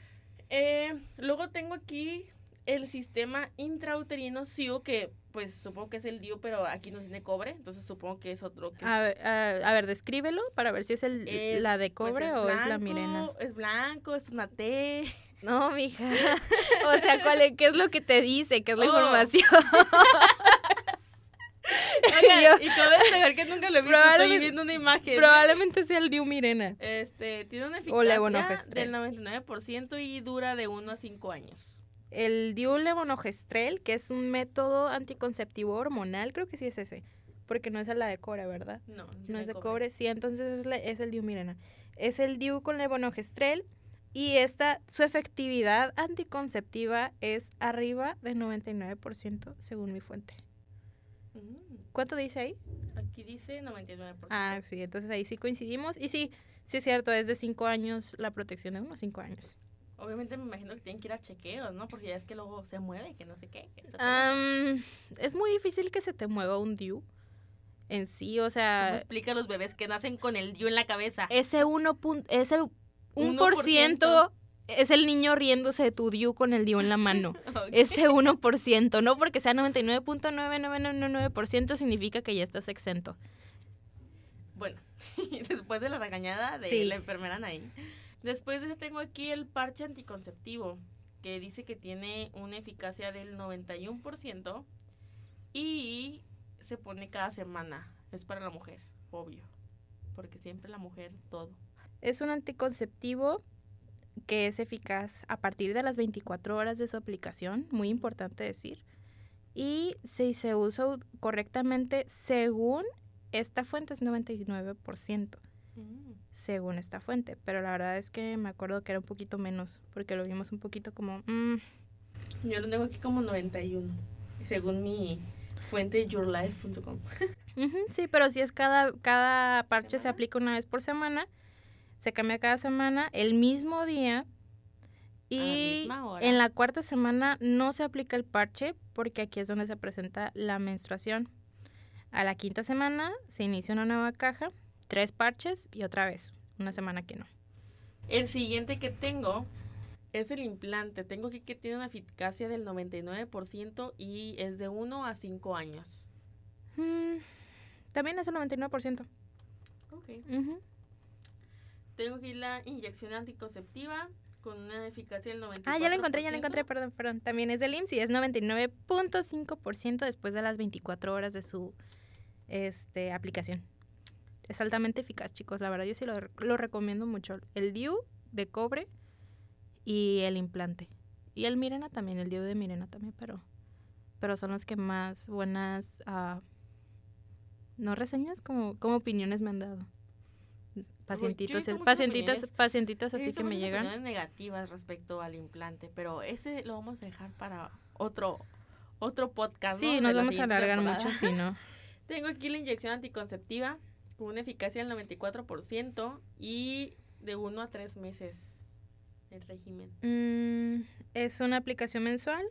Eh, 0.49 0.93
luego 1.17 1.49
tengo 1.49 1.75
aquí 1.75 2.25
el 2.65 2.87
sistema 2.87 3.49
intrauterino 3.57 4.45
SIU, 4.45 4.81
que 4.83 5.13
pues 5.39 5.53
supongo 5.53 5.89
que 5.89 5.95
es 5.95 6.03
el 6.03 6.19
DIU, 6.19 6.41
pero 6.41 6.65
aquí 6.65 6.91
no 6.91 6.99
tiene 6.99 7.23
cobre, 7.23 7.51
entonces 7.51 7.85
supongo 7.85 8.19
que 8.19 8.33
es 8.33 8.43
otro. 8.43 8.73
Que 8.73 8.83
a, 8.83 8.99
ver, 8.99 9.25
a, 9.25 9.71
ver, 9.71 9.87
descríbelo 9.87 10.41
para 10.53 10.73
ver 10.73 10.83
si 10.83 10.91
es 10.91 11.03
el, 11.03 11.63
la 11.63 11.77
de 11.77 11.91
pues, 11.91 12.11
cobre 12.11 12.33
o 12.33 12.49
es 12.49 12.65
la 12.65 12.77
Mirena. 12.77 13.31
Es 13.39 13.55
blanco, 13.55 14.15
es 14.15 14.27
una 14.27 14.49
T. 14.49 15.05
No, 15.41 15.71
mija. 15.71 16.03
o 16.85 16.99
sea, 16.99 17.23
¿cuál 17.23 17.55
¿qué 17.55 17.67
es 17.67 17.75
lo 17.77 17.87
que 17.87 18.01
te 18.01 18.19
dice? 18.19 18.65
¿Qué 18.65 18.73
es 18.73 18.77
la 18.77 18.83
oh. 18.83 18.89
información? 18.89 19.47
y 22.59 22.67
cabe 22.67 23.33
que 23.33 23.45
nunca 23.45 23.69
lo 23.69 23.79
he 23.79 23.81
visto, 23.81 23.97
estoy 23.97 24.39
viendo 24.39 24.63
una 24.63 24.73
imagen. 24.73 25.15
Probablemente 25.15 25.85
sea 25.85 25.99
el 25.99 26.09
Diu 26.09 26.25
Mirena. 26.25 26.75
Este, 26.79 27.45
tiene 27.45 27.67
una 27.67 27.77
eficacia 27.77 28.65
del 28.67 28.91
99% 28.91 30.01
y 30.01 30.19
dura 30.19 30.57
de 30.57 30.67
1 30.67 30.91
a 30.91 30.97
5 30.97 31.31
años. 31.31 31.78
El 32.11 32.55
Diu 32.55 32.77
levonorgestrel, 32.77 33.81
que 33.81 33.93
es 33.93 34.09
un 34.09 34.29
método 34.31 34.87
anticonceptivo 34.87 35.73
hormonal, 35.73 36.33
creo 36.33 36.47
que 36.47 36.57
sí 36.57 36.65
es 36.65 36.77
ese. 36.77 37.03
Porque 37.45 37.71
no 37.71 37.79
es 37.79 37.87
la 37.87 38.07
de 38.07 38.17
cobre, 38.17 38.45
¿verdad? 38.45 38.81
No, 38.87 39.07
no 39.27 39.39
es 39.39 39.47
de 39.47 39.53
cobre. 39.53 39.89
Sí, 39.89 40.07
entonces 40.07 40.59
es, 40.59 40.65
es 40.65 40.99
el 40.99 41.11
Diu 41.11 41.23
Mirena. 41.23 41.57
Es 41.95 42.19
el 42.19 42.37
Diu 42.37 42.61
con 42.61 42.77
levonorgestrel 42.77 43.65
y 44.13 44.37
esta, 44.37 44.81
su 44.87 45.03
efectividad 45.03 45.93
anticonceptiva 45.95 47.13
es 47.21 47.53
arriba 47.59 48.17
del 48.21 48.37
99% 48.37 49.53
según 49.59 49.93
mi 49.93 49.99
fuente. 49.99 50.33
Mm. 51.33 51.59
¿Cuánto 51.91 52.15
dice 52.15 52.39
ahí? 52.39 52.57
Aquí 52.95 53.23
dice 53.23 53.61
99%. 53.61 54.27
Ah, 54.29 54.59
sí, 54.63 54.81
entonces 54.81 55.11
ahí 55.11 55.25
sí 55.25 55.37
coincidimos. 55.37 55.95
Y 55.97 56.09
sí, 56.09 56.31
sí 56.65 56.77
es 56.77 56.83
cierto, 56.83 57.11
es 57.11 57.27
de 57.27 57.35
5 57.35 57.67
años 57.67 58.15
la 58.17 58.31
protección 58.31 58.73
de 58.73 58.81
unos 58.81 58.99
5 58.99 59.21
años. 59.21 59.59
Obviamente 59.99 60.37
me 60.37 60.43
imagino 60.43 60.73
que 60.75 60.81
tienen 60.81 61.01
que 61.01 61.07
ir 61.07 61.13
a 61.13 61.21
chequeos, 61.21 61.73
¿no? 61.73 61.87
Porque 61.87 62.07
ya 62.07 62.15
es 62.15 62.25
que 62.25 62.35
luego 62.35 62.63
se 62.63 62.79
mueve, 62.79 63.15
que 63.15 63.25
no 63.25 63.35
sé 63.35 63.47
qué. 63.47 63.69
es 65.17 65.35
muy 65.35 65.51
difícil 65.51 65.91
que 65.91 66.01
se 66.01 66.13
te 66.13 66.27
mueva 66.27 66.57
un 66.57 66.75
DIU 66.75 67.03
en 67.89 68.07
sí, 68.07 68.39
o 68.39 68.49
sea... 68.49 68.85
¿Cómo 68.87 68.97
explica 68.97 69.31
a 69.31 69.35
los 69.35 69.47
bebés 69.47 69.73
que 69.73 69.87
nacen 69.87 70.17
con 70.17 70.35
el 70.35 70.51
DIU 70.53 70.67
en 70.67 70.75
la 70.75 70.85
cabeza? 70.85 71.25
Ese 71.29 71.65
1%, 71.65 72.25
ese 72.29 72.59
1%, 73.15 74.31
es 74.67 74.91
el 74.91 75.07
niño 75.07 75.35
riéndose 75.35 75.83
de 75.83 75.91
tu 75.91 76.11
DIU 76.11 76.35
con 76.35 76.53
el 76.53 76.65
DIU 76.65 76.79
en 76.79 76.89
la 76.89 76.97
mano. 76.97 77.33
Ese 77.71 78.07
1%, 78.07 79.03
no 79.03 79.17
porque 79.17 79.39
sea 79.39 79.53
99.9999% 79.53 81.75
significa 81.75 82.21
que 82.21 82.35
ya 82.35 82.43
estás 82.43 82.67
exento. 82.67 83.17
Bueno, 84.53 84.79
después 85.49 85.81
de 85.81 85.89
la 85.89 85.97
regañada 85.97 86.59
de 86.59 86.85
la 86.85 86.93
enfermera 86.95 87.39
ahí. 87.43 87.63
Después 88.23 88.61
de 88.61 88.75
tengo 88.75 88.99
aquí 88.99 89.31
el 89.31 89.47
parche 89.47 89.83
anticonceptivo, 89.83 90.77
que 91.21 91.39
dice 91.39 91.63
que 91.63 91.75
tiene 91.75 92.31
una 92.33 92.57
eficacia 92.57 93.11
del 93.11 93.37
91% 93.37 94.65
y 95.53 96.21
se 96.59 96.77
pone 96.77 97.09
cada 97.09 97.31
semana. 97.31 97.93
Es 98.11 98.25
para 98.25 98.41
la 98.41 98.49
mujer, 98.49 98.81
obvio, 99.11 99.43
porque 100.15 100.39
siempre 100.39 100.71
la 100.71 100.77
mujer 100.77 101.11
todo. 101.29 101.51
Es 102.01 102.21
un 102.21 102.29
anticonceptivo 102.29 103.43
que 104.25 104.47
es 104.47 104.59
eficaz 104.59 105.23
a 105.27 105.37
partir 105.37 105.73
de 105.73 105.83
las 105.83 105.97
24 105.97 106.55
horas 106.55 106.77
de 106.77 106.87
su 106.87 106.97
aplicación, 106.97 107.67
muy 107.71 107.89
importante 107.89 108.43
decir. 108.43 108.83
Y 109.53 109.95
si 110.03 110.33
se 110.33 110.55
usa 110.55 110.97
correctamente 111.19 112.05
según 112.07 112.85
esta 113.31 113.63
fuente 113.63 113.93
es 113.93 114.01
99%, 114.01 115.37
mm. 115.75 116.08
Según 116.31 116.77
esta 116.77 116.99
fuente. 116.99 117.37
Pero 117.45 117.61
la 117.61 117.71
verdad 117.71 117.97
es 117.97 118.09
que 118.09 118.37
me 118.37 118.49
acuerdo 118.49 118.81
que 118.83 118.91
era 118.91 118.99
un 118.99 119.05
poquito 119.05 119.37
menos, 119.37 119.79
porque 119.93 120.15
lo 120.15 120.23
vimos 120.23 120.51
un 120.51 120.59
poquito 120.59 120.93
como... 120.93 121.19
Mm. 121.25 121.55
Yo 122.43 122.59
lo 122.59 122.69
tengo 122.69 122.83
aquí 122.85 122.97
como 122.97 123.21
91, 123.21 123.91
según 124.45 124.83
mi 124.83 125.19
fuente 125.69 126.07
yourlife.com. 126.07 126.99
sí, 127.89 128.07
pero 128.07 128.29
si 128.29 128.41
es 128.41 128.51
cada, 128.51 128.93
cada 129.01 129.63
parche 129.63 129.99
se 129.99 130.07
aplica 130.07 130.37
una 130.37 130.53
vez 130.53 130.65
por 130.65 130.81
semana, 130.81 131.27
se 131.97 132.13
cambia 132.13 132.39
cada 132.39 132.57
semana, 132.57 133.09
el 133.13 133.33
mismo 133.33 133.85
día. 133.85 134.25
Y 135.31 135.87
en 136.21 136.39
la 136.39 136.49
cuarta 136.49 136.81
semana 136.81 137.37
no 137.39 137.71
se 137.71 137.83
aplica 137.83 138.15
el 138.15 138.25
parche 138.25 138.73
porque 138.93 139.21
aquí 139.21 139.39
es 139.39 139.47
donde 139.47 139.67
se 139.67 139.77
presenta 139.77 140.31
la 140.33 140.57
menstruación. 140.57 141.29
A 142.11 142.23
la 142.23 142.33
quinta 142.33 142.63
semana 142.63 143.11
se 143.27 143.43
inicia 143.43 143.73
una 143.73 143.85
nueva 143.85 144.11
caja, 144.11 144.49
tres 144.89 145.13
parches 145.13 145.69
y 145.71 145.83
otra 145.83 146.05
vez, 146.05 146.33
una 146.57 146.73
semana 146.73 147.03
que 147.03 147.15
no. 147.15 147.25
El 148.09 148.27
siguiente 148.27 148.79
que 148.79 148.89
tengo 148.89 149.45
es 150.11 150.31
el 150.31 150.41
implante. 150.41 151.05
Tengo 151.05 151.27
aquí 151.27 151.39
que 151.39 151.55
tiene 151.55 151.77
una 151.77 151.85
eficacia 151.85 152.49
del 152.49 152.65
99% 152.65 153.93
y 153.97 154.35
es 154.39 154.57
de 154.57 154.67
1 154.67 155.05
a 155.05 155.15
5 155.15 155.55
años. 155.55 156.03
Mm, 156.75 157.17
también 157.93 158.19
es 158.19 158.27
el 158.27 158.35
99%. 158.35 159.05
Ok. 159.91 160.09
Tengo 161.95 162.15
aquí 162.15 162.33
la 162.33 162.61
inyección 162.65 163.13
anticonceptiva 163.13 164.09
con 164.41 164.57
una 164.57 164.87
eficacia 164.87 165.31
del 165.31 165.43
90%. 165.43 165.61
Ah, 165.65 165.77
ya 165.77 165.89
lo 165.89 165.95
encontré, 165.95 166.23
ya 166.23 166.31
lo 166.31 166.37
encontré, 166.37 166.65
perdón, 166.65 166.91
perdón. 166.91 167.21
También 167.21 167.51
es 167.51 167.59
del 167.59 167.75
IMSS 167.75 167.93
y 167.93 167.99
es 167.99 168.09
99.5% 168.09 170.05
después 170.05 170.33
de 170.33 170.41
las 170.41 170.57
24 170.57 171.13
horas 171.13 171.33
de 171.33 171.43
su 171.43 171.75
este, 172.47 173.11
aplicación. 173.11 173.61
Es 174.49 174.59
altamente 174.61 175.01
eficaz, 175.01 175.31
chicos. 175.31 175.61
La 175.61 175.69
verdad, 175.69 175.85
yo 175.85 175.95
sí 175.95 176.05
lo, 176.05 176.15
lo 176.39 176.57
recomiendo 176.57 177.05
mucho. 177.05 177.39
El 177.55 177.71
DIU 177.71 177.99
de 178.31 178.49
cobre 178.49 178.87
y 179.85 180.19
el 180.23 180.37
implante. 180.37 180.89
Y 181.35 181.45
el 181.45 181.55
Mirena 181.55 181.89
también, 181.89 182.17
el 182.17 182.29
DIU 182.29 182.41
de 182.41 182.55
Mirena 182.55 182.87
también, 182.87 183.13
pero, 183.17 183.41
pero 184.19 184.35
son 184.35 184.51
los 184.51 184.65
que 184.65 184.75
más 184.75 185.29
buenas, 185.29 186.03
uh, 186.07 186.41
no 187.77 187.95
reseñas, 187.95 188.41
como, 188.41 188.77
como 188.77 188.97
opiniones 188.97 189.41
me 189.41 189.51
han 189.51 189.59
dado 189.59 189.85
pacientitos, 191.05 191.67
pacientitas, 191.83 192.45
pacientitas 192.51 193.13
así 193.13 193.33
que 193.33 193.43
me 193.43 193.57
llegan. 193.57 194.03
negativas 194.03 194.69
respecto 194.69 195.21
al 195.21 195.35
implante, 195.35 195.89
pero 195.93 196.21
ese 196.21 196.63
lo 196.65 196.75
vamos 196.75 197.01
a 197.01 197.05
dejar 197.05 197.31
para 197.31 197.71
otro 197.93 198.45
otro 198.99 199.31
podcast. 199.31 199.79
Sí, 199.79 200.01
nos 200.01 200.13
vamos 200.13 200.37
a 200.39 200.43
alargar 200.43 200.81
mucho 200.81 201.11
si 201.13 201.31
no. 201.31 201.55
Tengo 202.07 202.27
aquí 202.27 202.49
la 202.49 202.57
inyección 202.57 202.93
anticonceptiva 202.93 203.77
con 204.19 204.27
una 204.27 204.41
eficacia 204.41 204.83
del 204.83 204.93
94% 204.93 206.19
y 206.37 206.93
de 207.21 207.37
1 207.37 207.61
a 207.61 207.69
3 207.69 207.95
meses 207.95 208.35
el 209.31 209.41
régimen. 209.43 209.89
Mm, 210.01 210.85
es 211.13 211.39
una 211.39 211.55
aplicación 211.55 212.03
mensual 212.03 212.45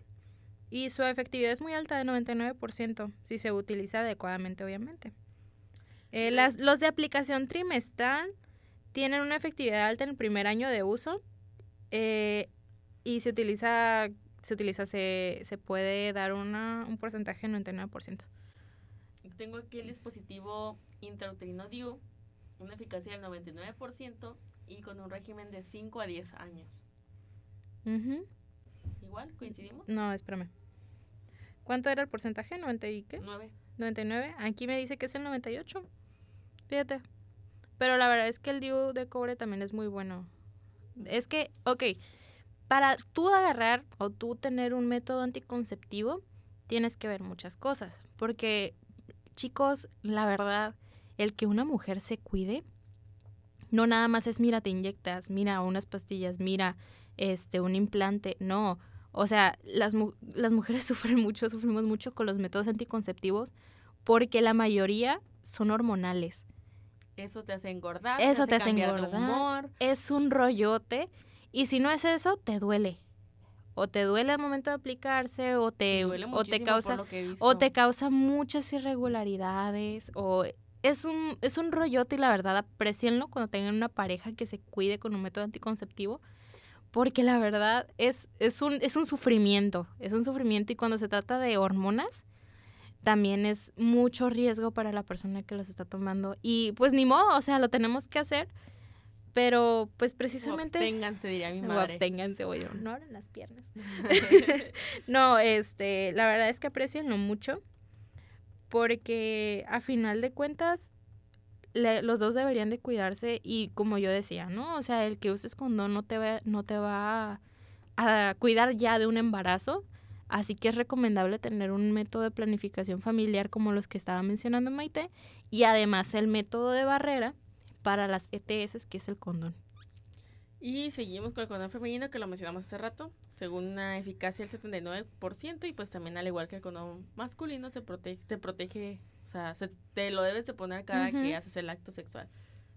y 0.70 0.88
su 0.88 1.02
efectividad 1.02 1.52
es 1.52 1.60
muy 1.60 1.74
alta 1.74 1.98
de 1.98 2.10
99% 2.10 3.12
si 3.22 3.36
se 3.36 3.52
utiliza 3.52 4.00
adecuadamente, 4.00 4.64
obviamente. 4.64 5.12
Eh, 6.10 6.30
las, 6.30 6.56
los 6.56 6.80
de 6.80 6.86
aplicación 6.86 7.48
trimestral 7.48 8.30
tienen 8.92 9.20
una 9.20 9.36
efectividad 9.36 9.86
alta 9.86 10.04
en 10.04 10.10
el 10.10 10.16
primer 10.16 10.46
año 10.46 10.70
de 10.70 10.82
uso 10.82 11.22
eh, 11.90 12.48
y 13.04 13.20
se 13.20 13.28
utiliza, 13.28 14.08
se, 14.42 14.54
utiliza 14.54 14.86
se, 14.86 15.42
se 15.44 15.58
puede 15.58 16.14
dar 16.14 16.32
una, 16.32 16.86
un 16.88 16.96
porcentaje 16.96 17.46
del 17.46 17.62
99%. 17.62 18.20
Tengo 19.38 19.56
aquí 19.58 19.78
el 19.78 19.86
dispositivo 19.86 20.78
intrauterino 21.00 21.68
DIU, 21.68 22.00
una 22.58 22.74
eficacia 22.74 23.12
del 23.12 23.22
99% 23.22 24.36
y 24.66 24.82
con 24.82 25.00
un 25.00 25.08
régimen 25.08 25.50
de 25.52 25.62
5 25.62 26.00
a 26.00 26.06
10 26.06 26.34
años. 26.34 26.68
¿Igual? 29.00 29.32
¿Coincidimos? 29.38 29.88
No, 29.88 30.12
espérame. 30.12 30.48
¿Cuánto 31.62 31.88
era 31.88 32.02
el 32.02 32.08
porcentaje? 32.08 32.60
¿90 32.60 32.92
y 32.92 33.02
qué? 33.04 33.20
9. 33.20 33.50
99. 33.78 34.34
Aquí 34.38 34.66
me 34.66 34.76
dice 34.76 34.98
que 34.98 35.06
es 35.06 35.14
el 35.14 35.22
98. 35.22 35.88
Fíjate. 36.66 37.00
Pero 37.78 37.96
la 37.96 38.08
verdad 38.08 38.26
es 38.26 38.40
que 38.40 38.50
el 38.50 38.58
DIU 38.58 38.92
de 38.92 39.08
cobre 39.08 39.36
también 39.36 39.62
es 39.62 39.72
muy 39.72 39.86
bueno. 39.86 40.26
Es 41.04 41.28
que, 41.28 41.52
ok, 41.64 41.84
para 42.66 42.96
tú 43.12 43.28
agarrar 43.28 43.84
o 43.98 44.10
tú 44.10 44.34
tener 44.34 44.74
un 44.74 44.88
método 44.88 45.22
anticonceptivo, 45.22 46.22
tienes 46.66 46.96
que 46.96 47.06
ver 47.06 47.22
muchas 47.22 47.56
cosas. 47.56 48.00
Porque, 48.16 48.74
chicos, 49.38 49.88
la 50.02 50.26
verdad, 50.26 50.74
el 51.16 51.32
que 51.32 51.46
una 51.46 51.64
mujer 51.64 52.00
se 52.00 52.18
cuide, 52.18 52.64
no 53.70 53.86
nada 53.86 54.08
más 54.08 54.26
es, 54.26 54.40
mira, 54.40 54.60
te 54.60 54.70
inyectas, 54.70 55.30
mira, 55.30 55.60
unas 55.60 55.86
pastillas, 55.86 56.40
mira, 56.40 56.76
este, 57.16 57.60
un 57.60 57.76
implante, 57.76 58.36
no. 58.40 58.80
O 59.12 59.28
sea, 59.28 59.56
las, 59.62 59.94
las 60.34 60.52
mujeres 60.52 60.82
sufren 60.84 61.20
mucho, 61.20 61.48
sufrimos 61.50 61.84
mucho 61.84 62.12
con 62.12 62.26
los 62.26 62.38
métodos 62.38 62.66
anticonceptivos 62.66 63.52
porque 64.02 64.42
la 64.42 64.54
mayoría 64.54 65.20
son 65.42 65.70
hormonales. 65.70 66.44
Eso 67.16 67.44
te 67.44 67.52
hace 67.52 67.70
engordar. 67.70 68.20
Eso 68.20 68.46
te 68.46 68.56
hace, 68.56 68.70
engordar. 68.70 69.70
Es 69.78 70.10
un 70.10 70.30
rollote. 70.30 71.10
Y 71.52 71.66
si 71.66 71.78
no 71.78 71.90
es 71.90 72.04
eso, 72.04 72.36
te 72.36 72.58
duele. 72.58 73.00
O 73.78 73.88
te 73.88 74.02
duele 74.02 74.32
al 74.32 74.38
momento 74.38 74.70
de 74.70 74.76
aplicarse, 74.76 75.56
o 75.56 75.72
te, 75.72 76.04
o 76.04 76.44
te 76.44 76.62
causa, 76.62 77.04
o 77.38 77.56
te 77.56 77.72
causa 77.72 78.10
muchas 78.10 78.72
irregularidades, 78.72 80.10
o 80.14 80.44
es 80.82 81.04
un, 81.04 81.38
es 81.40 81.58
un 81.58 81.72
rollote 81.72 82.16
y 82.16 82.18
la 82.18 82.30
verdad 82.30 82.56
aprecienlo 82.56 83.28
cuando 83.28 83.48
tengan 83.48 83.74
una 83.74 83.88
pareja 83.88 84.32
que 84.32 84.46
se 84.46 84.58
cuide 84.58 84.98
con 84.98 85.14
un 85.14 85.22
método 85.22 85.44
anticonceptivo, 85.44 86.20
porque 86.90 87.22
la 87.22 87.38
verdad 87.38 87.86
es, 87.98 88.30
es, 88.38 88.62
un, 88.62 88.74
es 88.80 88.96
un 88.96 89.06
sufrimiento, 89.06 89.86
es 89.98 90.12
un 90.12 90.24
sufrimiento 90.24 90.72
y 90.72 90.76
cuando 90.76 90.98
se 90.98 91.08
trata 91.08 91.38
de 91.38 91.56
hormonas, 91.56 92.24
también 93.02 93.46
es 93.46 93.72
mucho 93.76 94.28
riesgo 94.28 94.70
para 94.70 94.92
la 94.92 95.02
persona 95.02 95.42
que 95.42 95.54
los 95.54 95.68
está 95.68 95.84
tomando. 95.84 96.36
Y 96.42 96.72
pues 96.72 96.92
ni 96.92 97.06
modo, 97.06 97.36
o 97.36 97.40
sea, 97.40 97.58
lo 97.58 97.68
tenemos 97.68 98.08
que 98.08 98.18
hacer. 98.18 98.48
Pero 99.38 99.88
pues 99.96 100.14
precisamente... 100.14 100.78
absténganse, 100.78 101.28
diría 101.28 101.52
mi 101.52 101.60
madre. 101.60 101.76
O 101.76 101.80
absténganse, 101.82 102.44
oye, 102.44 102.68
no 102.82 102.90
abran 102.90 103.12
las 103.12 103.28
piernas. 103.28 103.64
no, 105.06 105.38
este, 105.38 106.10
la 106.14 106.26
verdad 106.26 106.48
es 106.48 106.58
que 106.58 106.66
aprecienlo 106.66 107.16
mucho 107.18 107.62
porque 108.68 109.64
a 109.68 109.80
final 109.80 110.22
de 110.22 110.32
cuentas 110.32 110.92
los 111.72 112.18
dos 112.18 112.34
deberían 112.34 112.68
de 112.68 112.80
cuidarse 112.80 113.40
y 113.44 113.68
como 113.74 113.98
yo 113.98 114.10
decía, 114.10 114.46
¿no? 114.46 114.76
O 114.76 114.82
sea, 114.82 115.06
el 115.06 115.18
que 115.18 115.30
uses 115.30 115.54
condón 115.54 115.94
no 115.94 116.02
te 116.02 116.18
va, 116.18 116.40
no 116.42 116.64
te 116.64 116.76
va 116.76 117.40
a, 117.96 118.30
a 118.30 118.34
cuidar 118.34 118.74
ya 118.74 118.98
de 118.98 119.06
un 119.06 119.18
embarazo, 119.18 119.84
así 120.26 120.56
que 120.56 120.70
es 120.70 120.74
recomendable 120.74 121.38
tener 121.38 121.70
un 121.70 121.92
método 121.92 122.24
de 122.24 122.32
planificación 122.32 123.02
familiar 123.02 123.50
como 123.50 123.70
los 123.70 123.86
que 123.86 123.98
estaba 123.98 124.20
mencionando 124.24 124.72
Maite 124.72 125.12
y 125.48 125.62
además 125.62 126.12
el 126.14 126.26
método 126.26 126.72
de 126.72 126.82
barrera 126.82 127.36
para 127.88 128.06
las 128.06 128.28
ETS 128.32 128.84
que 128.84 128.98
es 128.98 129.08
el 129.08 129.16
condón. 129.16 129.54
Y 130.60 130.90
seguimos 130.90 131.32
con 131.32 131.40
el 131.40 131.48
condón 131.48 131.70
femenino 131.70 132.10
que 132.10 132.18
lo 132.18 132.26
mencionamos 132.26 132.66
hace 132.66 132.76
rato, 132.76 133.14
según 133.36 133.64
una 133.64 133.96
eficacia 133.96 134.44
del 134.44 134.60
79% 134.60 135.66
y 135.66 135.72
pues 135.72 135.88
también 135.88 136.18
al 136.18 136.26
igual 136.26 136.48
que 136.48 136.56
el 136.56 136.60
condón 136.60 137.06
masculino 137.16 137.70
se 137.70 137.80
protege, 137.80 138.20
te 138.26 138.36
protege, 138.36 139.00
o 139.24 139.26
sea, 139.26 139.54
se, 139.54 139.68
te 139.94 140.10
lo 140.10 140.20
debes 140.20 140.44
de 140.44 140.52
poner 140.52 140.84
cada 140.84 141.10
que 141.10 141.34
haces 141.34 141.56
el 141.56 141.70
acto 141.70 141.90
sexual. 141.90 142.28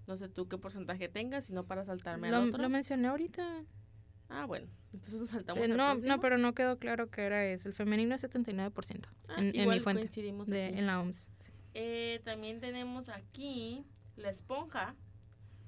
No 0.08 0.16
sé 0.16 0.30
tú 0.30 0.48
qué 0.48 0.58
porcentaje 0.58 1.10
tengas, 1.10 1.44
sino 1.44 1.66
para 1.66 1.84
saltarme 1.84 2.30
lo, 2.30 2.38
al 2.38 2.48
otro. 2.48 2.62
Lo 2.62 2.70
mencioné 2.70 3.10
ahorita. 3.10 3.66
Ah, 4.30 4.46
bueno, 4.46 4.68
entonces 4.94 5.28
saltamos 5.28 5.62
eh, 5.62 5.68
No, 5.68 5.96
no, 5.96 6.22
pero 6.22 6.38
no 6.38 6.54
quedó 6.54 6.80
claro 6.80 7.10
que 7.10 7.24
era 7.24 7.44
eso. 7.44 7.68
El 7.68 7.76
femenino 7.76 8.16
es 8.16 8.24
79% 8.24 9.10
ah, 9.28 9.36
en, 9.40 9.60
en, 9.60 9.70
mi 9.70 9.82
fuente, 9.82 10.08
de, 10.48 10.68
en 10.70 10.86
la 10.86 11.02
OMS. 11.02 11.30
Eh, 11.74 12.22
también 12.24 12.62
tenemos 12.62 13.10
aquí 13.10 13.86
la 14.22 14.30
esponja, 14.30 14.96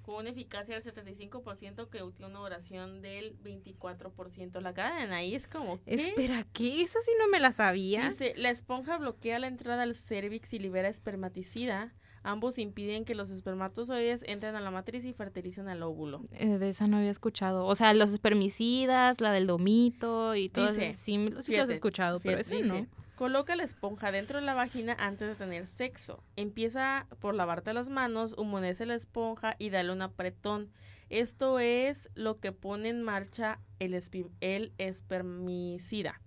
con 0.03 0.15
una 0.15 0.29
eficacia 0.29 0.79
del 0.79 0.83
75% 0.83 1.89
que 1.89 1.99
tiene 1.99 2.25
una 2.25 2.39
duración 2.39 3.01
del 3.01 3.39
24%. 3.41 4.59
La 4.61 4.73
cadena 4.73 5.17
ahí 5.17 5.33
es 5.33 5.47
como 5.47 5.81
¿qué? 5.83 5.95
Espera, 5.95 6.45
¿qué? 6.51 6.81
Eso 6.81 6.99
sí 7.01 7.11
no 7.19 7.27
me 7.29 7.39
la 7.39 7.51
sabía. 7.51 8.09
Dice, 8.09 8.33
la 8.35 8.49
esponja 8.49 8.97
bloquea 8.97 9.39
la 9.39 9.47
entrada 9.47 9.83
al 9.83 9.95
cervix 9.95 10.53
y 10.53 10.59
libera 10.59 10.89
espermaticida. 10.89 11.93
Ambos 12.25 12.57
impiden 12.57 13.03
que 13.03 13.15
los 13.15 13.29
espermatozoides 13.29 14.23
entren 14.25 14.55
a 14.55 14.61
la 14.61 14.71
matriz 14.71 15.03
y 15.03 15.11
fertilicen 15.11 15.67
al 15.67 15.83
óvulo. 15.83 16.23
Eh, 16.31 16.57
de 16.57 16.69
esa 16.69 16.87
no 16.87 16.97
había 16.97 17.11
escuchado. 17.11 17.65
O 17.65 17.75
sea, 17.75 17.93
los 17.93 18.11
espermicidas, 18.11 19.19
la 19.19 19.33
del 19.33 19.45
domito 19.45 20.33
y 20.35 20.47
todo 20.47 20.67
eso. 20.67 20.79
Sí, 20.93 20.93
sí 21.41 21.55
los 21.57 21.69
he 21.69 21.73
escuchado, 21.73 22.21
pero 22.21 22.37
eso 22.39 22.53
no. 22.63 22.87
Coloca 23.23 23.55
la 23.55 23.63
esponja 23.63 24.11
dentro 24.11 24.37
de 24.37 24.45
la 24.45 24.53
vagina 24.53 24.97
antes 24.99 25.29
de 25.29 25.35
tener 25.35 25.65
sexo. 25.65 26.21
Empieza 26.35 27.07
por 27.21 27.35
lavarte 27.35 27.73
las 27.73 27.87
manos, 27.87 28.35
humedece 28.37 28.85
la 28.85 28.95
esponja 28.95 29.55
y 29.57 29.69
dale 29.69 29.93
un 29.93 30.01
apretón. 30.01 30.73
Esto 31.07 31.59
es 31.59 32.09
lo 32.15 32.41
que 32.41 32.51
pone 32.51 32.89
en 32.89 33.01
marcha 33.01 33.61
el, 33.79 33.93
el 34.41 34.73
espermicida. 34.77 36.19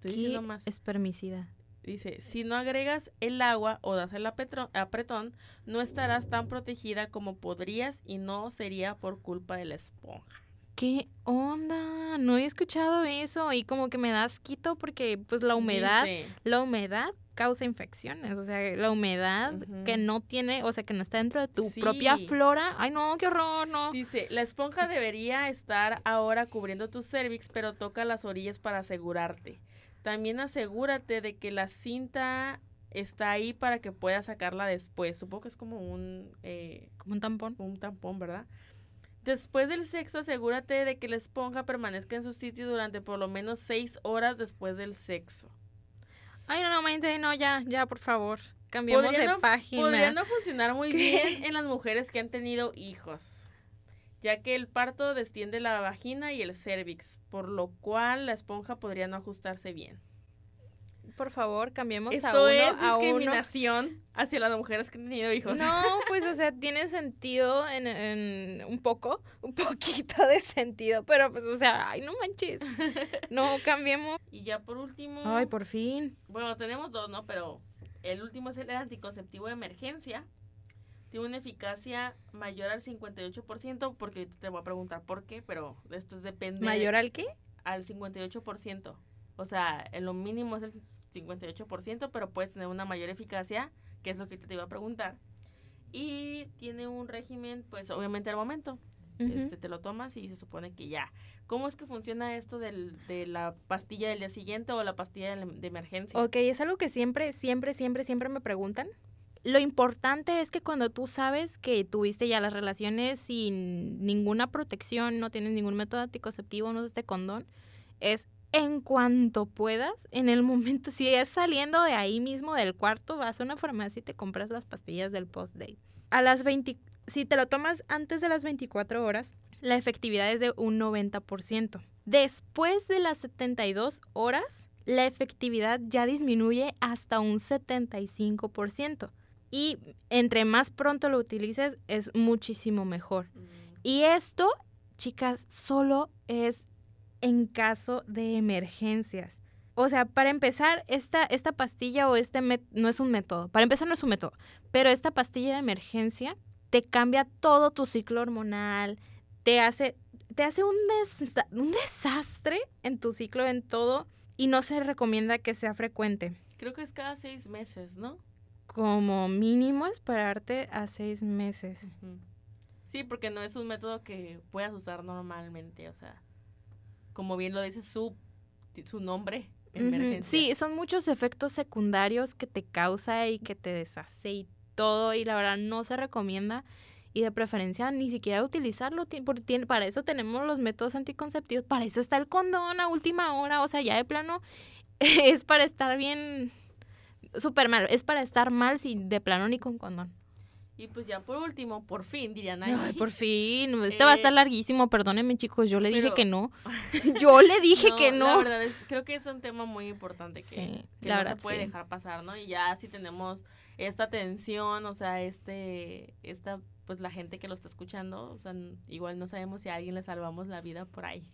¿Qué 0.00 0.40
espermicida? 0.66 1.46
Dice, 1.84 2.20
si 2.20 2.42
no 2.42 2.56
agregas 2.56 3.12
el 3.20 3.40
agua 3.40 3.78
o 3.80 3.94
das 3.94 4.12
el 4.12 4.26
apretón, 4.26 5.36
no 5.64 5.80
estarás 5.80 6.28
tan 6.28 6.48
protegida 6.48 7.08
como 7.08 7.36
podrías 7.36 8.02
y 8.04 8.18
no 8.18 8.50
sería 8.50 8.96
por 8.96 9.22
culpa 9.22 9.56
de 9.56 9.66
la 9.66 9.76
esponja. 9.76 10.41
¿Qué 10.74 11.08
onda? 11.24 12.18
No 12.18 12.38
he 12.38 12.44
escuchado 12.44 13.04
eso 13.04 13.52
y 13.52 13.64
como 13.64 13.88
que 13.90 13.98
me 13.98 14.10
das 14.10 14.40
quito 14.40 14.76
porque 14.76 15.18
pues 15.18 15.42
la 15.42 15.54
humedad, 15.54 16.06
la 16.44 16.60
humedad 16.60 17.10
causa 17.34 17.64
infecciones, 17.64 18.36
o 18.36 18.42
sea, 18.42 18.76
la 18.76 18.90
humedad 18.90 19.54
que 19.84 19.96
no 19.96 20.20
tiene, 20.20 20.62
o 20.64 20.72
sea, 20.72 20.84
que 20.84 20.94
no 20.94 21.02
está 21.02 21.18
dentro 21.18 21.40
de 21.40 21.48
tu 21.48 21.70
propia 21.80 22.18
flora. 22.18 22.74
Ay, 22.78 22.90
no, 22.90 23.16
qué 23.18 23.26
horror, 23.26 23.68
no. 23.68 23.92
Dice, 23.92 24.26
la 24.30 24.42
esponja 24.42 24.86
debería 24.86 25.48
estar 25.48 26.00
ahora 26.04 26.46
cubriendo 26.46 26.88
tu 26.88 27.02
cervix, 27.02 27.48
pero 27.48 27.74
toca 27.74 28.04
las 28.04 28.24
orillas 28.24 28.58
para 28.58 28.78
asegurarte. 28.78 29.60
También 30.02 30.40
asegúrate 30.40 31.20
de 31.20 31.36
que 31.36 31.50
la 31.52 31.68
cinta 31.68 32.60
está 32.90 33.30
ahí 33.30 33.52
para 33.52 33.78
que 33.78 33.92
puedas 33.92 34.26
sacarla 34.26 34.66
después. 34.66 35.16
Supongo 35.16 35.42
que 35.42 35.48
es 35.48 35.56
como 35.56 35.80
un... 35.80 36.36
Eh, 36.42 36.88
como 36.98 37.14
un 37.14 37.20
tampón. 37.20 37.54
Un 37.58 37.78
tampón, 37.78 38.18
¿verdad? 38.18 38.46
Después 39.22 39.68
del 39.68 39.86
sexo, 39.86 40.18
asegúrate 40.18 40.84
de 40.84 40.98
que 40.98 41.08
la 41.08 41.16
esponja 41.16 41.64
permanezca 41.64 42.16
en 42.16 42.22
su 42.22 42.32
sitio 42.32 42.68
durante 42.68 43.00
por 43.00 43.18
lo 43.18 43.28
menos 43.28 43.60
seis 43.60 43.98
horas 44.02 44.36
después 44.36 44.76
del 44.76 44.94
sexo. 44.94 45.48
Ay, 46.46 46.62
no, 46.62 46.70
no, 46.70 46.82
mente, 46.82 47.18
no, 47.18 47.32
ya, 47.32 47.62
ya, 47.66 47.86
por 47.86 47.98
favor. 47.98 48.40
Cambiemos 48.70 49.12
de 49.12 49.28
página. 49.40 49.82
Podría 49.82 50.10
no 50.10 50.24
funcionar 50.24 50.74
muy 50.74 50.92
bien 50.92 51.44
en 51.44 51.52
las 51.52 51.64
mujeres 51.64 52.10
que 52.10 52.18
han 52.18 52.30
tenido 52.30 52.72
hijos, 52.74 53.48
ya 54.22 54.42
que 54.42 54.56
el 54.56 54.66
parto 54.66 55.14
desciende 55.14 55.60
la 55.60 55.80
vagina 55.80 56.32
y 56.32 56.42
el 56.42 56.54
cervix, 56.54 57.18
por 57.30 57.48
lo 57.48 57.68
cual 57.80 58.26
la 58.26 58.32
esponja 58.32 58.76
podría 58.76 59.06
no 59.06 59.16
ajustarse 59.18 59.72
bien 59.72 60.00
por 61.16 61.30
favor, 61.30 61.72
cambiemos 61.72 62.14
Esto 62.14 62.28
a 62.28 62.32
uno 62.32 62.48
es 62.48 62.80
discriminación 62.80 64.02
hacia 64.14 64.40
las 64.40 64.56
mujeres 64.56 64.90
que 64.90 64.98
han 64.98 65.04
tenido 65.04 65.32
hijos. 65.32 65.58
No, 65.58 65.82
pues, 66.08 66.24
o 66.26 66.32
sea, 66.34 66.52
tiene 66.58 66.88
sentido 66.88 67.66
en, 67.68 68.64
un 68.64 68.80
poco, 68.80 69.22
un 69.40 69.54
poquito 69.54 70.26
de 70.26 70.40
sentido, 70.40 71.04
pero 71.04 71.30
pues, 71.32 71.44
o 71.44 71.56
sea, 71.58 71.90
ay, 71.90 72.00
no 72.00 72.12
manches. 72.20 72.60
No, 73.30 73.56
cambiemos. 73.64 74.18
Y 74.30 74.42
ya 74.42 74.60
por 74.60 74.78
último. 74.78 75.22
Ay, 75.24 75.46
por 75.46 75.64
fin. 75.64 76.16
Bueno, 76.28 76.56
tenemos 76.56 76.90
dos, 76.92 77.08
¿no? 77.08 77.26
Pero 77.26 77.60
el 78.02 78.22
último 78.22 78.50
es 78.50 78.58
el 78.58 78.70
anticonceptivo 78.70 79.46
de 79.46 79.52
emergencia. 79.52 80.26
Tiene 81.10 81.26
una 81.26 81.36
eficacia 81.36 82.16
mayor 82.32 82.70
al 82.70 82.82
58%, 82.82 83.96
porque 83.98 84.26
te 84.40 84.48
voy 84.48 84.60
a 84.60 84.64
preguntar 84.64 85.02
por 85.02 85.24
qué, 85.24 85.42
pero 85.42 85.76
esto 85.90 86.20
depende. 86.20 86.64
¿Mayor 86.64 86.94
al 86.94 87.12
qué? 87.12 87.26
Al 87.64 87.84
58%. 87.84 88.96
O 89.36 89.44
sea, 89.44 89.84
en 89.92 90.04
lo 90.04 90.14
mínimo 90.14 90.56
es 90.56 90.62
el 90.62 90.72
58%, 91.12 92.10
pero 92.12 92.30
puedes 92.30 92.52
tener 92.52 92.68
una 92.68 92.84
mayor 92.84 93.08
eficacia, 93.10 93.70
que 94.02 94.10
es 94.10 94.16
lo 94.16 94.28
que 94.28 94.38
te 94.38 94.54
iba 94.54 94.64
a 94.64 94.68
preguntar. 94.68 95.16
Y 95.92 96.46
tiene 96.56 96.86
un 96.86 97.08
régimen, 97.08 97.64
pues 97.68 97.90
obviamente 97.90 98.30
al 98.30 98.36
momento. 98.36 98.78
este, 99.18 99.56
te 99.56 99.68
lo 99.68 99.80
tomas 99.80 100.16
y 100.16 100.28
se 100.28 100.36
supone 100.36 100.72
que 100.72 100.88
ya. 100.88 101.12
¿Cómo 101.46 101.68
es 101.68 101.76
que 101.76 101.86
funciona 101.86 102.36
esto 102.36 102.58
del, 102.58 102.96
de 103.06 103.26
la 103.26 103.54
pastilla 103.68 104.08
del 104.08 104.20
día 104.20 104.30
siguiente 104.30 104.72
o 104.72 104.82
la 104.82 104.96
pastilla 104.96 105.36
de, 105.36 105.66
emergencia? 105.66 106.18
Ok, 106.18 106.36
es 106.36 106.60
algo 106.60 106.76
que 106.76 106.88
siempre, 106.88 107.32
siempre, 107.32 107.74
siempre, 107.74 108.04
siempre 108.04 108.28
me 108.28 108.40
preguntan. 108.40 108.88
Lo 109.44 109.58
importante 109.58 110.40
es 110.40 110.50
que 110.50 110.60
cuando 110.60 110.88
tú 110.88 111.06
sabes 111.06 111.58
que 111.58 111.84
tuviste 111.84 112.26
ya 112.26 112.40
las 112.40 112.52
relaciones 112.52 113.18
sin 113.18 114.04
ninguna 114.04 114.50
protección, 114.50 115.18
no 115.18 115.30
tienes 115.30 115.52
ningún 115.52 115.74
método 115.74 116.00
anticonceptivo, 116.00 116.72
no 116.72 116.78
usas 116.78 116.92
este 116.92 117.04
condón, 117.04 117.44
es 118.00 118.28
en 118.52 118.80
cuanto 118.80 119.46
puedas, 119.46 120.08
en 120.10 120.28
el 120.28 120.42
momento, 120.42 120.90
si 120.92 121.08
es 121.08 121.28
saliendo 121.28 121.82
de 121.82 121.92
ahí 121.92 122.20
mismo 122.20 122.54
del 122.54 122.74
cuarto, 122.74 123.16
vas 123.16 123.40
a 123.40 123.44
una 123.44 123.56
farmacia 123.56 124.00
y 124.00 124.02
te 124.02 124.14
compras 124.14 124.50
las 124.50 124.64
pastillas 124.64 125.12
del 125.12 125.26
post-day. 125.26 125.78
A 126.10 126.22
las 126.22 126.44
20, 126.44 126.76
si 127.06 127.24
te 127.24 127.36
lo 127.36 127.48
tomas 127.48 127.82
antes 127.88 128.20
de 128.20 128.28
las 128.28 128.44
24 128.44 129.04
horas, 129.04 129.34
la 129.60 129.76
efectividad 129.76 130.30
es 130.30 130.40
de 130.40 130.52
un 130.56 130.78
90%. 130.78 131.80
Después 132.04 132.88
de 132.88 132.98
las 132.98 133.18
72 133.18 134.00
horas, 134.12 134.68
la 134.84 135.06
efectividad 135.06 135.80
ya 135.84 136.04
disminuye 136.04 136.74
hasta 136.80 137.20
un 137.20 137.38
75%. 137.38 139.10
Y 139.50 139.78
entre 140.10 140.44
más 140.44 140.70
pronto 140.70 141.08
lo 141.08 141.18
utilices, 141.18 141.78
es 141.86 142.10
muchísimo 142.14 142.84
mejor. 142.84 143.26
Mm. 143.34 143.40
Y 143.82 144.02
esto, 144.02 144.48
chicas, 144.96 145.46
solo 145.48 146.10
es 146.26 146.66
en 147.22 147.46
caso 147.46 148.04
de 148.06 148.36
emergencias. 148.36 149.40
O 149.74 149.88
sea, 149.88 150.04
para 150.04 150.28
empezar, 150.28 150.84
esta, 150.86 151.24
esta 151.24 151.52
pastilla 151.52 152.08
o 152.10 152.16
este 152.16 152.40
no 152.42 152.88
es 152.88 153.00
un 153.00 153.10
método. 153.10 153.48
Para 153.48 153.62
empezar, 153.62 153.88
no 153.88 153.94
es 153.94 154.02
un 154.02 154.10
método. 154.10 154.32
Pero 154.70 154.90
esta 154.90 155.12
pastilla 155.12 155.54
de 155.54 155.60
emergencia 155.60 156.36
te 156.68 156.82
cambia 156.82 157.26
todo 157.40 157.70
tu 157.70 157.86
ciclo 157.86 158.20
hormonal, 158.20 158.98
te 159.44 159.60
hace, 159.60 159.96
te 160.34 160.42
hace 160.42 160.62
un, 160.62 160.74
un 161.52 161.70
desastre 161.70 162.60
en 162.82 162.98
tu 162.98 163.12
ciclo, 163.12 163.46
en 163.46 163.62
todo, 163.62 164.06
y 164.36 164.46
no 164.46 164.60
se 164.62 164.80
recomienda 164.80 165.38
que 165.38 165.54
sea 165.54 165.74
frecuente. 165.74 166.34
Creo 166.58 166.74
que 166.74 166.82
es 166.82 166.92
cada 166.92 167.16
seis 167.16 167.48
meses, 167.48 167.96
¿no? 167.96 168.18
Como 168.66 169.28
mínimo 169.28 169.86
esperarte 169.86 170.68
a 170.72 170.86
seis 170.86 171.22
meses. 171.22 171.88
Sí, 172.86 173.04
porque 173.04 173.30
no 173.30 173.42
es 173.42 173.56
un 173.56 173.66
método 173.66 174.02
que 174.02 174.40
puedas 174.50 174.72
usar 174.72 175.04
normalmente, 175.04 175.88
o 175.88 175.94
sea 175.94 176.22
como 177.12 177.36
bien 177.36 177.54
lo 177.54 177.62
dice 177.62 177.82
su, 177.82 178.14
su 178.84 179.00
nombre. 179.00 179.48
Sí, 180.22 180.54
son 180.54 180.74
muchos 180.74 181.08
efectos 181.08 181.52
secundarios 181.52 182.34
que 182.34 182.46
te 182.46 182.62
causa 182.62 183.28
y 183.28 183.38
que 183.38 183.54
te 183.54 183.72
deshace 183.72 184.30
y 184.30 184.48
todo, 184.74 185.14
y 185.14 185.24
la 185.24 185.34
verdad 185.34 185.56
no 185.56 185.84
se 185.84 185.96
recomienda. 185.96 186.64
y 187.14 187.20
de 187.20 187.30
preferencia 187.30 187.90
ni 187.90 188.08
siquiera 188.08 188.42
utilizarlo, 188.42 189.04
porque 189.26 189.66
para 189.66 189.84
eso 189.86 190.02
tenemos 190.02 190.46
los 190.46 190.58
métodos 190.58 190.94
anticonceptivos, 190.94 191.62
para 191.64 191.84
eso 191.84 192.00
está 192.00 192.16
el 192.16 192.26
condón 192.26 192.80
a 192.80 192.88
última 192.88 193.34
hora, 193.34 193.62
o 193.62 193.68
sea, 193.68 193.82
ya 193.82 193.96
de 193.96 194.04
plano 194.06 194.40
es 194.98 195.44
para 195.44 195.64
estar 195.64 195.98
bien, 195.98 196.52
súper 197.34 197.68
mal, 197.68 197.86
es 197.90 198.02
para 198.02 198.22
estar 198.22 198.50
mal 198.50 198.78
sin 198.78 199.10
de 199.10 199.20
plano 199.20 199.46
ni 199.48 199.58
con 199.58 199.76
condón. 199.76 200.10
Y 200.82 200.88
pues 200.88 201.06
ya 201.06 201.20
por 201.20 201.36
último, 201.36 201.86
por 201.86 202.02
fin, 202.02 202.34
dirían 202.34 202.60
ahí. 202.64 202.74
Ay, 202.76 202.92
por 202.94 203.12
fin. 203.12 203.80
Este 203.84 204.02
va 204.04 204.10
a 204.10 204.14
estar 204.14 204.32
eh, 204.32 204.34
larguísimo, 204.34 204.90
perdónenme 204.90 205.36
chicos, 205.36 205.70
yo 205.70 205.78
le 205.78 205.90
dije 205.90 206.12
que 206.12 206.24
no. 206.24 206.50
yo 207.20 207.40
le 207.40 207.60
dije 207.60 207.90
que 207.96 208.10
no. 208.10 208.26
La 208.26 208.36
verdad 208.38 208.64
es, 208.64 208.74
creo 208.88 209.04
que 209.04 209.14
es 209.14 209.24
un 209.26 209.40
tema 209.40 209.64
muy 209.64 209.86
importante 209.86 210.42
que, 210.42 210.84
no 211.00 211.24
se 211.24 211.36
puede 211.36 211.58
dejar 211.58 211.86
pasar, 211.86 212.24
¿no? 212.24 212.36
Y 212.36 212.48
ya 212.48 212.74
si 212.74 212.88
tenemos 212.88 213.44
esta 213.78 214.10
tensión, 214.10 214.84
o 214.84 214.92
sea, 214.92 215.22
este, 215.22 216.14
esta, 216.24 216.60
pues 216.84 216.98
la 216.98 217.12
gente 217.12 217.38
que 217.38 217.46
lo 217.46 217.54
está 217.54 217.68
escuchando, 217.68 218.32
o 218.32 218.38
sea, 218.38 218.52
igual 218.88 219.20
no 219.20 219.28
sabemos 219.28 219.60
si 219.60 219.68
a 219.68 219.76
alguien 219.76 219.94
le 219.94 220.02
salvamos 220.02 220.48
la 220.48 220.60
vida 220.62 220.84
por 220.84 221.06
ahí. 221.06 221.24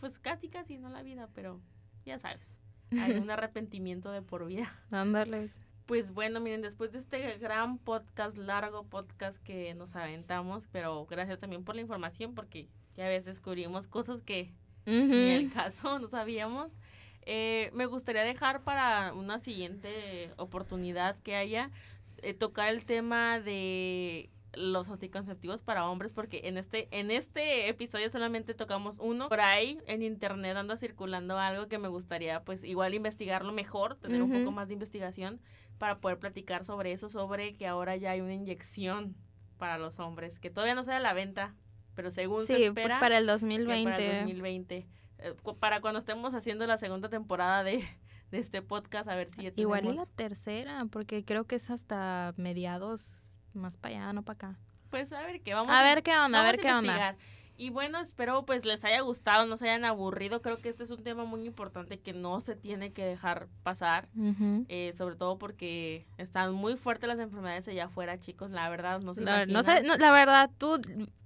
pues 0.00 0.18
casi, 0.18 0.48
casi 0.48 0.78
no 0.78 0.88
la 0.88 1.04
vida, 1.04 1.28
pero 1.32 1.60
ya 2.04 2.18
sabes, 2.18 2.56
hay 2.90 3.12
un 3.12 3.30
arrepentimiento 3.30 4.10
de 4.10 4.22
por 4.22 4.46
vida. 4.46 4.72
Ándale. 4.90 5.52
Pues 5.86 6.12
bueno, 6.12 6.40
miren, 6.40 6.62
después 6.62 6.90
de 6.92 6.98
este 6.98 7.38
gran 7.38 7.78
podcast, 7.78 8.36
largo 8.36 8.84
podcast 8.84 9.40
que 9.42 9.72
nos 9.74 9.94
aventamos, 9.94 10.68
pero 10.72 11.06
gracias 11.06 11.38
también 11.38 11.64
por 11.64 11.76
la 11.76 11.80
información, 11.80 12.34
porque 12.34 12.68
ya 12.96 13.06
a 13.06 13.08
veces 13.08 13.26
descubrimos 13.26 13.86
cosas 13.86 14.20
que 14.22 14.52
ni 14.84 15.30
el 15.30 15.52
caso 15.52 15.98
no 16.00 16.08
sabíamos. 16.08 16.76
Eh, 17.22 17.70
me 17.72 17.86
gustaría 17.86 18.22
dejar 18.22 18.62
para 18.62 19.12
una 19.12 19.38
siguiente 19.38 20.32
oportunidad 20.36 21.16
que 21.22 21.36
haya 21.36 21.70
eh, 22.22 22.34
tocar 22.34 22.68
el 22.68 22.84
tema 22.84 23.40
de 23.40 24.30
los 24.54 24.88
anticonceptivos 24.88 25.60
para 25.60 25.86
hombres 25.88 26.12
porque 26.12 26.42
en 26.44 26.56
este 26.56 26.88
en 26.90 27.10
este 27.10 27.68
episodio 27.68 28.08
solamente 28.10 28.54
tocamos 28.54 28.96
uno. 28.98 29.28
Por 29.28 29.40
ahí 29.40 29.78
en 29.86 30.02
internet 30.02 30.56
anda 30.56 30.76
circulando 30.76 31.38
algo 31.38 31.68
que 31.68 31.78
me 31.78 31.88
gustaría 31.88 32.42
pues 32.42 32.64
igual 32.64 32.94
investigarlo 32.94 33.52
mejor 33.52 33.96
tener 33.96 34.22
un 34.22 34.32
poco 34.32 34.52
más 34.52 34.68
de 34.68 34.74
investigación 34.74 35.40
para 35.78 35.98
poder 35.98 36.18
platicar 36.18 36.64
sobre 36.64 36.92
eso, 36.92 37.08
sobre 37.08 37.54
que 37.54 37.66
ahora 37.66 37.96
ya 37.96 38.10
hay 38.12 38.20
una 38.20 38.34
inyección 38.34 39.16
para 39.58 39.78
los 39.78 39.98
hombres, 39.98 40.38
que 40.38 40.50
todavía 40.50 40.74
no 40.74 40.84
sale 40.84 40.96
a 40.96 41.00
la 41.00 41.12
venta, 41.12 41.54
pero 41.94 42.10
según 42.10 42.46
se 42.46 42.66
espera 42.66 43.00
para 43.00 43.18
el 43.18 43.26
2020. 43.26 43.90
Para 43.90 44.04
el 44.04 44.26
2020. 44.26 44.86
Eh, 45.18 45.34
para 45.58 45.80
cuando 45.80 45.98
estemos 45.98 46.34
haciendo 46.34 46.66
la 46.66 46.76
segunda 46.78 47.08
temporada 47.08 47.64
de, 47.64 47.84
este 48.32 48.60
podcast, 48.60 49.08
a 49.08 49.14
ver 49.14 49.30
si 49.30 49.44
ya 49.44 49.50
tenemos... 49.50 49.78
Igual 49.78 49.94
la 49.94 50.06
tercera, 50.06 50.84
porque 50.90 51.24
creo 51.24 51.46
que 51.46 51.56
es 51.56 51.70
hasta 51.70 52.34
mediados, 52.36 53.24
más 53.54 53.78
para 53.78 53.96
allá, 53.96 54.12
no 54.12 54.22
para 54.22 54.34
acá. 54.34 54.60
Pues 54.90 55.12
a 55.12 55.22
ver 55.22 55.40
qué 55.40 55.54
vamos 55.54 55.74
a 55.74 55.82
ver 55.82 56.02
qué 56.02 56.16
onda, 56.16 56.40
a 56.40 56.44
ver 56.44 56.60
qué 56.60 56.72
onda. 56.72 57.16
Y 57.56 57.70
bueno, 57.70 58.00
espero 58.00 58.44
pues 58.44 58.64
les 58.64 58.84
haya 58.84 59.00
gustado, 59.00 59.46
no 59.46 59.56
se 59.56 59.68
hayan 59.68 59.84
aburrido. 59.84 60.42
Creo 60.42 60.58
que 60.58 60.68
este 60.68 60.84
es 60.84 60.90
un 60.90 61.02
tema 61.02 61.24
muy 61.24 61.44
importante 61.46 61.98
que 61.98 62.12
no 62.12 62.40
se 62.40 62.54
tiene 62.54 62.92
que 62.92 63.04
dejar 63.04 63.48
pasar. 63.62 64.08
eh, 64.68 64.92
sobre 64.96 65.16
todo 65.16 65.38
porque 65.38 66.06
están 66.18 66.52
muy 66.52 66.76
fuertes 66.76 67.08
las 67.08 67.18
enfermedades 67.18 67.66
allá 67.68 67.86
afuera, 67.86 68.18
chicos. 68.20 68.50
La 68.50 68.68
verdad, 68.68 69.00
no 69.00 69.14
se 69.14 69.22
la, 69.22 69.46
no 69.46 69.62
sé, 69.62 69.82
la 69.82 70.10
verdad, 70.10 70.50
tú, 70.58 70.80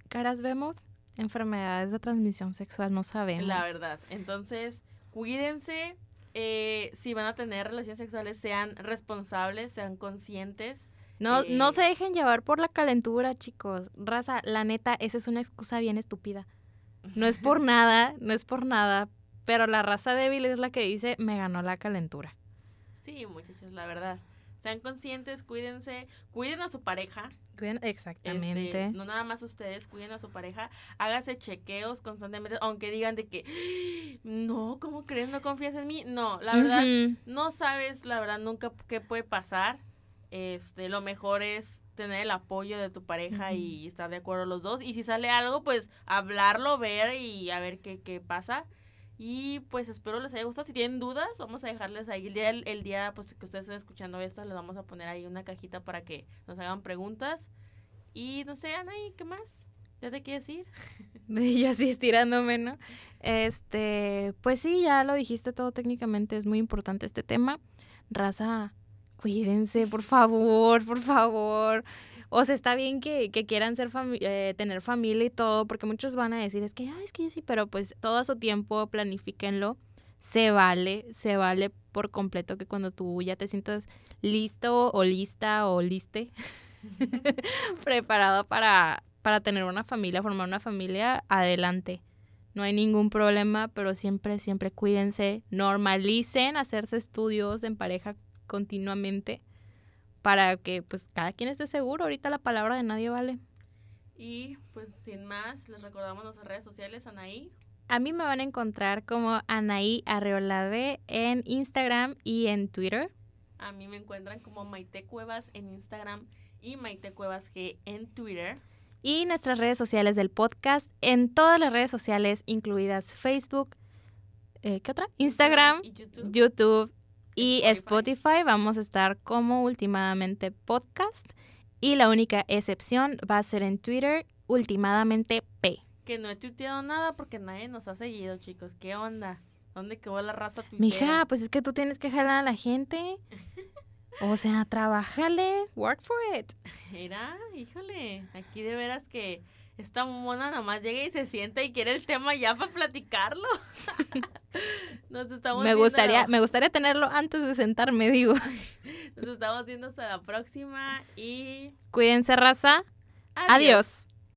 caras 0.08 0.42
vemos 0.42 0.76
enfermedades 1.16 1.90
de 1.90 1.98
transmisión 1.98 2.54
sexual, 2.54 2.92
no 2.92 3.02
sabemos. 3.02 3.46
La 3.46 3.62
verdad. 3.62 4.00
Entonces, 4.10 4.82
cuídense. 5.10 5.96
Eh, 6.32 6.92
si 6.94 7.12
van 7.12 7.26
a 7.26 7.34
tener 7.34 7.66
relaciones 7.66 7.98
sexuales, 7.98 8.38
sean 8.38 8.76
responsables, 8.76 9.72
sean 9.72 9.96
conscientes. 9.96 10.86
No, 11.20 11.42
no 11.42 11.70
se 11.72 11.82
dejen 11.82 12.14
llevar 12.14 12.42
por 12.42 12.58
la 12.58 12.68
calentura, 12.68 13.34
chicos. 13.34 13.90
Raza, 13.94 14.40
la 14.42 14.64
neta, 14.64 14.94
esa 14.94 15.18
es 15.18 15.28
una 15.28 15.40
excusa 15.40 15.78
bien 15.78 15.98
estúpida. 15.98 16.46
No 17.14 17.26
es 17.26 17.38
por 17.38 17.60
nada, 17.60 18.14
no 18.20 18.32
es 18.32 18.46
por 18.46 18.64
nada, 18.64 19.08
pero 19.44 19.66
la 19.66 19.82
raza 19.82 20.14
débil 20.14 20.46
es 20.46 20.58
la 20.58 20.70
que 20.70 20.80
dice, 20.80 21.16
me 21.18 21.36
ganó 21.36 21.60
la 21.60 21.76
calentura. 21.76 22.34
Sí, 23.04 23.26
muchachos, 23.26 23.70
la 23.72 23.86
verdad. 23.86 24.18
Sean 24.62 24.80
conscientes, 24.80 25.42
cuídense, 25.42 26.08
cuiden 26.32 26.62
a 26.62 26.68
su 26.68 26.80
pareja. 26.80 27.30
Cuiden, 27.58 27.80
exactamente. 27.82 28.86
Este, 28.86 28.96
no 28.96 29.04
nada 29.04 29.22
más 29.22 29.42
ustedes, 29.42 29.86
cuiden 29.86 30.12
a 30.12 30.18
su 30.18 30.30
pareja. 30.30 30.70
Hágase 30.96 31.36
chequeos 31.36 32.00
constantemente, 32.00 32.56
aunque 32.62 32.90
digan 32.90 33.14
de 33.14 33.26
que, 33.26 34.18
no, 34.22 34.78
¿cómo 34.80 35.04
crees? 35.04 35.28
¿No 35.28 35.42
confías 35.42 35.74
en 35.74 35.86
mí? 35.86 36.02
No, 36.06 36.40
la 36.40 36.56
verdad, 36.56 36.84
no 37.26 37.50
sabes, 37.50 38.06
la 38.06 38.20
verdad, 38.20 38.38
nunca 38.38 38.72
qué 38.88 39.02
puede 39.02 39.22
pasar 39.22 39.78
este, 40.30 40.88
lo 40.88 41.00
mejor 41.00 41.42
es 41.42 41.82
tener 41.94 42.22
el 42.22 42.30
apoyo 42.30 42.78
de 42.78 42.90
tu 42.90 43.04
pareja 43.04 43.52
y 43.52 43.86
estar 43.86 44.10
de 44.10 44.16
acuerdo 44.16 44.46
los 44.46 44.62
dos. 44.62 44.80
Y 44.80 44.94
si 44.94 45.02
sale 45.02 45.28
algo, 45.28 45.62
pues 45.62 45.90
hablarlo, 46.06 46.78
ver 46.78 47.14
y 47.20 47.50
a 47.50 47.60
ver 47.60 47.80
qué, 47.80 48.00
qué 48.00 48.20
pasa. 48.20 48.66
Y 49.18 49.60
pues 49.68 49.90
espero 49.90 50.18
les 50.18 50.32
haya 50.32 50.44
gustado. 50.44 50.66
Si 50.66 50.72
tienen 50.72 50.98
dudas, 50.98 51.28
vamos 51.38 51.62
a 51.62 51.66
dejarles 51.66 52.08
ahí 52.08 52.28
el 52.28 52.32
día, 52.32 52.48
el, 52.48 52.82
día 52.82 53.12
pues, 53.14 53.34
que 53.34 53.44
ustedes 53.44 53.64
estén 53.64 53.76
escuchando 53.76 54.18
esto, 54.18 54.42
les 54.46 54.54
vamos 54.54 54.78
a 54.78 54.84
poner 54.84 55.08
ahí 55.08 55.26
una 55.26 55.44
cajita 55.44 55.84
para 55.84 56.04
que 56.04 56.26
nos 56.46 56.58
hagan 56.58 56.80
preguntas. 56.80 57.46
Y 58.14 58.44
no 58.46 58.56
sé, 58.56 58.74
Anaí, 58.74 59.12
¿qué 59.18 59.24
más? 59.24 59.62
¿Ya 60.00 60.10
te 60.10 60.22
quieres 60.22 60.48
ir? 60.48 60.64
Yo 61.28 61.68
así 61.68 61.90
estirándome, 61.90 62.56
¿no? 62.56 62.78
Este, 63.20 64.32
pues 64.40 64.60
sí, 64.60 64.80
ya 64.84 65.04
lo 65.04 65.12
dijiste 65.12 65.52
todo 65.52 65.70
técnicamente, 65.70 66.38
es 66.38 66.46
muy 66.46 66.58
importante 66.58 67.04
este 67.04 67.22
tema. 67.22 67.60
Raza, 68.08 68.72
cuídense, 69.20 69.86
por 69.86 70.02
favor, 70.02 70.84
por 70.84 71.00
favor. 71.00 71.84
O 72.30 72.44
sea, 72.44 72.54
está 72.54 72.74
bien 72.74 73.00
que, 73.00 73.30
quieran 73.46 73.76
ser 73.76 73.90
eh, 74.20 74.54
tener 74.56 74.80
familia 74.80 75.26
y 75.26 75.30
todo, 75.30 75.66
porque 75.66 75.86
muchos 75.86 76.16
van 76.16 76.32
a 76.32 76.38
decir, 76.38 76.62
es 76.62 76.72
que, 76.72 76.84
ay, 76.88 77.04
es 77.04 77.12
que 77.12 77.28
sí, 77.28 77.42
pero 77.42 77.66
pues 77.66 77.94
todo 78.00 78.24
su 78.24 78.36
tiempo, 78.36 78.86
planifíquenlo. 78.86 79.76
Se 80.20 80.50
vale, 80.50 81.06
se 81.12 81.36
vale 81.36 81.70
por 81.92 82.10
completo 82.10 82.56
que 82.56 82.66
cuando 82.66 82.90
tú 82.90 83.20
ya 83.22 83.36
te 83.36 83.46
sientas 83.46 83.88
listo 84.22 84.90
o 84.92 85.04
lista 85.04 85.66
o 85.66 85.82
liste, 85.82 86.30
preparado 87.84 88.44
para, 88.44 89.02
para 89.22 89.40
tener 89.40 89.64
una 89.64 89.84
familia, 89.84 90.22
formar 90.22 90.46
una 90.46 90.60
familia, 90.60 91.24
adelante. 91.28 92.02
No 92.54 92.62
hay 92.62 92.72
ningún 92.72 93.10
problema, 93.10 93.68
pero 93.68 93.94
siempre, 93.94 94.38
siempre 94.38 94.70
cuídense, 94.70 95.42
normalicen 95.50 96.56
hacerse 96.56 96.96
estudios 96.96 97.64
en 97.64 97.76
pareja 97.76 98.14
continuamente 98.50 99.40
para 100.22 100.56
que 100.56 100.82
pues 100.82 101.08
cada 101.14 101.32
quien 101.32 101.48
esté 101.48 101.68
seguro. 101.68 102.04
Ahorita 102.04 102.30
la 102.30 102.38
palabra 102.38 102.74
de 102.74 102.82
nadie 102.82 103.08
vale. 103.08 103.38
Y 104.16 104.58
pues 104.74 104.90
sin 105.04 105.24
más, 105.24 105.68
les 105.68 105.80
recordamos 105.80 106.24
nuestras 106.24 106.48
redes 106.48 106.64
sociales, 106.64 107.06
Anaí. 107.06 107.52
A 107.86 108.00
mí 108.00 108.12
me 108.12 108.24
van 108.24 108.40
a 108.40 108.42
encontrar 108.42 109.04
como 109.04 109.40
Anaí 109.46 110.02
Arreolade 110.04 111.00
en 111.06 111.42
Instagram 111.46 112.16
y 112.24 112.48
en 112.48 112.68
Twitter. 112.68 113.12
A 113.58 113.70
mí 113.72 113.86
me 113.86 113.96
encuentran 113.96 114.40
como 114.40 114.64
Maite 114.64 115.04
Cuevas 115.04 115.48
en 115.54 115.68
Instagram 115.68 116.26
y 116.60 116.76
Maite 116.76 117.12
Cuevas 117.12 117.52
G 117.54 117.78
en 117.84 118.08
Twitter. 118.08 118.58
Y 119.02 119.26
nuestras 119.26 119.58
redes 119.58 119.78
sociales 119.78 120.16
del 120.16 120.30
podcast 120.30 120.90
en 121.00 121.32
todas 121.32 121.58
las 121.58 121.72
redes 121.72 121.90
sociales, 121.90 122.42
incluidas 122.46 123.14
Facebook, 123.14 123.76
eh, 124.62 124.80
¿qué 124.80 124.90
otra? 124.90 125.06
Instagram, 125.16 125.82
YouTube, 125.82 126.32
YouTube 126.32 126.99
y 127.34 127.62
Spotify. 127.64 128.42
vamos 128.44 128.78
a 128.78 128.80
estar 128.80 129.18
como 129.18 129.62
últimamente 129.62 130.50
podcast 130.50 131.26
y 131.80 131.96
la 131.96 132.08
única 132.08 132.44
excepción 132.48 133.18
va 133.30 133.38
a 133.38 133.42
ser 133.42 133.62
en 133.62 133.78
Twitter 133.78 134.26
últimamente 134.46 135.42
P. 135.60 135.78
Que 136.04 136.18
no 136.18 136.28
he 136.28 136.36
tuiteado 136.36 136.82
nada 136.82 137.14
porque 137.14 137.38
nadie 137.38 137.68
nos 137.68 137.88
ha 137.88 137.94
seguido, 137.94 138.36
chicos. 138.38 138.74
¿Qué 138.74 138.96
onda? 138.96 139.40
¿Dónde 139.74 139.98
quedó 139.98 140.20
la 140.20 140.32
raza 140.32 140.62
tuitera? 140.62 140.80
Mija, 140.80 141.26
pues 141.26 141.40
es 141.42 141.48
que 141.48 141.62
tú 141.62 141.72
tienes 141.72 141.98
que 141.98 142.10
jalar 142.10 142.40
a 142.40 142.42
la 142.42 142.54
gente. 142.54 143.18
O 144.22 144.36
sea, 144.36 144.66
trabájale, 144.66 145.64
work 145.74 146.02
for 146.02 146.18
it. 146.38 146.52
Mira, 146.92 147.38
híjole, 147.54 148.28
aquí 148.34 148.60
de 148.60 148.76
veras 148.76 149.08
que 149.08 149.42
esta 149.80 150.04
mona 150.04 150.50
nada 150.50 150.62
más 150.62 150.82
llega 150.82 151.02
y 151.02 151.10
se 151.10 151.26
sienta 151.26 151.62
y 151.62 151.72
quiere 151.72 151.94
el 151.94 152.06
tema 152.06 152.34
ya 152.34 152.54
para 152.54 152.72
platicarlo. 152.72 153.48
Nos 155.10 155.30
estamos 155.30 155.64
me 155.64 155.74
gustaría, 155.74 156.26
me 156.28 156.40
gustaría 156.40 156.70
tenerlo 156.70 157.06
antes 157.06 157.46
de 157.46 157.54
sentarme, 157.54 158.10
digo. 158.10 158.34
Nos 159.16 159.28
estamos 159.28 159.66
viendo 159.66 159.88
hasta 159.88 160.08
la 160.08 160.20
próxima 160.20 161.02
y 161.16 161.72
cuídense, 161.90 162.36
raza. 162.36 162.84
Adiós. 163.34 164.06